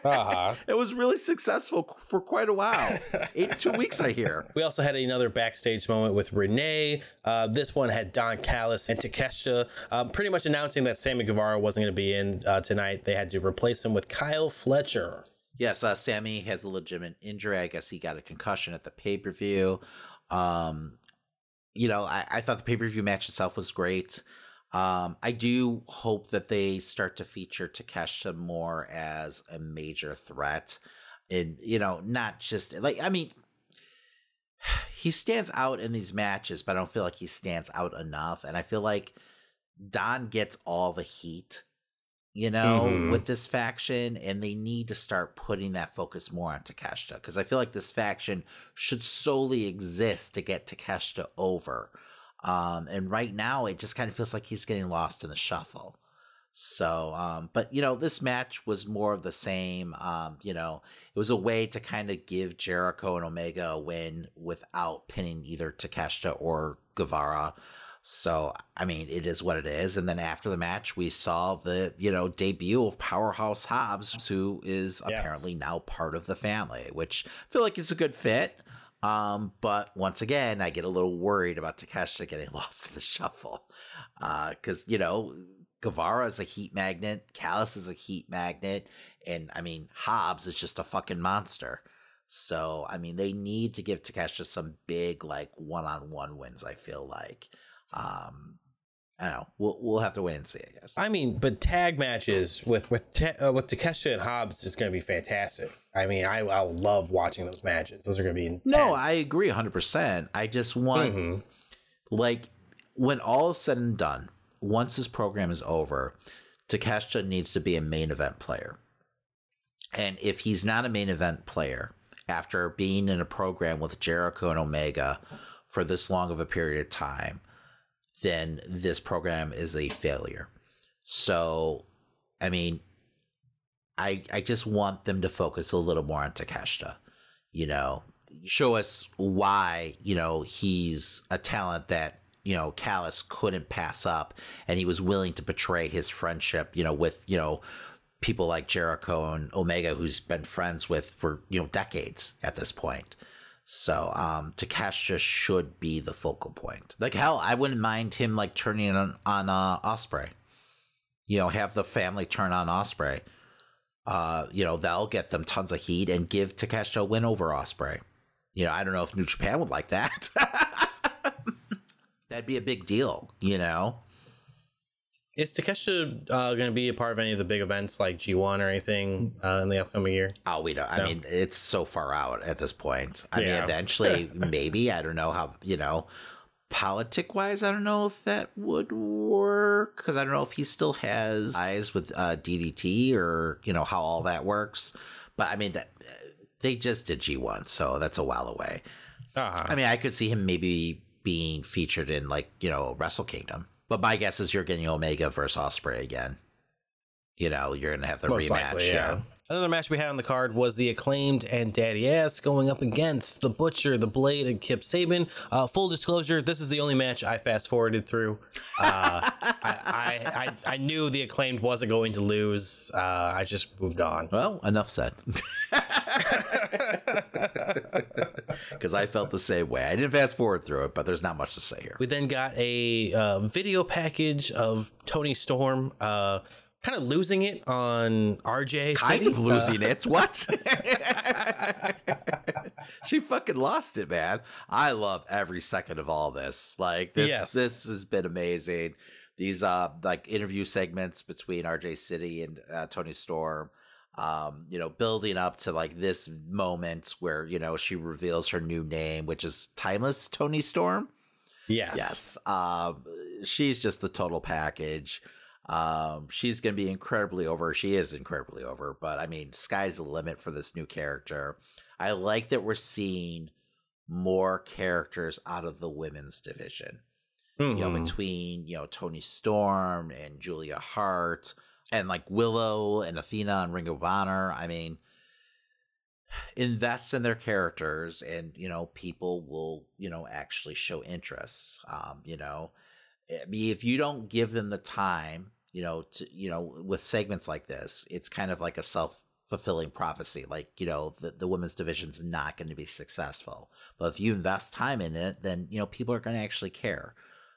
[0.03, 0.55] Uh-huh.
[0.67, 2.99] it was really successful for quite a while.
[3.35, 4.47] Eight two weeks, I hear.
[4.55, 7.03] We also had another backstage moment with Renee.
[7.23, 11.59] Uh, this one had Don Callis and Takeshita um, pretty much announcing that Sammy Guevara
[11.59, 13.05] wasn't going to be in uh, tonight.
[13.05, 15.25] They had to replace him with Kyle Fletcher.
[15.59, 17.59] Yes, uh, Sammy has a legitimate injury.
[17.59, 19.81] I guess he got a concussion at the pay per view.
[20.31, 20.95] Um,
[21.81, 24.23] you know, I, I thought the pay per view match itself was great.
[24.75, 30.79] Um, I do hope that they start to feature Takeshita more as a major threat,
[31.31, 33.31] and you know, not just like I mean,
[34.95, 38.45] he stands out in these matches, but I don't feel like he stands out enough.
[38.45, 39.15] And I feel like
[39.89, 41.63] Don gets all the heat
[42.33, 43.11] you know, Mhm.
[43.11, 47.37] with this faction, and they need to start putting that focus more on Takeshita because
[47.37, 48.45] I feel like this faction
[48.75, 51.91] should solely exist to get Takeshita over.
[52.43, 55.37] Um, and right now, it just kind of feels like he's getting lost in the
[55.37, 55.97] shuffle.
[56.53, 59.95] So, um, but you know, this match was more of the same.
[59.95, 60.83] Um, you know,
[61.15, 65.45] it was a way to kind of give Jericho and Omega a win without pinning
[65.45, 67.55] either Takeshita or Guevara.
[68.03, 69.97] So, I mean, it is what it is.
[69.97, 74.63] And then after the match, we saw the, you know, debut of Powerhouse Hobbs, who
[74.65, 75.19] is Yes.
[75.19, 78.59] apparently now part of the family, which I feel like is a good fit.
[79.03, 83.01] Um, but once again, I get a little worried about Takeshita getting lost in the
[83.03, 83.69] shuffle.
[84.21, 85.35] Uh, cause, you know,
[85.83, 88.87] Guevara is a heat magnet, Callis is a heat magnet,
[89.27, 91.83] and I mean, Hobbs is just a fucking monster.
[92.27, 96.63] So, I mean, they need to give Takeshita some big, like, one on one wins,
[96.65, 97.49] I feel like.
[97.93, 98.59] Um,
[99.19, 99.47] I don't know.
[99.59, 100.95] We'll, we'll have to wait and see, I guess.
[100.97, 104.91] I mean, but tag matches with with Ta- uh, with Takeshita and Hobbs is going
[104.91, 105.71] to be fantastic.
[105.95, 108.03] I mean, I I love watching those matches.
[108.05, 108.63] Those are going to be intense.
[108.65, 110.29] No, I agree 100%.
[110.35, 111.43] I just want, Mhm.
[112.11, 112.49] like,
[112.95, 114.31] when all is said and done,
[114.63, 116.15] once this program is over,
[116.69, 118.79] Takeshita needs to be a main event player.
[119.93, 121.93] And if he's not a main event player,
[122.29, 125.21] after being in a program with Jericho and Omega
[125.67, 127.41] for this long of a period of time,
[128.23, 130.49] then this program is a failure.
[131.03, 131.87] So,
[132.41, 132.81] I mean,
[133.99, 136.97] I I just want them to focus a little more on Takeshita.
[137.53, 138.03] You know,
[138.45, 144.35] show us why you know he's a talent that you know Callis couldn't pass up,
[144.67, 146.77] and he was willing to betray his friendship.
[146.77, 147.61] You know, with you know
[148.21, 152.73] people like Jericho and Omega, who's been friends with for you know decades at this
[152.73, 153.17] point.
[153.73, 156.97] So um Takeshita should be the focal point.
[156.99, 160.31] Like hell, I wouldn't mind him like turning on on uh, Osprey.
[161.29, 163.21] You know, have the family turn on Osprey.
[164.05, 167.55] Uh, you know, that'll get them tons of heat and give Takeshita a win over
[167.55, 168.01] Osprey.
[168.55, 170.31] You know, I don't know if New Japan would like that.
[172.29, 174.01] That'd be a big deal, you know.
[175.37, 178.19] Is Takeshita uh, going to be a part of any of the big events like
[178.19, 180.35] G1 or anything uh, in the upcoming year?
[180.47, 180.91] Oh, we don't.
[180.91, 181.05] I No.
[181.05, 183.25] mean, it's so far out at this point.
[183.33, 183.47] I Yeah.
[183.55, 184.91] mean, eventually, maybe.
[184.91, 186.09] I don't know how, you know,
[186.69, 190.65] politic wise, I don't know if that would work because I don't know if he
[190.65, 194.97] still has eyes with uh, DDT or, you know, how all that works.
[195.37, 195.93] But I mean, that
[196.59, 198.83] they just did G1, so that's a while away.
[199.37, 199.65] Uh-huh.
[199.69, 203.69] I mean, I could see him maybe being featured in, like, you know, Wrestle Kingdom.
[203.91, 206.39] But my guess is you're getting Omega versus Osprey again.
[207.37, 208.51] You know, you're going to have the Most rematch.
[208.51, 209.21] likely, yeah.
[209.51, 212.83] Another match we had on the card was the acclaimed and Daddy Ass going up
[212.83, 215.29] against the Butcher, the Blade, and Kip Sabian.
[215.51, 218.39] Uh, full disclosure: this is the only match I fast forwarded through.
[218.79, 222.93] Uh, I, I, I I knew the acclaimed wasn't going to lose.
[222.95, 224.29] Uh, I just moved on.
[224.31, 225.15] Well, enough said.
[228.71, 229.85] Because I felt the same way.
[229.85, 231.97] I didn't fast forward through it, but there's not much to say here.
[231.99, 235.93] We then got a uh, video package of Toni Storm.
[236.83, 238.97] Kind of losing it on RJ.
[238.97, 239.27] Kind City.
[239.31, 240.07] of losing Uh, it.
[240.07, 240.47] What?
[243.07, 244.41] she fucking lost it, man.
[244.69, 246.77] I love every second of all this.
[246.79, 247.53] Like this, Yes.
[247.53, 248.95] this has been amazing.
[249.37, 253.71] These uh like interview segments between RJ City and uh, Toni Storm.
[254.19, 258.61] Um, you know, building up to like this moment where you know she reveals her
[258.61, 261.09] new name, which is Timeless Toni Storm.
[261.69, 261.95] Yes.
[261.97, 262.39] Yes.
[262.47, 263.05] Um,
[263.45, 265.23] she's just the total package.
[265.71, 267.73] Um, she's going to be incredibly over.
[267.73, 271.59] She is incredibly over, but I mean, sky's the limit for this new character.
[272.01, 273.51] I like that we're seeing
[274.09, 277.01] more characters out of the women's division.
[277.59, 278.05] You know, Mhm.
[278.05, 281.55] between, you know, Toni Storm and Julia Hart
[281.93, 284.51] and like Willow and Athena and Ring of Honor.
[284.53, 284.99] I mean,
[286.57, 292.21] invest in their characters and you know people will you know actually show interest um
[292.25, 292.71] you know
[293.31, 297.01] i mean if you don't give them the time you know to you know with
[297.01, 301.33] segments like this it's kind of like a self fulfilling prophecy like you know the,
[301.33, 303.69] the women's division's not going to be successful.
[303.99, 306.71] But if you invest time in it then you know people are going to actually
[306.71, 307.15] care.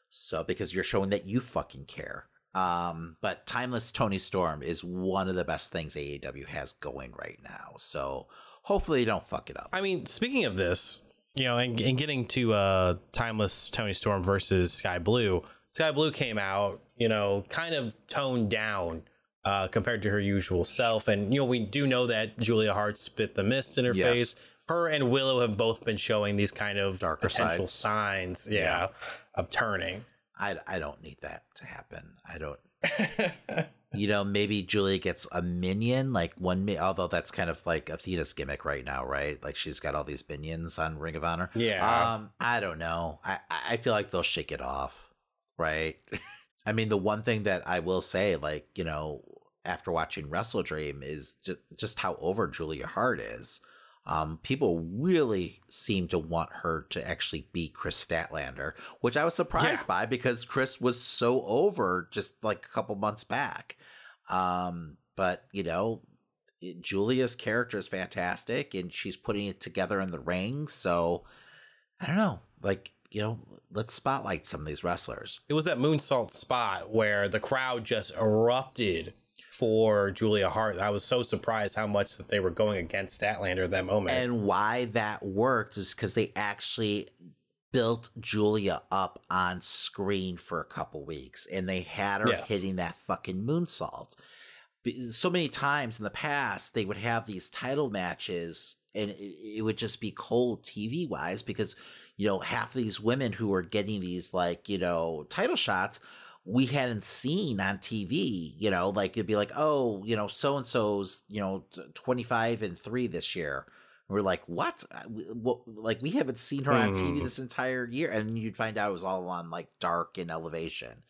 [0.10, 2.28] So because you're showing that you fucking care.
[2.56, 7.40] Um but timeless toni storm is one of the best things aew has going right
[7.44, 7.74] now.
[7.78, 8.28] So
[8.64, 9.70] hopefully you don't fuck it up.
[9.72, 11.04] I mean, speaking of this,
[11.36, 15.44] you know, and, and getting to uh, Timeless Toni Storm versus Skye Blue,
[15.74, 19.04] Skye Blue came out, you know, kind of toned down
[19.46, 21.08] uh, compared to her usual self.
[21.08, 24.14] And, you know, we do know that Julia Hart spit the mist in her Yes.
[24.16, 24.36] face.
[24.70, 28.44] Her and Willow have both been showing these kind of Darker potential sides.
[28.44, 28.88] signs, yeah,
[29.36, 30.06] of turning.
[30.40, 32.14] I, I don't need that to happen.
[32.28, 32.60] I don't
[33.94, 36.66] you know, maybe Julia gets a minion, like one.
[36.66, 39.42] Mi- although that's kind of like Athena's gimmick right now, right?
[39.44, 41.50] Like she's got all these minions on Ring of Honor.
[41.56, 42.14] Yeah.
[42.14, 43.20] Um, I don't know.
[43.24, 45.13] I I feel like they'll shake it off,
[45.58, 45.98] right?
[46.66, 49.24] I mean, the one thing that I will say, like you know,
[49.66, 53.62] after watching Wrestle Dream, is just just how over Julia Hart is.
[54.06, 59.34] Um, people really seem to want her to actually beat Kris Statlander, which I was
[59.34, 59.88] surprised Yeah.
[59.88, 63.78] by because Kris was so over just like a couple months back.
[64.30, 66.02] Um, but you know,
[66.82, 70.68] Julia's character is fantastic and she's putting it together in the ring.
[70.68, 71.24] So
[72.02, 73.40] I don't know, like, you know,
[73.72, 75.40] let's spotlight some of these wrestlers.
[75.48, 79.14] It was that moonsault spot where the crowd just erupted
[79.50, 80.80] for Julia Hart.
[80.80, 84.18] I was so surprised how much that they were going against Statlander at that moment.
[84.18, 87.10] And why that worked is because they actually
[87.72, 92.48] built Julia up on screen for a couple weeks and they had her Yes.
[92.48, 94.16] hitting that fucking moonsault.
[95.12, 99.62] So many times in the past, they would have these title matches and it, it
[99.62, 101.76] would just be cold TV wise because,
[102.24, 106.00] you know, half of these women who were getting these, like, you know, title shots
[106.46, 110.58] we hadn't seen on TV, you know, like it'd be like, oh, you know, so
[110.58, 111.64] and so's, you know,
[111.94, 113.66] 25 and 3 this year.
[114.08, 114.84] And we're like, what?
[114.92, 115.60] Uh, what?
[115.68, 117.24] Like, we haven't seen her on TV Hmm.
[117.24, 118.12] this entire year.
[118.12, 121.04] And you'd find out it was all on like dark and elevation.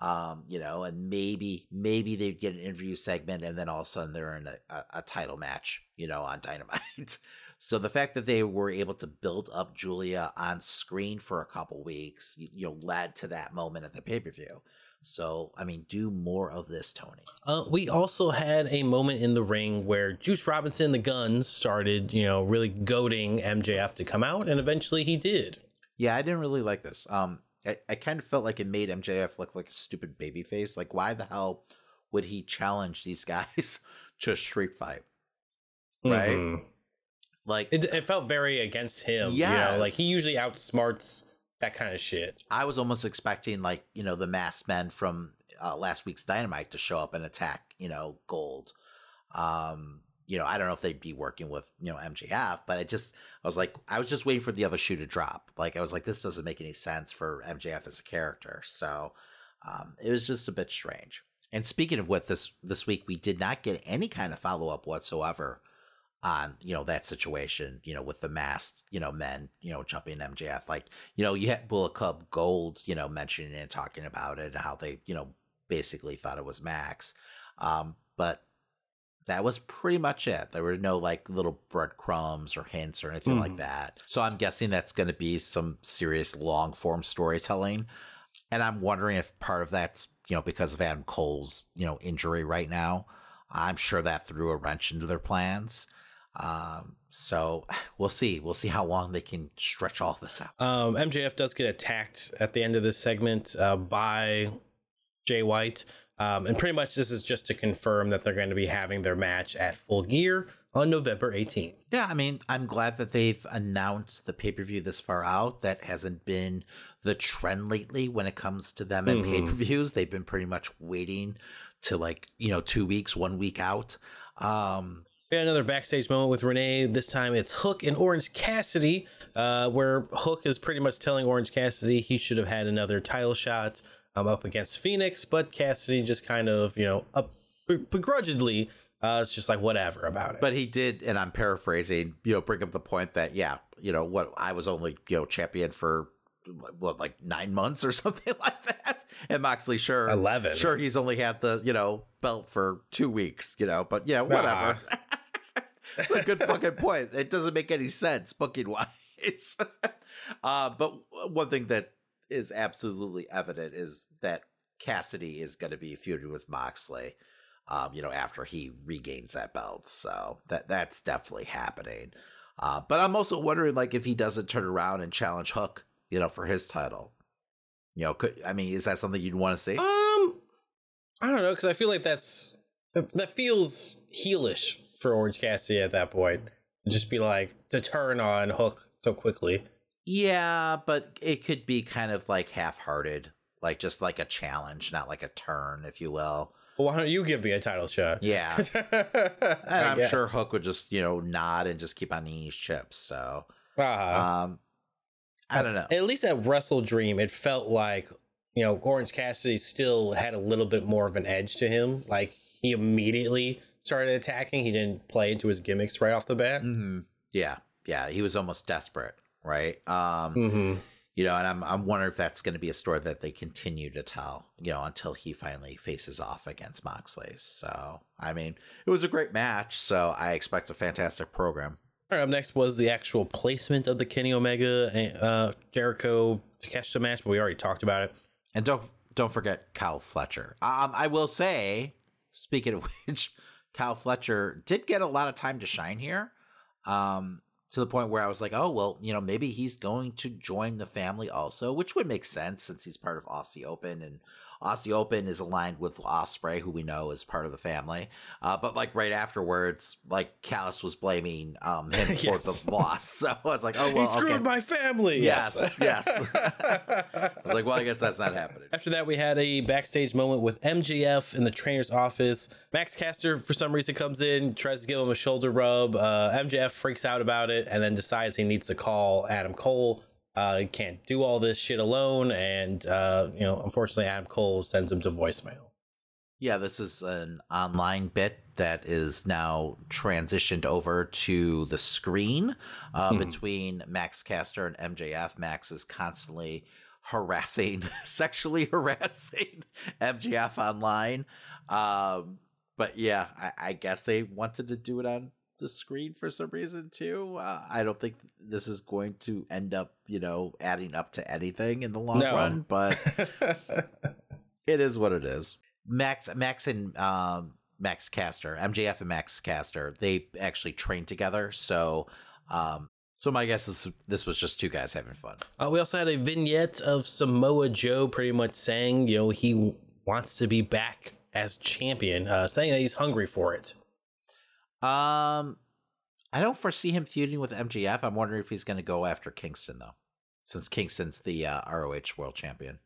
[0.00, 3.86] Um, you know, and maybe, maybe they'd get an interview segment and then all of
[3.86, 7.18] a sudden they're in a, a, a title match, you know, on Dynamite.
[7.58, 11.46] So the fact that they were able to build up Julia on screen for a
[11.46, 14.60] couple weeks, you, you know, led to that moment at the pay per view.
[15.02, 17.22] So I mean, do more of this, Tony.
[17.46, 22.12] Uh, we also had a moment in the ring where Juice Robinson, the Guns, started,
[22.12, 25.58] you know, really goading MJF to come out, and eventually he did.
[25.96, 27.06] Yeah, I didn't really like this.
[27.08, 30.42] Um, I, I kind of felt like it made MJF look like a stupid baby
[30.42, 30.76] face.
[30.76, 31.64] Like, why the hell
[32.12, 33.80] would he challenge these guys
[34.20, 35.02] to a street fight?
[36.04, 36.36] Right?
[36.36, 36.62] Mhm.
[37.46, 39.32] Like, It, it felt very against him.
[39.32, 41.26] You know, like he usually outsmarts
[41.60, 42.42] that kind of shit.
[42.50, 45.32] I was almost expecting like you know the masked men from
[45.62, 48.72] uh, last week's Dynamite to show up and attack you know Gold.
[49.34, 52.78] Um, you know I don't know if they'd be working with you know MJF, but
[52.78, 55.50] I just I was like I was just waiting for the other shoe to drop.
[55.56, 58.60] Like I was like this doesn't make any sense for MJF as a character.
[58.64, 59.12] So
[59.66, 61.22] um, it was just a bit strange.
[61.52, 64.68] And speaking of what this this week we did not get any kind of follow
[64.68, 65.62] up whatsoever
[66.22, 69.82] on you know that situation you know with the masked you know men you know
[69.82, 74.04] jumping MJF like you know you had Bullet Club Gold you know mentioning and talking
[74.04, 75.28] about it and how they you know
[75.68, 77.14] basically thought it was Max.
[77.58, 78.42] Um but
[79.26, 80.52] that was pretty much it.
[80.52, 83.56] There were no like little breadcrumbs or hints or anything like Mhm.
[83.58, 84.00] that.
[84.06, 87.86] So I'm guessing that's going to be some serious long form storytelling.
[88.52, 91.98] And I'm wondering if part of that's you know because of Adam Cole's you know
[92.00, 93.06] injury right now
[93.50, 95.86] I'm sure that threw a wrench into their plans.
[96.38, 97.66] Um, so
[97.98, 98.40] we'll see.
[98.40, 100.50] We'll see how long they can stretch all this out.
[100.58, 104.50] Um, MJF does get attacked at the end of this segment uh, by
[105.26, 105.84] Jay White.
[106.18, 109.02] Um, and pretty much this is just to confirm that they're going to be having
[109.02, 111.74] their match at full gear on November 18th.
[111.92, 115.60] Yeah, I mean, I'm glad that they've announced the pay per view this far out.
[115.60, 116.64] That hasn't been
[117.02, 119.30] the trend lately when it comes to them and Mhm.
[119.30, 119.92] pay per views.
[119.92, 121.36] They've been pretty much waiting
[121.82, 123.98] to like, you know, two weeks, one week out.
[124.38, 125.04] Um,
[125.36, 126.86] We had another backstage moment with Renee.
[126.86, 131.52] This time it's Hook and Orange Cassidy, uh, where Hook is pretty much telling Orange
[131.52, 133.82] Cassidy he should have had another title shot
[134.14, 137.34] um, up against Fénix, but Cassidy just kind of, you know, up,
[137.66, 138.70] begrudgingly,
[139.02, 140.40] uh, it's just like whatever about it.
[140.40, 143.92] But he did, and I'm paraphrasing, you know, bring up the point that, yeah, you
[143.92, 146.08] know, what I was only, you know, champion for
[146.78, 149.04] what, like nine months or something like that.
[149.28, 150.56] And Moxley, sure, 11.
[150.56, 154.22] Sure, he's only had the, you know, belt for two weeks, you know, but yeah,
[154.22, 154.80] whatever.
[155.98, 157.10] It's a good fucking point.
[157.12, 159.56] It doesn't make any sense booking wise.
[160.44, 160.94] uh, but
[161.30, 161.92] one thing that
[162.30, 164.42] is absolutely evident is that
[164.78, 167.14] Cassidy is going to be feuding with Moxley.
[167.68, 172.12] Um, you know, after he regains that belt, so that that's definitely happening.
[172.60, 176.20] Uh, but I'm also wondering, like, if he doesn't turn around and challenge Hook, you
[176.20, 177.12] know, for his title.
[177.96, 179.76] You know, could I mean, is that something you'd want to see?
[179.76, 180.34] Um,
[181.20, 182.54] I don't know because I feel like that's
[182.94, 186.42] that feels heelish for Orange Cassidy at that point.
[186.88, 189.64] Just be like to turn on Hook so quickly.
[190.04, 195.08] Yeah, but it could be kind of like half-hearted, like just like a challenge, not
[195.08, 196.52] like a turn, if you will.
[196.78, 198.22] Well, why don't you give me a title shot?
[198.22, 198.56] Yeah,
[198.92, 202.56] and I'm sure Hook would just you know nod and just keep on eating his
[202.56, 202.96] chips.
[202.96, 203.46] So,
[203.78, 204.58] Uh, um,
[205.50, 205.86] I don't know.
[205.90, 208.08] At least at Wrestle Dream, it felt like
[208.54, 212.04] you know, Orange Cassidy still had a little bit more of an edge to him.
[212.08, 214.64] Like he immediately started attacking.
[214.64, 216.62] He didn't play into his gimmicks right off the bat.
[216.62, 217.00] Mm-hmm.
[217.32, 217.56] Yeah,
[217.86, 219.14] yeah, he was almost desperate,
[219.44, 219.76] right?
[219.86, 220.74] Um, mm-hmm.
[221.14, 223.30] You know, and I'm I'm wondering if that's going to be a story that they
[223.30, 227.32] continue to tell, you know, until he finally faces off against Moxley.
[227.36, 228.54] So, I mean,
[228.84, 229.78] it was a great match.
[229.78, 231.78] So I expect a fantastic program.
[232.10, 236.40] All right, up next was the actual placement of the Kenny Omega and uh, Jericho
[236.62, 238.14] Takeshita match, but we already talked about it.
[238.54, 238.82] And don't
[239.16, 240.56] don't forget Kyle Fletcher.
[240.62, 241.94] Um, I will say,
[242.30, 243.32] speaking of which,
[243.76, 246.32] Kyle Fletcher did get a lot of time to shine here.
[246.86, 250.12] Um, to the point where I was like, oh well, you know, maybe he's going
[250.12, 254.02] to join the family also, which would make sense since he's part of Aussie Open
[254.02, 254.20] and
[254.62, 258.08] Aussie Open is aligned with Osprey, who we know is part of the family.
[258.42, 262.24] Uh, but like right afterwards, like Callis was blaming um, him yes.
[262.24, 263.06] for the loss.
[263.26, 264.42] So I was like, oh well, he screwed okay.
[264.42, 265.20] my family.
[265.20, 266.06] Yes, yes.
[266.34, 268.68] I was like, well, I guess that's not happening.
[268.72, 272.48] After that, we had a backstage moment with MJF in the trainer's office.
[272.72, 275.96] Max Caster, for some reason, comes in, tries to give him a shoulder rub.
[275.96, 280.02] Uh, MJF freaks out about it and then decides he needs to call Adam Cole
[280.36, 284.92] uh, can't do all this shit alone, and uh, you know, unfortunately, Adam Cole sends
[284.92, 285.70] him to voicemail.
[286.38, 292.56] Yeah, this is an online bit that is now transitioned over to the screen
[292.92, 293.18] uh, mm-hmm.
[293.18, 295.38] between Max Caster and MJF.
[295.38, 296.64] Max is constantly
[297.02, 299.62] harassing, sexually harassing
[300.00, 301.24] MJF online.
[301.68, 302.38] Um,
[302.76, 306.50] but yeah, I, I, guess they wanted to do it on the screen for some
[306.50, 307.36] reason too.
[307.36, 311.30] Uh, I don't think this is going to end up, you know, adding up to
[311.30, 312.34] anything in the long no.
[312.34, 312.98] run, but
[314.66, 315.58] it is what it is.
[315.86, 321.52] Max, Max, and um, Max Caster, MJF and Max Caster, they actually trained together.
[321.52, 322.06] So,
[322.50, 325.36] um, so my guess is this was just two guys having fun.
[325.58, 329.74] Uh, we also had a vignette of Samoa Joe, pretty much saying, you know, he
[330.06, 333.74] wants to be back as champion, uh, saying that he's hungry for it.
[334.86, 335.56] Um,
[336.32, 338.00] I don't foresee him feuding with MJF.
[338.02, 339.94] I'm wondering if he's going to go after Kingston though,
[340.42, 342.78] since Kingston's the uh, ROH World Champion.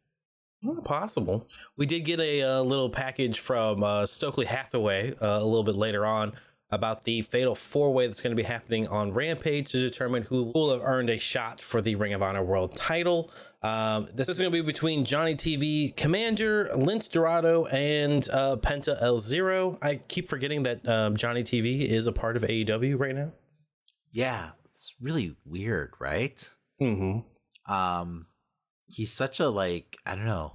[0.63, 1.49] Not possible.
[1.77, 5.65] We did get a, a uh, little package from uh, Stokely Hathaway uh, a little
[5.65, 6.33] bit later on
[6.71, 10.53] about the fatal four way that's going to be happening on Rampage to determine who
[10.55, 13.31] will have earned a shot for the Ring of Honor World title.
[13.63, 18.97] Um, this is going to be between Johnny TV, Komander, Lince Dorado, and uh, Penta
[19.03, 19.79] El Zero.
[19.83, 23.33] I keep forgetting that um, Johnny TV is a part of AEW right now.
[24.13, 26.51] Yeah, it's really weird, right?
[26.81, 27.73] Mm-hmm.
[27.73, 28.27] Um,
[28.89, 30.55] he's such a like I don't know,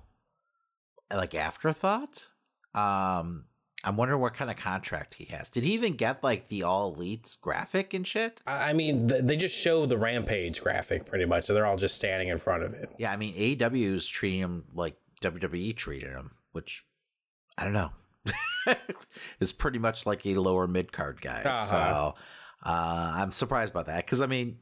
[1.12, 2.30] like afterthought.
[2.74, 3.46] Um,
[3.86, 5.52] I'm wondering what kind of contract he has.
[5.52, 8.42] Did he even get like the all elites graphic and shit?
[8.48, 11.46] I mean, they just show the Rampage graphic pretty much.
[11.46, 12.90] So they're all just standing in front of it.
[12.98, 16.84] Yeah, I mean, AEW is treating him like WWE treated him, which
[17.60, 17.92] I don't know.
[19.40, 21.44] is pretty much like a lower mid card guy.
[21.46, 21.66] Uh-huh.
[21.66, 22.16] So
[22.64, 24.58] uh, I'm surprised about that because I mean,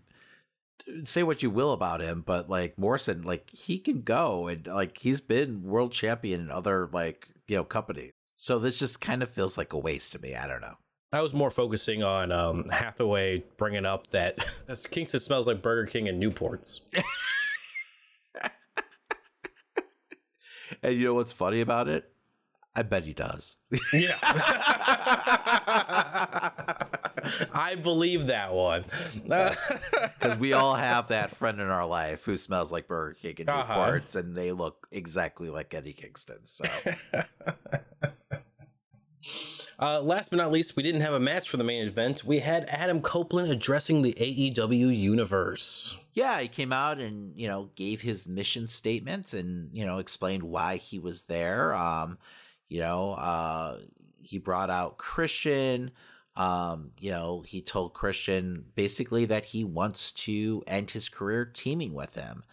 [1.04, 4.98] say what you will about him, but like Morrison, like he can go and like
[4.98, 8.12] he's been world champion in other like you know companies.
[8.36, 10.36] So this just kind of feels like a waste to me.
[10.36, 10.76] I don't know.
[11.14, 14.44] I was more focusing on um, Hathaway bringing up that
[14.90, 16.82] Kingston smells like Burger King and Newports.
[20.82, 22.10] and you know what's funny about it?
[22.76, 23.58] I bet he does.
[23.94, 24.18] Yeah.
[27.54, 28.84] I believe that one.
[29.24, 33.50] Because we all have that friend in our life who smells like Burger King and
[33.50, 33.74] uh-huh.
[33.76, 36.40] Newports, and they look exactly like Eddie Kingston.
[36.44, 36.66] So
[39.84, 42.24] uh, last but not least, we didn't have a match for the main event.
[42.24, 45.98] We had Adam Copeland addressing the AEW universe.
[46.14, 50.44] Yeah, he came out and you know gave his mission statement and you know explained
[50.44, 51.74] why he was there.
[51.76, 52.18] Um,
[52.70, 53.80] you know, uh,
[54.22, 55.92] he brought out Christian.
[56.38, 61.94] Um, you know, he told Christian basically that he wants to end his career teaming
[61.94, 62.44] with him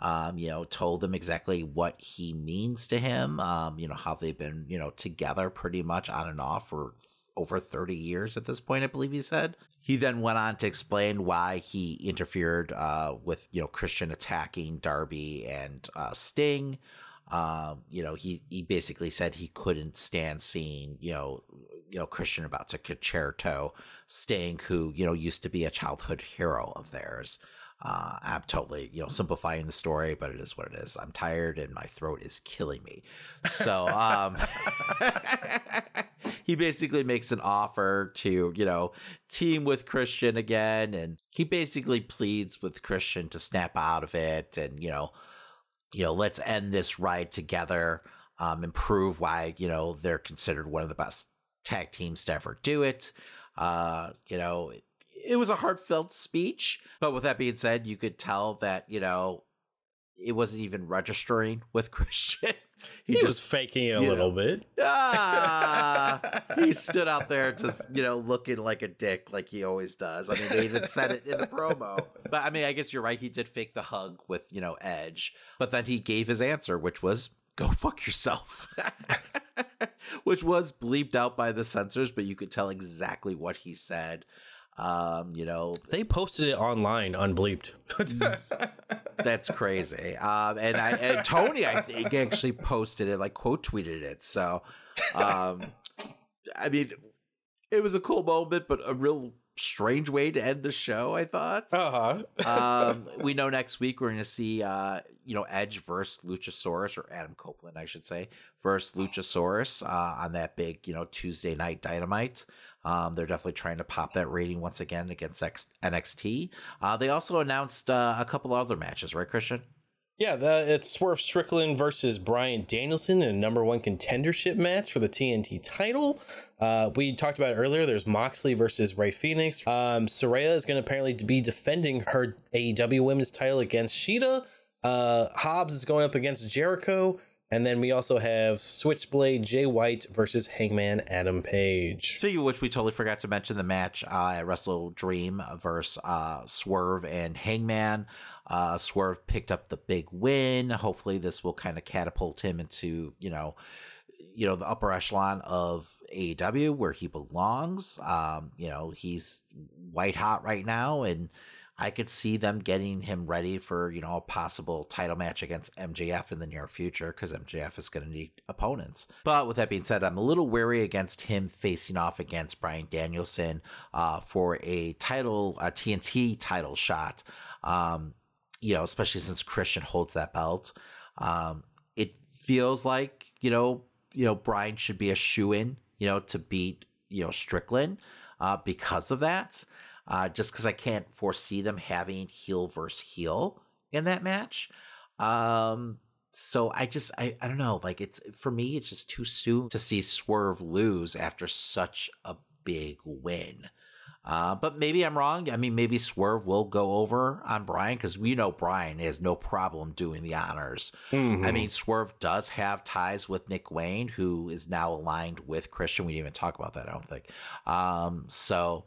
[0.00, 4.14] um, you know, told them exactly what he means to him, um, you know, how
[4.14, 7.06] they've been, you know, together pretty much on and off for th-
[7.36, 9.56] over 30 years at this point, I believe he said.
[9.82, 14.78] He then went on to explain why he interfered uh, with, you know, Christian attacking
[14.78, 16.78] Darby and uh, Sting.
[17.30, 21.42] Um, you know, he, he basically said he couldn't stand seeing, you know,
[21.90, 23.70] you know, Christian about to Con-Chair-To
[24.06, 27.38] Sting, who, you know, used to be a childhood hero of theirs.
[27.82, 30.98] Uh, I'm totally, you know, simplifying the story, but it is what it is.
[31.00, 33.02] I'm tired and my throat is killing me.
[33.48, 34.36] So, um,
[36.44, 38.92] he basically makes an offer to, you know,
[39.30, 40.92] team with Christian again.
[40.92, 45.12] And he basically pleads with Christian to snap out of it and, you know,
[45.94, 48.02] you know, let's end this ride together
[48.38, 51.28] um, and prove why, you know, they're considered one of the best
[51.64, 53.12] tag teams to ever do it.
[53.56, 54.72] Uh, you know,
[55.24, 56.80] it, it was a heartfelt speech.
[57.00, 59.44] But with that being said, you could tell that, you know,
[60.22, 62.52] it wasn't even registering with Christian.
[63.04, 64.64] He, he just, was faking it a little know, bit.
[64.80, 69.96] Ah, he stood out there just, you know, looking like a dick like he always
[69.96, 70.30] does.
[70.30, 72.06] I mean, they even said it in the promo.
[72.30, 73.18] But I mean, I guess you're right.
[73.18, 75.34] He did fake the hug with, you know, Edge.
[75.58, 78.72] But then he gave his answer, which was go fuck yourself.
[80.24, 84.24] which was bleeped out by the censors, but you could tell exactly what he said.
[84.80, 87.74] Um, you know, they posted it online unbleeped.
[89.18, 90.16] That's crazy.
[90.16, 94.22] Um, and I and Tony, I think, actually posted it, like quote tweeted it.
[94.22, 94.62] So,
[95.14, 95.60] um,
[96.56, 96.92] I mean,
[97.70, 101.14] it was a cool moment, but a real strange way to end the show.
[101.14, 101.66] I thought.
[101.72, 102.90] Uh huh.
[102.92, 106.98] um, we know next week we're going to see, uh, you know, Edge versus Luchasaurus
[106.98, 108.28] or Adam Copeland, I should say,
[108.62, 112.44] versus Luchasaurus uh, on that big, you know, Tuesday night Dynamite.
[112.84, 116.50] Um, they're definitely trying to pop that rating once again against X- NXT.
[116.80, 119.62] Uh, they also announced uh, a couple other matches, right, Christian?
[120.20, 124.98] Yeah, the, it's Swerve Strickland versus Bryan Danielson in a number one contendership match for
[124.98, 126.20] the TNT title.
[126.60, 127.86] Uh, we talked about earlier.
[127.86, 129.66] There's Moxley versus Rey Fénix.
[129.66, 134.44] Um, Saraya is going to apparently be defending her AEW Women's title against Shida.
[134.84, 137.18] Uh, Hobbs is going up against Jericho.
[137.52, 142.16] And then we also have Switchblade Jay White versus Hangman Adam Page.
[142.16, 145.98] Speaking of which, we totally forgot to mention the match uh, at Wrestle Dream versus
[146.04, 148.06] uh, Swerve and Hangman.
[148.46, 150.70] Uh, Swerve picked up the big win.
[150.70, 153.56] Hopefully, this will kind of catapult him into you know,
[154.36, 157.98] you know, the upper echelon of AEW where he belongs.
[158.00, 159.42] Um, you know, he's
[159.90, 161.30] white hot right now, and
[161.80, 165.74] I could see them getting him ready for, you know, a possible title match against
[165.76, 169.08] MJF in the near future because MJF is going to need opponents.
[169.24, 172.86] But with that being said, I'm a little wary against him facing off against Bryan
[172.90, 173.62] Danielson
[173.94, 177.22] uh, for a title, a TNT title shot.
[177.64, 178.14] Um,
[178.60, 180.72] you know, especially since Christian holds that belt.
[181.16, 181.64] Um,
[181.96, 186.20] it feels like, you know, you know, Bryan should be a shoe in, you know,
[186.20, 187.98] to beat, you know, Strickland
[188.38, 189.64] uh, because of that
[190.06, 193.60] uh, just because I can't foresee them having heel versus heel
[193.92, 194.70] in that match.
[195.18, 195.98] Um,
[196.32, 199.68] so I just I, I don't know, like it's for me, it's just too soon
[199.70, 203.68] to see Swerve lose after such a big win.
[204.22, 205.50] Uh, but maybe I'm wrong.
[205.50, 209.34] I mean, maybe Swerve will go over on Bryan because we know Bryan has no
[209.34, 210.92] problem doing the honors.
[211.10, 211.46] Mm-hmm.
[211.46, 216.04] I mean, Swerve does have ties with Nick Wayne, who is now aligned with Christian.
[216.04, 217.30] We didn't even talk about that, I don't think.
[217.66, 218.84] Um, so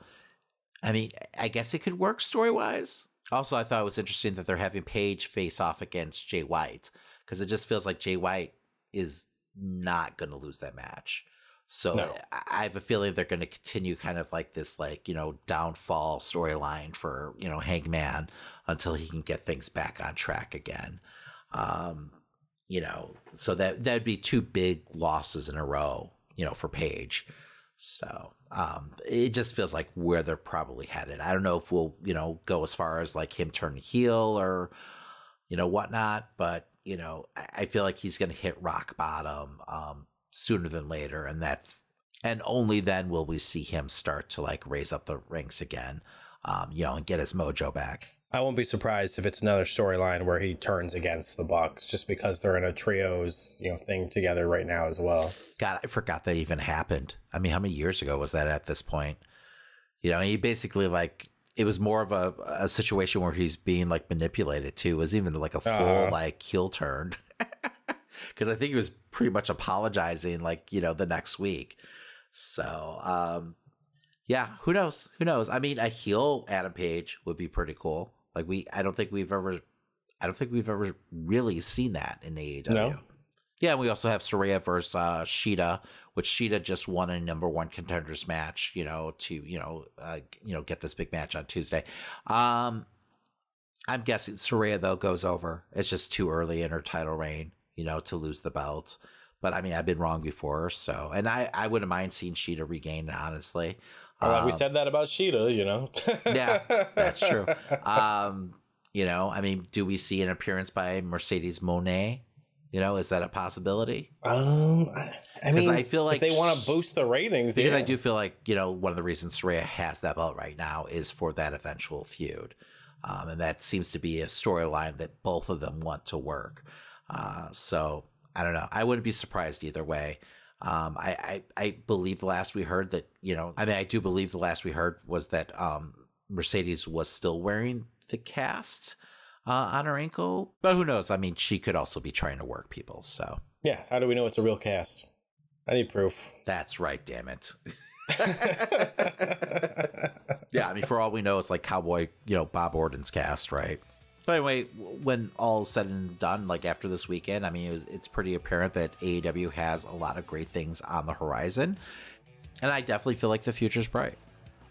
[0.83, 3.07] I mean, I guess it could work story wise.
[3.31, 6.91] Also, I thought it was interesting that they're having Page face off against Jay White
[7.25, 8.53] because it just feels like Jay White
[8.91, 9.23] is
[9.55, 11.25] not going to lose that match.
[11.65, 12.13] So no.
[12.31, 15.39] I have a feeling they're going to continue kind of like this, like you know,
[15.47, 18.29] downfall storyline for you know Hangman
[18.67, 20.99] until he can get things back on track again.
[21.51, 22.11] Um,
[22.67, 26.67] you know, so that that'd be two big losses in a row, you know, for
[26.67, 27.25] Page.
[27.85, 31.19] So um, it just feels like where they're probably headed.
[31.19, 34.39] I don't know if we'll, you know, go as far as like him turn heel
[34.39, 34.71] or,
[35.49, 38.95] you know, whatnot, but, you know, I, I feel like he's going to hit rock
[38.95, 41.25] bottom um, sooner than later.
[41.25, 41.81] And that's,
[42.23, 45.99] and only then will we see him start to like raise up the ranks again,
[46.45, 48.15] um, you know, and get his mojo back.
[48.33, 52.07] I won't be surprised if it's another storyline where he turns against the Bucks just
[52.07, 55.31] because they're in a trios, you know, thing together right now as well.
[55.59, 57.13] God, I forgot that even happened.
[57.31, 59.19] I mean, how many years ago was that at this point?
[60.01, 63.87] You know, he basically like it was more of a, a situation where he's being
[63.87, 64.95] like manipulated too.
[64.95, 67.13] It was even like a full uh like heel turn.
[68.35, 71.77] Cause I think he was pretty much apologizing like, you know, the next week.
[72.31, 73.55] So um
[74.25, 75.07] yeah, who knows?
[75.19, 75.49] Who knows?
[75.49, 78.13] I mean, a heel Adam Page would be pretty cool.
[78.35, 79.59] Like we, I don't think we've ever,
[80.21, 82.69] I don't think we've ever really seen that in AEW.
[82.69, 82.99] No.
[83.59, 85.79] Yeah, and we also have Saraya versus uh, Shida,
[86.15, 88.73] which Shida just won a number one contenders match.
[88.73, 91.85] You know, to you know, uh, you know, get this big match on Tuesday.
[92.27, 92.85] Um,
[93.87, 95.63] I'm guessing Saraya though goes over.
[95.71, 98.97] It's just too early in her title reign, you know, to lose the belt.
[99.41, 102.67] But I mean, I've been wrong before, so and I I wouldn't mind seeing Shida
[102.67, 103.77] regain honestly.
[104.23, 105.89] Well, um, we said that about Shida, you know.
[106.25, 106.61] yeah,
[106.95, 107.45] that's true.
[107.83, 108.53] Um,
[108.93, 112.21] you know, I mean, do we see an appearance by Mercedes Moné?
[112.71, 114.11] You know, is that a possibility?
[114.23, 114.87] Um,
[115.43, 117.55] I mean, I feel like they want to boost the ratings.
[117.55, 117.77] Because yeah.
[117.77, 120.57] I do feel like you know one of the reasons Saraya has that belt right
[120.57, 122.55] now is for that eventual feud,
[123.03, 126.63] um, and that seems to be a storyline that both of them want to work.
[127.09, 128.05] Uh, so
[128.35, 128.67] I don't know.
[128.71, 130.19] I wouldn't be surprised either way.
[130.63, 133.83] Um, I, I, I believe the last we heard that, you know, I mean, I
[133.83, 135.93] do believe the last we heard was that um,
[136.29, 138.95] Mercedes was still wearing the cast
[139.45, 140.53] uh, on her ankle.
[140.61, 141.11] But who knows?
[141.11, 143.03] I mean, she could also be trying to work people.
[143.03, 145.05] So Yeah, how do we know it's a real cast?
[145.67, 146.33] I need proof.
[146.45, 147.53] that's right, damn it.
[150.51, 153.51] yeah, I mean, for all we know, it's like Cowboy, you know, Bob Orton's cast,
[153.51, 153.79] right?
[154.25, 157.83] But anyway, when all said and done, like after this weekend, I mean, it was,
[157.85, 161.77] it's pretty apparent that AEW has a lot of great things on the horizon.
[162.61, 164.17] And I definitely feel like the future's bright.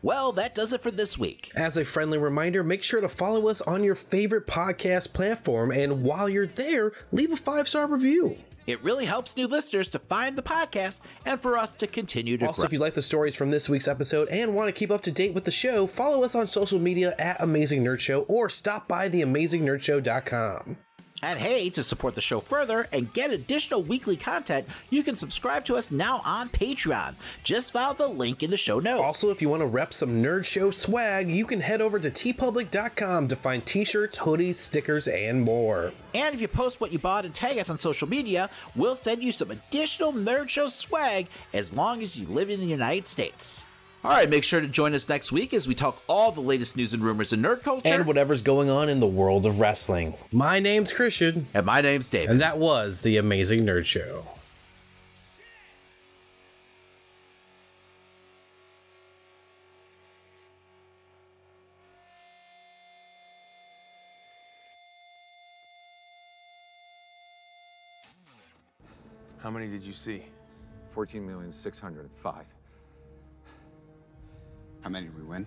[0.01, 1.53] Well, that does it for this week.
[1.55, 6.03] As a friendly reminder, make sure to follow us on your favorite podcast platform, and
[6.03, 8.37] while you're there, leave a five star review.
[8.67, 12.39] It really helps new listeners to find the podcast and for us to continue to
[12.39, 12.49] grow.
[12.49, 12.67] Also, grow.
[12.67, 15.13] if you like the stories from this week's episode and want to keep up to
[15.13, 18.89] date with the show, follow us on social media at Amazing Nerd Show or stop
[18.89, 20.77] by theamazingnerdshow.com.
[21.23, 25.65] And hey, to support the show further and get additional weekly content, you can subscribe
[25.67, 27.15] to us now on Patreon.
[27.45, 29.01] Just follow the link in the show notes.
[29.01, 32.11] Also, if you want to rep some Nerd Show swag, you can head over to
[32.11, 35.93] teepublic.com to find t shirts, hoodies, stickers, and more.
[36.13, 39.23] And if you post what you bought and tag us on social media, we'll send
[39.23, 43.65] you some additional Nerd Show swag as long as you live in the United States.
[44.05, 46.77] All right, make sure to join us next week as we talk all the latest
[46.77, 47.87] news and rumors in nerd culture.
[47.87, 50.15] And whatever's going on in the world of wrestling.
[50.33, 52.31] My name's Christian, And my name's David.
[52.31, 54.25] and that was The Amazing Nerd Show.
[69.39, 70.23] How many did you see?
[70.95, 72.45] 14,605.
[74.83, 75.47] How many did we win?